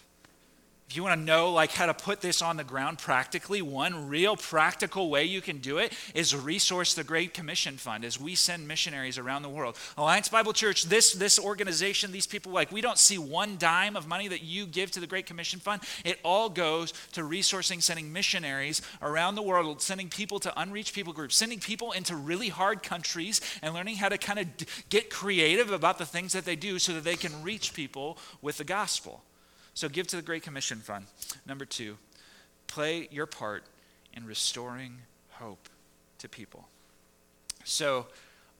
If 0.88 0.96
you 0.96 1.02
want 1.02 1.20
to 1.20 1.26
know 1.26 1.52
like 1.52 1.72
how 1.72 1.84
to 1.84 1.92
put 1.92 2.22
this 2.22 2.40
on 2.40 2.56
the 2.56 2.64
ground 2.64 2.96
practically, 2.96 3.60
one 3.60 4.08
real 4.08 4.36
practical 4.36 5.10
way 5.10 5.24
you 5.24 5.42
can 5.42 5.58
do 5.58 5.76
it 5.76 5.92
is 6.14 6.34
resource 6.34 6.94
the 6.94 7.04
Great 7.04 7.34
Commission 7.34 7.76
Fund 7.76 8.06
as 8.06 8.18
we 8.18 8.34
send 8.34 8.66
missionaries 8.66 9.18
around 9.18 9.42
the 9.42 9.50
world. 9.50 9.76
Alliance 9.98 10.30
Bible 10.30 10.54
Church, 10.54 10.84
this 10.84 11.12
this 11.12 11.38
organization, 11.38 12.10
these 12.10 12.26
people 12.26 12.52
like 12.52 12.72
we 12.72 12.80
don't 12.80 12.96
see 12.96 13.18
one 13.18 13.58
dime 13.58 13.96
of 13.96 14.08
money 14.08 14.28
that 14.28 14.42
you 14.42 14.64
give 14.64 14.90
to 14.92 15.00
the 15.00 15.06
Great 15.06 15.26
Commission 15.26 15.60
Fund. 15.60 15.82
It 16.06 16.20
all 16.24 16.48
goes 16.48 16.94
to 17.12 17.20
resourcing 17.20 17.82
sending 17.82 18.10
missionaries 18.10 18.80
around 19.02 19.34
the 19.34 19.42
world, 19.42 19.82
sending 19.82 20.08
people 20.08 20.38
to 20.40 20.58
unreached 20.58 20.94
people 20.94 21.12
groups, 21.12 21.36
sending 21.36 21.60
people 21.60 21.92
into 21.92 22.16
really 22.16 22.48
hard 22.48 22.82
countries 22.82 23.42
and 23.60 23.74
learning 23.74 23.96
how 23.96 24.08
to 24.08 24.16
kind 24.16 24.38
of 24.38 24.46
get 24.88 25.10
creative 25.10 25.70
about 25.70 25.98
the 25.98 26.06
things 26.06 26.32
that 26.32 26.46
they 26.46 26.56
do 26.56 26.78
so 26.78 26.94
that 26.94 27.04
they 27.04 27.16
can 27.16 27.42
reach 27.42 27.74
people 27.74 28.16
with 28.40 28.56
the 28.56 28.64
gospel. 28.64 29.22
So 29.78 29.88
give 29.88 30.08
to 30.08 30.16
the 30.16 30.22
Great 30.22 30.42
Commission 30.42 30.78
Fund. 30.78 31.06
Number 31.46 31.64
two, 31.64 31.98
play 32.66 33.06
your 33.12 33.26
part 33.26 33.62
in 34.12 34.26
restoring 34.26 34.96
hope 35.30 35.68
to 36.18 36.28
people. 36.28 36.66
So 37.62 38.08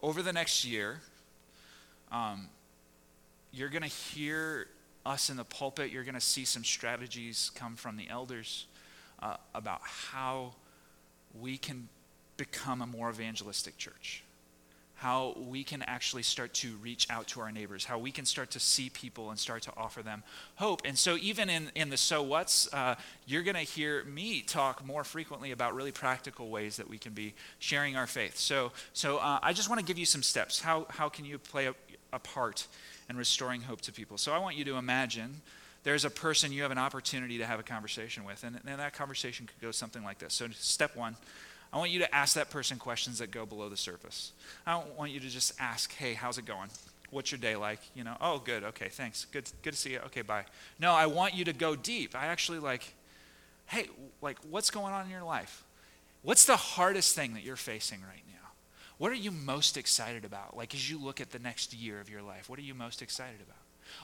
over 0.01 0.23
the 0.23 0.33
next 0.33 0.65
year, 0.65 1.01
um, 2.13 2.47
you're 3.51 3.69
going 3.69 3.83
to 3.83 3.89
hear 3.89 4.69
us 5.05 5.29
in 5.29 5.37
the 5.37 5.43
pulpit. 5.43 5.91
You're 5.91 6.05
going 6.05 6.15
to 6.15 6.21
see 6.21 6.45
some 6.45 6.63
strategies 6.63 7.51
come 7.53 7.75
from 7.75 7.97
the 7.97 8.09
elders 8.09 8.69
uh, 9.21 9.39
about 9.57 9.81
how 9.83 10.53
we 11.41 11.59
can 11.59 11.89
become 12.37 12.81
a 12.81 12.87
more 12.87 13.11
evangelistic 13.11 13.77
church 13.77 14.23
how 14.99 15.33
we 15.49 15.63
can 15.63 15.81
actually 15.83 16.25
start 16.25 16.53
to 16.53 16.75
reach 16.83 17.07
out 17.09 17.29
to 17.29 17.41
our 17.41 17.53
neighbors, 17.53 17.85
how 17.85 17.97
we 17.97 18.11
can 18.11 18.25
start 18.25 18.51
to 18.51 18.59
see 18.59 18.91
people 18.91 19.31
and 19.31 19.39
start 19.39 19.63
to 19.63 19.73
offer 19.77 20.03
them 20.03 20.25
hope. 20.57 20.83
And 20.85 20.99
so, 20.99 21.17
even 21.21 21.49
in, 21.49 21.71
in 21.77 21.89
the 21.89 21.97
so 21.97 22.21
what's, 22.21 22.73
uh, 22.75 22.97
you're 23.25 23.45
going 23.45 23.55
to 23.55 23.63
hear 23.63 24.03
me 24.05 24.43
talk 24.43 24.85
more 24.85 25.05
frequently 25.05 25.53
about 25.53 25.77
really 25.77 25.93
practical 25.93 26.49
ways 26.51 26.79
that 26.79 26.91
we 26.91 26.99
can 26.99 27.13
be 27.13 27.35
sharing 27.61 27.95
our 27.95 28.09
faith. 28.09 28.37
So, 28.37 28.73
so 28.93 29.19
uh, 29.19 29.39
I 29.41 29.53
just 29.53 29.69
want 29.69 29.79
to 29.79 29.87
give 29.87 29.99
you 29.99 30.07
some 30.07 30.25
steps. 30.25 30.61
How, 30.61 30.87
how 30.91 31.09
can 31.09 31.25
you 31.25 31.39
play 31.39 31.67
a, 31.67 31.75
a 32.13 32.19
part 32.19 32.67
in 33.09 33.17
restoring 33.17 33.61
hope 33.61 33.81
to 33.83 33.93
people? 33.93 34.19
So, 34.19 34.33
I 34.33 34.39
want 34.39 34.57
you 34.57 34.65
to 34.65 34.79
imagine 34.79 35.43
there's 35.85 36.05
a 36.05 36.11
person 36.11 36.51
you 36.51 36.63
have 36.63 36.73
an 36.73 36.79
opportunity 36.79 37.39
to 37.39 37.47
have 37.47 37.61
a 37.61 37.63
conversation 37.63 38.25
with, 38.25 38.43
and, 38.43 38.59
and 38.67 38.81
that 38.81 38.95
conversation 38.95 39.47
could 39.47 39.61
go 39.61 39.71
something 39.71 40.03
like 40.03 40.19
this. 40.19 40.35
So, 40.35 40.49
step 40.51 40.97
one 40.97 41.17
I 41.73 41.79
want 41.79 41.91
you 41.91 41.99
to 42.01 42.15
ask 42.15 42.35
that 42.35 42.51
person 42.51 42.79
questions 42.79 43.19
that 43.19 43.31
go 43.31 43.45
below 43.45 43.69
the 43.69 43.77
surface. 43.77 44.33
I 44.67 44.73
don't 44.73 44.97
want 44.99 45.13
you 45.13 45.21
to 45.21 45.29
just 45.29 45.53
ask, 45.61 45.95
hey, 45.95 46.15
how's 46.15 46.39
it 46.39 46.47
going? 46.47 46.71
What's 47.11 47.31
your 47.31 47.39
day 47.39 47.57
like? 47.57 47.81
You 47.95 48.05
know, 48.05 48.17
oh, 48.21 48.39
good, 48.39 48.65
okay, 48.65 48.89
thanks. 48.89 49.27
Good, 49.27 49.51
good 49.63 49.73
to 49.73 49.79
see 49.79 49.93
you. 49.93 50.01
Okay, 50.07 50.23
bye. 50.23 50.45
No, 50.79 50.93
I 50.93 51.07
want 51.07 51.35
you 51.35 51.45
to 51.45 51.53
go 51.53 51.77
deep. 51.77 52.15
I 52.15 52.27
actually 52.27 52.59
like, 52.59 52.95
hey, 53.67 53.87
like, 54.23 54.39
what's 54.51 54.71
going 54.71 54.93
on 54.93 55.05
in 55.05 55.11
your 55.11 55.23
life? 55.23 55.65
What's 56.23 56.47
the 56.47 56.57
hardest 56.57 57.15
thing 57.15 57.35
that 57.35 57.45
you're 57.45 57.57
facing 57.57 58.01
right 58.01 58.23
now? 58.27 58.49
What 58.99 59.13
are 59.13 59.17
you 59.17 59.31
most 59.31 59.77
excited 59.77 60.25
about? 60.25 60.57
Like, 60.57 60.75
as 60.75 60.91
you 60.91 60.99
look 60.99 61.21
at 61.21 61.31
the 61.31 61.39
next 61.39 61.73
year 61.75 62.01
of 62.01 62.11
your 62.11 62.23
life, 62.23 62.49
what 62.51 62.59
are 62.59 62.63
you 62.63 62.75
most 62.75 63.01
excited 63.03 63.41
about? 63.41 63.57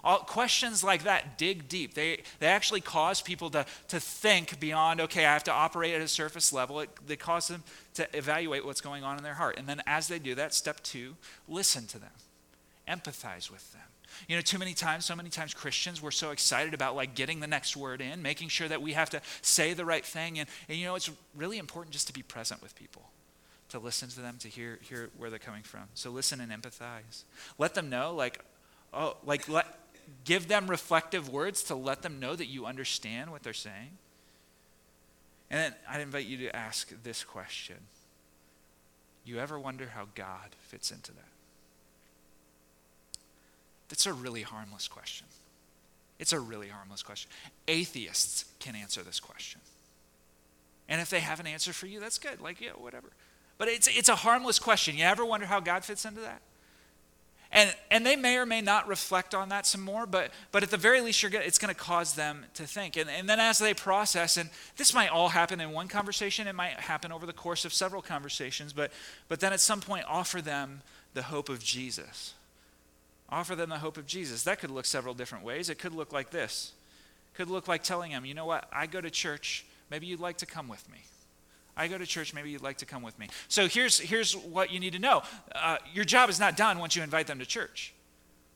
All, 0.03 0.19
questions 0.19 0.85
like 0.85 1.05
that 1.05 1.39
dig 1.39 1.69
deep. 1.69 1.95
They, 1.95 2.23
they 2.39 2.47
actually 2.47 2.81
cause 2.81 3.23
people 3.23 3.51
to, 3.51 3.67
to 3.89 4.01
think 4.01 4.61
beyond, 4.61 5.01
okay, 5.01 5.25
I 5.25 5.33
have 5.33 5.45
to 5.45 5.53
operate 5.53 5.95
at 5.95 6.01
a 6.01 6.09
surface 6.09 6.53
level. 6.53 6.81
It, 6.81 6.91
they 7.07 7.17
cause 7.17 7.49
them 7.49 7.63
to 7.95 8.09
evaluate 8.17 8.65
what's 8.65 8.81
going 8.81 9.05
on 9.05 9.17
in 9.17 9.23
their 9.23 9.35
heart. 9.35 9.57
And 9.59 9.69
then 9.69 9.83
as 9.87 10.09
they 10.09 10.19
do 10.19 10.35
that, 10.35 10.55
step 10.55 10.83
two, 10.83 11.17
listen 11.49 11.87
to 11.89 11.99
them, 11.99 12.11
empathize 12.89 13.51
with 13.51 13.73
them. 13.73 13.83
You 14.29 14.37
know, 14.37 14.43
too 14.43 14.59
many 14.59 14.75
times, 14.75 15.05
so 15.05 15.17
many 15.17 15.29
times 15.29 15.55
Christians, 15.55 16.01
we're 16.01 16.13
so 16.13 16.31
excited 16.31 16.73
about 16.73 16.95
like 16.95 17.15
getting 17.15 17.41
the 17.41 17.47
next 17.47 17.77
word 17.77 18.01
in, 18.01 18.23
making 18.23 18.49
sure 18.49 18.69
that 18.69 18.81
we 18.81 18.93
have 18.93 19.11
to 19.11 19.21
say 19.43 19.75
the 19.75 19.85
right 19.85 20.05
thing. 20.05 20.39
And, 20.39 20.49
and 20.69 20.79
you 20.79 20.87
know, 20.87 20.95
it's 20.95 21.11
really 21.35 21.59
important 21.59 21.93
just 21.93 22.07
to 22.07 22.13
be 22.13 22.23
present 22.23 22.63
with 22.63 22.77
people 22.77 23.03
to 23.71 23.79
listen 23.81 24.09
to 24.09 24.21
them, 24.21 24.37
to 24.39 24.49
hear, 24.49 24.79
hear 24.83 25.11
where 25.17 25.31
they're 25.31 25.39
coming 25.39 25.63
from. 25.63 25.83
So 25.95 26.11
listen 26.11 26.41
and 26.41 26.53
empathize. 26.53 27.25
Let 27.59 27.75
them 27.75 27.91
know, 27.91 28.15
like, 28.15 28.45
oh, 28.95 29.17
like 29.25 29.49
let, 29.49 29.67
give 30.25 30.49
them 30.49 30.67
reflective 30.69 31.29
words 31.29 31.63
to 31.65 31.75
let 31.75 32.03
them 32.03 32.21
know 32.21 32.35
that 32.37 32.47
you 32.47 32.67
understand 32.67 33.31
what 33.31 33.43
they're 33.43 33.53
saying. 33.53 33.99
And 35.51 35.61
then 35.61 35.75
I'd 35.89 36.01
invite 36.01 36.27
you 36.27 36.39
to 36.39 36.57
ask 36.57 36.93
this 37.03 37.23
question 37.25 37.77
You 39.25 39.39
ever 39.39 39.59
wonder 39.59 39.91
how 39.95 40.07
God 40.15 40.57
fits 40.69 40.91
into 40.91 41.13
that? 41.13 41.21
That's 43.89 44.07
a 44.07 44.13
really 44.13 44.43
harmless 44.43 44.89
question. 44.89 45.27
It's 46.19 46.33
a 46.33 46.41
really 46.41 46.69
harmless 46.69 47.03
question. 47.03 47.31
Atheists 47.69 48.47
can 48.59 48.75
answer 48.77 49.03
this 49.03 49.21
question. 49.21 49.61
And 50.89 51.01
if 51.01 51.11
they 51.11 51.21
have 51.21 51.41
an 51.41 51.47
answer 51.47 51.73
for 51.73 51.87
you, 51.87 52.01
that's 52.01 52.19
good. 52.19 52.41
Like, 52.41 52.61
yeah, 52.61 52.71
whatever. 52.71 53.09
But 53.59 53.69
it's, 53.69 53.89
it's 53.89 54.09
a 54.09 54.17
harmless 54.17 54.59
question. 54.59 54.97
You 54.97 55.05
ever 55.05 55.25
wonder 55.25 55.47
how 55.47 55.61
God 55.61 55.85
fits 55.85 56.05
into 56.05 56.21
that? 56.21 56.43
And, 57.53 57.73
and 57.91 58.05
they 58.05 58.17
may 58.17 58.37
or 58.37 58.47
may 58.47 58.61
not 58.61 58.89
reflect 58.89 59.35
on 59.35 59.49
that 59.51 59.65
some 59.65 59.81
more, 59.81 60.07
but, 60.07 60.33
but 60.51 60.63
at 60.65 60.71
the 60.71 60.77
very 60.77 61.01
least, 61.01 61.23
you're 61.23 61.31
gonna, 61.31 61.45
it's 61.45 61.59
going 61.59 61.73
to 61.73 61.81
cause 61.81 62.15
them 62.15 62.45
to 62.55 62.67
think. 62.67 62.97
And, 62.97 63.09
and 63.09 63.29
then 63.29 63.39
as 63.39 63.59
they 63.59 63.75
process, 63.75 64.37
and 64.37 64.51
this 64.77 64.93
might 64.93 65.11
all 65.11 65.29
happen 65.29 65.61
in 65.61 65.71
one 65.71 65.87
conversation, 65.87 66.49
it 66.49 66.55
might 66.55 66.73
happen 66.81 67.13
over 67.13 67.27
the 67.27 67.33
course 67.33 67.65
of 67.65 67.73
several 67.73 68.03
conversations, 68.03 68.73
but, 68.73 68.91
but 69.29 69.39
then 69.39 69.53
at 69.53 69.61
some 69.61 69.81
point, 69.81 70.05
offer 70.09 70.43
them 70.43 70.83
the 71.15 71.23
hope 71.23 71.49
of 71.49 71.63
Jesus. 71.63 72.35
Offer 73.29 73.55
them 73.55 73.71
the 73.71 73.79
hope 73.79 73.97
of 73.97 74.07
Jesus. 74.07 74.43
That 74.43 74.59
could 74.59 74.71
look 74.71 74.85
several 74.85 75.15
different 75.15 75.45
ways. 75.45 75.71
It 75.71 75.79
could 75.79 75.95
look 75.95 76.13
like 76.13 76.31
this. 76.31 76.73
It 77.33 77.37
could 77.37 77.51
look 77.51 77.69
like 77.69 77.85
telling 77.85 78.11
them, 78.11 78.25
you 78.25 78.35
know 78.35 78.47
what, 78.47 78.69
I 78.73 78.87
go 78.87 79.01
to 79.01 79.11
church, 79.11 79.65
maybe 79.91 80.07
you'd 80.07 80.21
like 80.21 80.39
to 80.39 80.47
come 80.47 80.69
with 80.69 80.91
me. 80.91 80.99
I 81.77 81.89
go 81.89 81.99
to 81.99 82.07
church. 82.07 82.35
Maybe 82.35 82.51
you'd 82.51 82.63
like 82.63 82.79
to 82.79 82.87
come 82.87 83.03
with 83.03 83.19
me. 83.19 83.29
So 83.49 83.67
here's, 83.69 83.99
here's 83.99 84.37
what 84.37 84.71
you 84.71 84.81
need 84.81 84.93
to 84.93 84.99
know 84.99 85.23
uh, 85.55 85.79
your 85.93 86.05
job 86.05 86.31
is 86.31 86.39
not 86.39 86.57
done 86.57 86.79
once 86.79 86.97
you 86.97 87.03
invite 87.03 87.27
them 87.27 87.39
to 87.39 87.47
church. 87.47 87.95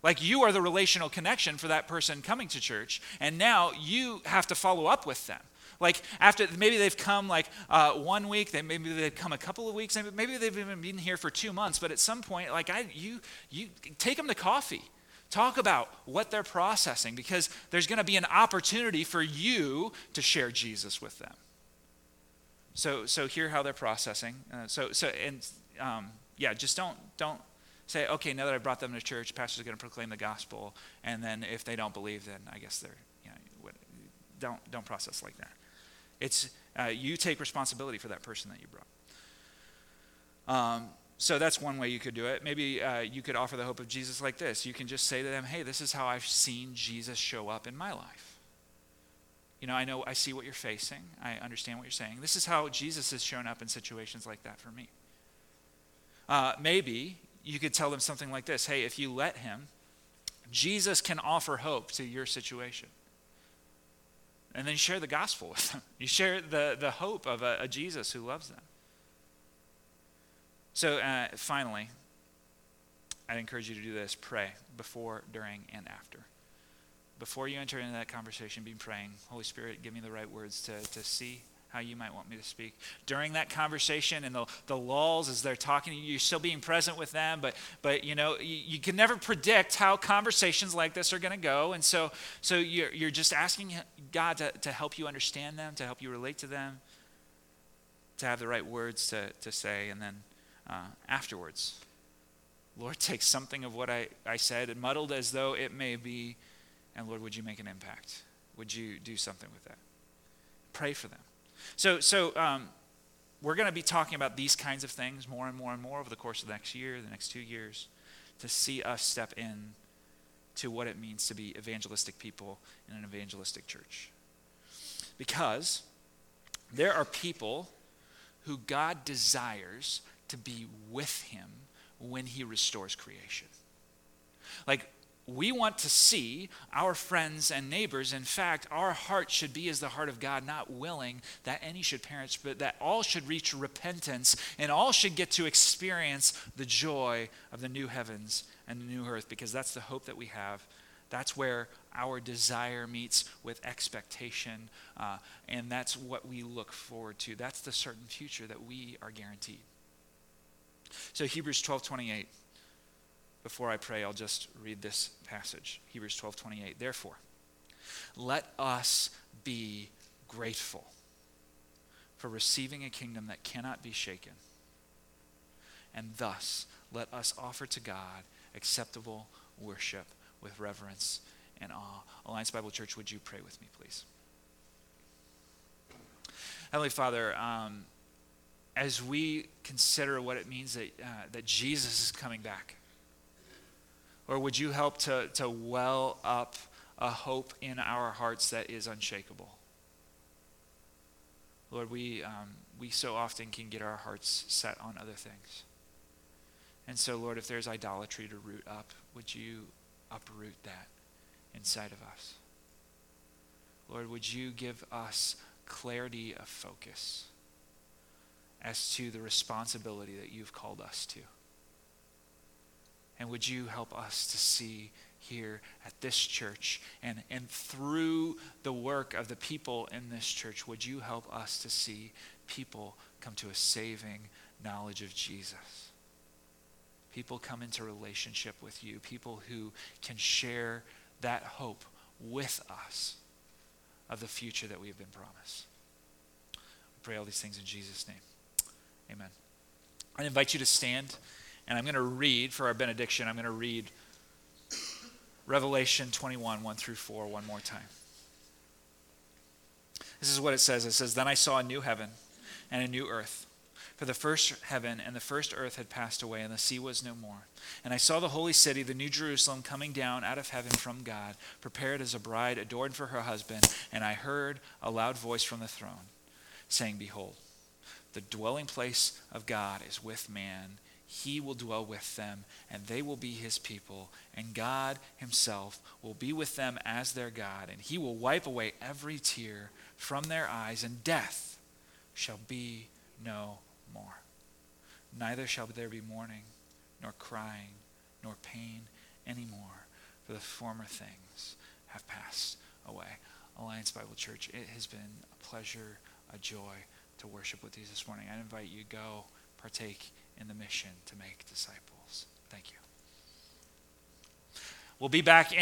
Like 0.03 0.23
you 0.23 0.43
are 0.43 0.53
the 0.53 0.63
relational 0.63 1.09
connection 1.09 1.57
for 1.57 1.69
that 1.69 1.89
person 1.89 2.23
coming 2.23 2.49
to 2.49 2.61
church, 2.61 3.03
and 3.21 3.37
now 3.37 3.73
you 3.79 4.23
have 4.25 4.47
to 4.47 4.55
follow 4.55 4.87
up 4.87 5.07
with 5.07 5.27
them. 5.27 5.41
Like 5.81 6.03
after 6.21 6.47
maybe 6.57 6.77
they've 6.77 6.97
come 6.97 7.29
like 7.29 7.47
uh, 7.69 7.93
one 7.93 8.29
week, 8.29 8.51
they 8.51 8.63
maybe 8.63 8.93
they've 8.93 9.15
come 9.15 9.33
a 9.33 9.39
couple 9.39 9.69
of 9.69 9.75
weeks, 9.75 9.97
maybe 10.15 10.37
they've 10.37 10.57
even 10.57 10.81
been 10.81 10.99
here 10.99 11.17
for 11.17 11.31
two 11.31 11.53
months. 11.53 11.79
But 11.79 11.91
at 11.91 11.99
some 11.99 12.23
point, 12.23 12.51
like 12.51 12.71
I, 12.71 12.87
you, 12.93 13.21
you 13.51 13.69
take 13.99 14.17
them 14.17 14.29
to 14.29 14.35
coffee. 14.35 14.83
Talk 15.31 15.59
about 15.59 15.93
what 16.07 16.31
they're 16.31 16.43
processing 16.43 17.15
because 17.15 17.51
there's 17.71 17.87
going 17.87 17.99
to 17.99 18.05
be 18.05 18.17
an 18.17 18.25
opportunity 18.25 19.05
for 19.05 19.21
you 19.21 19.93
to 20.15 20.23
share 20.23 20.51
Jesus 20.51 21.03
with 21.03 21.19
them. 21.19 21.35
So, 22.79 23.07
so 23.07 23.27
hear 23.27 23.49
how 23.49 23.65
they're 23.65 23.73
processing. 23.73 24.37
Uh, 24.53 24.69
so, 24.69 24.93
so, 24.93 25.09
and 25.09 25.45
um, 25.81 26.13
yeah, 26.37 26.55
just 26.55 26.77
don't, 26.77 26.97
don't 27.17 27.41
say, 27.89 28.07
okay, 28.07 28.33
now 28.33 28.45
that 28.45 28.55
I 28.55 28.59
brought 28.59 28.79
them 28.79 28.95
to 28.95 29.01
church, 29.01 29.35
pastor's 29.35 29.65
going 29.65 29.77
to 29.77 29.81
proclaim 29.81 30.11
the 30.11 30.17
gospel, 30.17 30.77
and 31.03 31.21
then 31.21 31.43
if 31.43 31.65
they 31.65 31.75
don't 31.75 31.93
believe, 31.93 32.25
then 32.25 32.39
I 32.53 32.59
guess 32.59 32.79
they're, 32.79 32.95
you 33.25 33.31
know, 33.31 33.71
don't, 34.39 34.61
don't 34.71 34.85
process 34.85 35.25
like 35.25 35.37
that. 35.39 35.51
It's, 36.21 36.51
uh, 36.79 36.85
you 36.85 37.17
take 37.17 37.41
responsibility 37.41 37.99
for 37.99 38.07
that 38.09 38.23
person 38.23 38.49
that 38.53 38.61
you 38.61 38.69
brought. 40.47 40.77
Um, 40.77 40.91
so 41.17 41.41
that's 41.41 41.61
one 41.61 41.79
way 41.79 41.89
you 41.89 41.99
could 41.99 42.15
do 42.15 42.27
it. 42.27 42.45
Maybe 42.45 42.81
uh, 42.81 43.01
you 43.01 43.23
could 43.23 43.35
offer 43.35 43.57
the 43.57 43.65
hope 43.65 43.81
of 43.81 43.89
Jesus 43.89 44.23
like 44.23 44.39
this. 44.39 44.65
You 44.65 44.73
can 44.73 44.87
just 44.87 45.09
say 45.09 45.25
to 45.25 45.29
them, 45.29 45.43
hey, 45.43 45.65
this 45.65 45.81
is 45.81 45.93
how 45.93 46.07
I've 46.07 46.25
seen 46.25 46.75
Jesus 46.75 47.19
show 47.19 47.49
up 47.49 47.67
in 47.67 47.77
my 47.77 47.93
life. 47.93 48.28
You 49.61 49.67
know, 49.67 49.75
I 49.75 49.85
know, 49.85 50.05
I 50.07 50.13
see 50.13 50.33
what 50.33 50.45
you're 50.45 50.55
facing. 50.55 51.03
I 51.23 51.35
understand 51.35 51.79
what 51.79 51.85
you're 51.85 51.91
saying. 51.91 52.19
This 52.21 52.37
is 52.37 52.47
how 52.47 52.69
Jesus 52.69 53.11
has 53.11 53.23
shown 53.23 53.47
up 53.47 53.61
in 53.61 53.69
situations 53.69 54.27
like 54.27 54.43
that 54.45 54.61
for 54.61 54.71
me. 54.71 54.89
Uh, 56.29 56.53
maybe 56.61 57.17
you 57.45 57.59
could 57.59 57.75
tell 57.75 57.91
them 57.91 58.01
something 58.01 58.31
like 58.31 58.45
this 58.45 58.67
Hey, 58.67 58.85
if 58.85 58.99
you 58.99 59.13
let 59.13 59.39
him, 59.39 59.69
Jesus 60.53 61.01
can 61.01 61.19
offer 61.19 61.59
hope 61.59 61.91
to 61.93 62.05
your 62.05 62.27
situation. 62.27 62.89
And 64.55 64.67
then 64.67 64.73
you 64.73 64.79
share 64.79 65.01
the 65.01 65.07
gospel 65.07 65.49
with 65.55 65.73
them. 65.73 65.83
You 65.99 66.07
share 66.07 66.41
the, 66.41 66.77
the 66.79 66.93
hope 66.93 67.27
of 67.27 67.43
a, 67.43 67.59
a 67.61 67.69
Jesus 67.69 68.13
who 68.13 68.21
loves 68.21 68.49
them. 68.49 68.61
So, 70.73 70.99
uh, 70.99 71.29
finally, 71.35 71.89
I'd 73.29 73.39
encourage 73.39 73.69
you 73.69 73.75
to 73.75 73.83
do 73.83 73.93
this 73.93 74.15
pray 74.15 74.53
before, 74.77 75.25
during, 75.33 75.65
and 75.75 75.89
after 75.89 76.21
before 77.19 77.49
you 77.49 77.59
enter 77.59 77.79
into 77.79 77.93
that 77.93 78.09
conversation, 78.09 78.63
be 78.63 78.75
praying, 78.75 79.11
Holy 79.29 79.45
Spirit, 79.45 79.83
give 79.83 79.93
me 79.93 80.01
the 80.01 80.11
right 80.11 80.31
words 80.31 80.63
to, 80.63 80.81
to 80.93 81.05
see 81.05 81.43
how 81.69 81.81
you 81.81 81.97
might 81.97 82.15
want 82.15 82.31
me 82.31 82.37
to 82.37 82.43
speak. 82.43 82.75
During 83.07 83.35
that 83.35 83.51
conversation 83.51 84.25
and 84.25 84.35
the, 84.35 84.47
the 84.67 84.77
lulls 84.77 85.29
as 85.29 85.43
they're 85.43 85.57
talking, 85.57 85.93
you're 86.03 86.19
still 86.19 86.39
being 86.39 86.61
present 86.61 86.97
with 86.97 87.13
them, 87.13 87.41
but, 87.41 87.55
but 87.83 88.05
you 88.05 88.15
know, 88.15 88.39
you, 88.39 88.57
you 88.67 88.79
can 88.81 88.97
never 88.97 89.17
predict 89.17 89.77
how 89.77 89.97
conversations 89.97 90.75
like 90.75 90.95
this 90.95 91.13
are 91.13 91.19
going 91.19 91.33
to 91.33 91.39
go. 91.39 91.75
And 91.75 91.85
so, 91.85 92.11
so 92.41 92.57
you're, 92.57 92.93
you're 92.93 93.11
just 93.11 93.33
asking 93.33 93.75
God 94.13 94.39
to, 94.39 94.51
to 94.53 94.73
help 94.73 94.99
you 94.99 95.07
understand 95.07 95.59
them, 95.59 95.75
to 95.75 95.85
help 95.85 96.01
you 96.01 96.11
relate 96.11 96.39
to 96.39 96.47
them, 96.47 96.81
to 98.17 98.27
have 98.27 98.39
the 98.39 98.49
right 98.49 98.67
words 98.67 99.09
to, 99.09 99.31
to 99.43 99.53
say. 99.53 99.91
And 99.91 100.01
then 100.01 100.23
uh, 100.69 100.87
afterwards, 101.09 101.81
Lord, 102.79 102.99
take 102.99 103.23
something 103.23 103.65
of 103.65 103.75
what 103.75 103.91
I, 103.91 104.09
I 104.25 104.37
said, 104.37 104.71
and 104.71 104.81
muddled 104.81 105.13
as 105.13 105.33
though 105.33 105.55
it 105.55 105.75
may 105.75 105.97
be, 105.97 106.37
and 106.99 107.09
Lord, 107.09 107.23
would 107.23 107.37
you 107.37 107.45
make 107.45 107.61
an 107.61 107.69
impact? 107.69 108.23
Would 108.57 108.75
you 108.75 108.99
do 108.99 109.17
something 109.17 109.49
with 109.55 109.65
that? 109.65 109.79
Pray 110.73 110.93
for 110.93 111.07
them. 111.07 111.21
So, 111.77 112.01
so 112.01 112.35
um, 112.37 112.69
we're 113.41 113.55
going 113.55 113.69
to 113.69 113.73
be 113.73 113.83
talking 113.83 114.17
about 114.17 114.37
these 114.37 114.57
kinds 114.57 114.83
of 114.83 114.91
things 114.91 115.29
more 115.29 115.47
and 115.47 115.57
more 115.57 115.73
and 115.73 115.81
more 115.81 116.01
over 116.01 116.11
the 116.11 116.17
course 116.17 116.43
of 116.43 116.49
the 116.49 116.55
next 116.55 116.75
year, 116.75 117.01
the 117.01 117.09
next 117.09 117.29
two 117.29 117.41
years, 117.41 117.87
to 118.41 118.49
see 118.49 118.83
us 118.83 119.03
step 119.03 119.33
in 119.37 119.75
to 120.57 120.73
what 120.73 120.89
it 120.89 120.99
means 120.99 121.29
to 121.29 121.35
be 121.35 121.57
evangelistic 121.57 122.19
people 122.19 122.59
in 122.91 122.97
an 122.97 123.05
evangelistic 123.05 123.69
church. 123.69 124.11
Because 125.19 125.83
there 126.75 126.93
are 126.93 127.05
people 127.05 127.69
who 128.47 128.59
God 128.67 129.05
desires 129.05 130.01
to 130.29 130.37
be 130.37 130.67
with 130.91 131.23
him 131.23 131.47
when 132.01 132.27
he 132.27 132.43
restores 132.43 132.97
creation. 132.97 133.47
Like, 134.67 134.91
we 135.29 135.53
want 135.53 135.77
to 135.79 135.91
see 135.91 136.49
our 136.73 136.95
friends 136.95 137.51
and 137.51 137.69
neighbors. 137.69 138.13
In 138.13 138.23
fact, 138.23 138.67
our 138.71 138.93
heart 138.93 139.31
should 139.31 139.53
be 139.53 139.69
as 139.69 139.79
the 139.79 139.89
heart 139.89 140.09
of 140.09 140.21
God, 140.21 140.47
not 140.47 140.71
willing 140.71 141.21
that 141.45 141.61
any 141.63 141.83
should 141.83 142.03
perish, 142.03 142.39
but 142.39 142.59
that 142.61 142.77
all 142.81 143.03
should 143.03 143.29
reach 143.29 143.53
repentance 143.53 144.37
and 144.59 144.73
all 144.73 144.91
should 144.91 145.17
get 145.17 145.31
to 145.33 145.45
experience 145.45 146.33
the 146.57 146.65
joy 146.65 147.29
of 147.53 147.61
the 147.61 147.69
new 147.69 147.89
heavens 147.89 148.45
and 148.67 148.81
the 148.81 148.87
new 148.87 149.05
earth, 149.07 149.29
because 149.29 149.53
that's 149.53 149.75
the 149.75 149.81
hope 149.81 150.07
that 150.07 150.17
we 150.17 150.27
have. 150.27 150.67
That's 151.11 151.37
where 151.37 151.69
our 151.95 152.21
desire 152.21 152.87
meets 152.87 153.25
with 153.43 153.65
expectation, 153.65 154.69
uh, 154.97 155.19
and 155.49 155.71
that's 155.71 155.97
what 155.97 156.29
we 156.29 156.43
look 156.43 156.73
forward 156.73 157.19
to. 157.21 157.35
That's 157.35 157.61
the 157.61 157.73
certain 157.73 158.05
future 158.09 158.47
that 158.47 158.65
we 158.65 158.97
are 159.03 159.11
guaranteed. 159.11 159.61
So, 161.13 161.25
Hebrews 161.25 161.63
12 161.63 161.83
28 161.83 162.29
before 163.43 163.71
I 163.71 163.77
pray, 163.77 164.05
I'll 164.05 164.13
just 164.13 164.49
read 164.63 164.83
this 164.83 165.11
passage 165.27 165.81
Hebrews 165.87 166.17
12 166.17 166.37
28. 166.37 166.79
Therefore, 166.79 167.17
let 168.17 168.47
us 168.59 169.11
be 169.45 169.89
grateful 170.27 170.85
for 172.17 172.29
receiving 172.29 172.85
a 172.85 172.91
kingdom 172.91 173.29
that 173.29 173.43
cannot 173.45 173.83
be 173.83 173.93
shaken. 173.93 174.33
And 175.95 176.13
thus, 176.17 176.67
let 176.93 177.13
us 177.13 177.33
offer 177.39 177.67
to 177.67 177.81
God 177.81 178.25
acceptable 178.55 179.29
worship 179.61 180.07
with 180.41 180.59
reverence 180.59 181.21
and 181.61 181.73
awe. 181.73 182.03
Alliance 182.27 182.51
Bible 182.51 182.71
Church, 182.71 182.97
would 182.97 183.11
you 183.11 183.19
pray 183.19 183.41
with 183.45 183.61
me, 183.61 183.69
please? 183.79 184.05
Heavenly 186.71 186.91
Father, 186.91 187.35
um, 187.37 187.85
as 188.77 189.03
we 189.03 189.47
consider 189.65 190.21
what 190.21 190.37
it 190.37 190.47
means 190.47 190.75
that, 190.75 190.91
uh, 191.03 191.07
that 191.33 191.45
Jesus 191.45 192.05
is 192.05 192.13
coming 192.13 192.43
back, 192.43 192.77
or 194.29 194.39
would 194.39 194.59
you 194.59 194.71
help 194.71 194.99
to, 194.99 195.29
to 195.35 195.49
well 195.49 196.19
up 196.23 196.55
a 196.99 197.11
hope 197.11 197.55
in 197.61 197.79
our 197.79 198.11
hearts 198.11 198.51
that 198.51 198.71
is 198.71 198.87
unshakable? 198.87 199.49
Lord, 201.71 201.91
we, 201.91 202.23
um, 202.23 202.55
we 202.79 202.91
so 202.91 203.15
often 203.15 203.47
can 203.47 203.69
get 203.69 203.83
our 203.83 203.97
hearts 203.97 204.45
set 204.49 204.79
on 204.81 204.99
other 205.01 205.13
things. 205.13 205.65
And 206.87 206.99
so, 206.99 207.17
Lord, 207.17 207.37
if 207.39 207.49
there's 207.49 207.69
idolatry 207.69 208.29
to 208.29 208.37
root 208.37 208.65
up, 208.67 208.93
would 209.15 209.35
you 209.35 209.67
uproot 210.11 210.55
that 210.65 210.87
inside 211.55 211.93
of 211.93 211.99
us? 212.13 212.35
Lord, 213.89 214.11
would 214.11 214.33
you 214.33 214.51
give 214.51 214.85
us 214.93 215.37
clarity 215.67 216.35
of 216.35 216.49
focus 216.49 217.25
as 218.63 218.95
to 218.95 219.11
the 219.11 219.21
responsibility 219.21 220.17
that 220.17 220.33
you've 220.33 220.53
called 220.53 220.81
us 220.81 221.07
to? 221.07 221.21
And 223.19 223.29
would 223.31 223.49
you 223.49 223.67
help 223.67 223.97
us 223.97 224.27
to 224.29 224.37
see 224.37 224.91
here 225.19 225.61
at 225.85 225.93
this 226.01 226.17
church 226.17 226.81
and, 227.03 227.23
and 227.31 227.49
through 227.49 228.37
the 228.63 228.73
work 228.73 229.15
of 229.15 229.29
the 229.29 229.37
people 229.37 229.89
in 229.93 230.09
this 230.11 230.27
church, 230.27 230.67
would 230.67 230.85
you 230.85 231.01
help 231.01 231.33
us 231.35 231.59
to 231.59 231.69
see 231.69 232.13
people 232.47 232.97
come 233.21 233.35
to 233.35 233.49
a 233.49 233.55
saving 233.55 234.21
knowledge 234.65 235.03
of 235.03 235.15
Jesus? 235.15 235.91
People 237.13 237.39
come 237.39 237.63
into 237.63 237.83
relationship 237.85 238.55
with 238.63 238.83
you, 238.85 239.01
people 239.01 239.43
who 239.49 239.73
can 240.03 240.17
share 240.17 240.85
that 241.21 241.43
hope 241.43 241.85
with 242.21 242.61
us 242.71 243.17
of 244.09 244.21
the 244.21 244.27
future 244.29 244.67
that 244.67 244.81
we 244.81 244.89
have 244.89 244.99
been 244.99 245.07
promised. 245.09 245.67
We 246.55 247.03
pray 247.03 247.17
all 247.17 247.25
these 247.25 247.41
things 247.41 247.59
in 247.59 247.65
Jesus' 247.65 248.07
name. 248.07 248.17
Amen. 249.11 249.29
I 250.17 250.25
invite 250.25 250.55
you 250.55 250.61
to 250.61 250.67
stand. 250.67 251.17
And 251.69 251.77
I'm 251.77 251.85
going 251.85 251.95
to 251.95 252.01
read 252.01 252.53
for 252.53 252.67
our 252.67 252.75
benediction, 252.75 253.29
I'm 253.29 253.35
going 253.35 253.45
to 253.45 253.51
read 253.51 253.91
Revelation 255.47 256.11
21, 256.11 256.63
1 256.63 256.77
through 256.77 256.95
4, 256.95 257.27
one 257.27 257.47
more 257.47 257.61
time. 257.61 257.81
This 260.21 260.31
is 260.31 260.41
what 260.41 260.55
it 260.55 260.59
says 260.59 260.85
it 260.85 260.93
says, 260.93 261.15
Then 261.15 261.29
I 261.29 261.35
saw 261.35 261.59
a 261.59 261.63
new 261.63 261.83
heaven 261.83 262.11
and 262.71 262.83
a 262.83 262.91
new 262.91 263.07
earth. 263.07 263.47
For 263.97 264.05
the 264.05 264.15
first 264.15 264.55
heaven 264.63 265.03
and 265.05 265.17
the 265.17 265.21
first 265.21 265.53
earth 265.57 265.75
had 265.77 265.89
passed 265.89 266.23
away, 266.23 266.43
and 266.43 266.55
the 266.55 266.59
sea 266.59 266.79
was 266.79 267.05
no 267.05 267.15
more. 267.17 267.49
And 267.85 267.93
I 267.93 267.97
saw 267.97 268.21
the 268.21 268.29
holy 268.29 268.53
city, 268.53 268.85
the 268.85 268.95
new 268.95 269.09
Jerusalem, 269.09 269.63
coming 269.63 269.93
down 269.93 270.23
out 270.23 270.39
of 270.39 270.51
heaven 270.51 270.71
from 270.71 271.03
God, 271.03 271.35
prepared 271.61 272.01
as 272.01 272.15
a 272.15 272.21
bride 272.21 272.59
adorned 272.59 272.95
for 272.95 273.07
her 273.07 273.23
husband. 273.23 273.65
And 273.93 274.05
I 274.05 274.15
heard 274.15 274.61
a 274.83 274.91
loud 274.93 275.19
voice 275.19 275.43
from 275.43 275.61
the 275.61 275.67
throne, 275.67 276.13
saying, 276.69 276.97
Behold, 276.99 277.35
the 278.13 278.21
dwelling 278.21 278.67
place 278.67 279.21
of 279.33 279.47
God 279.47 279.81
is 279.89 280.03
with 280.03 280.31
man 280.31 280.79
he 281.11 281.41
will 281.41 281.55
dwell 281.55 281.85
with 281.85 282.17
them, 282.17 282.45
and 282.71 282.87
they 282.87 283.01
will 283.01 283.17
be 283.17 283.33
his 283.33 283.59
people, 283.59 284.11
and 284.35 284.55
God 284.55 284.99
himself 285.17 285.81
will 286.03 286.13
be 286.13 286.35
with 286.35 286.55
them 286.55 286.79
as 286.85 287.13
their 287.13 287.31
God, 287.31 287.71
and 287.73 287.81
he 287.81 287.97
will 287.97 288.15
wipe 288.15 288.47
away 288.47 288.75
every 288.81 289.19
tear 289.19 289.71
from 289.97 290.25
their 290.25 290.47
eyes, 290.49 290.85
and 290.85 291.03
death 291.03 291.59
shall 292.13 292.39
be 292.47 292.89
no 293.25 293.59
more. 293.95 294.19
Neither 295.19 295.47
shall 295.47 295.67
there 295.67 295.89
be 295.89 296.03
mourning, 296.03 296.43
nor 297.03 297.13
crying, 297.19 297.71
nor 298.23 298.35
pain 298.43 298.83
any 299.27 299.47
more, 299.51 299.87
for 300.27 300.35
the 300.35 300.39
former 300.39 300.85
things 300.85 301.57
have 301.87 302.07
passed 302.07 302.59
away. 302.87 303.17
Alliance 303.59 303.91
Bible 303.91 304.15
Church, 304.15 304.51
it 304.53 304.69
has 304.75 304.87
been 304.87 305.01
a 305.33 305.45
pleasure, 305.45 305.99
a 306.35 306.39
joy 306.39 306.75
to 307.17 307.27
worship 307.27 307.63
with 307.63 307.79
you 307.79 307.85
this 307.89 308.07
morning. 308.07 308.27
I 308.31 308.39
invite 308.39 308.69
you 308.69 308.83
to 308.83 308.97
go 308.97 309.25
partake 309.61 310.11
in 310.41 310.49
the 310.49 310.55
mission 310.55 310.91
to 311.07 311.17
make 311.17 311.45
disciples. 311.49 312.27
Thank 312.49 312.71
you. 312.71 312.79
We'll 314.99 315.09
be 315.09 315.23
back 315.23 315.53
in. 315.53 315.59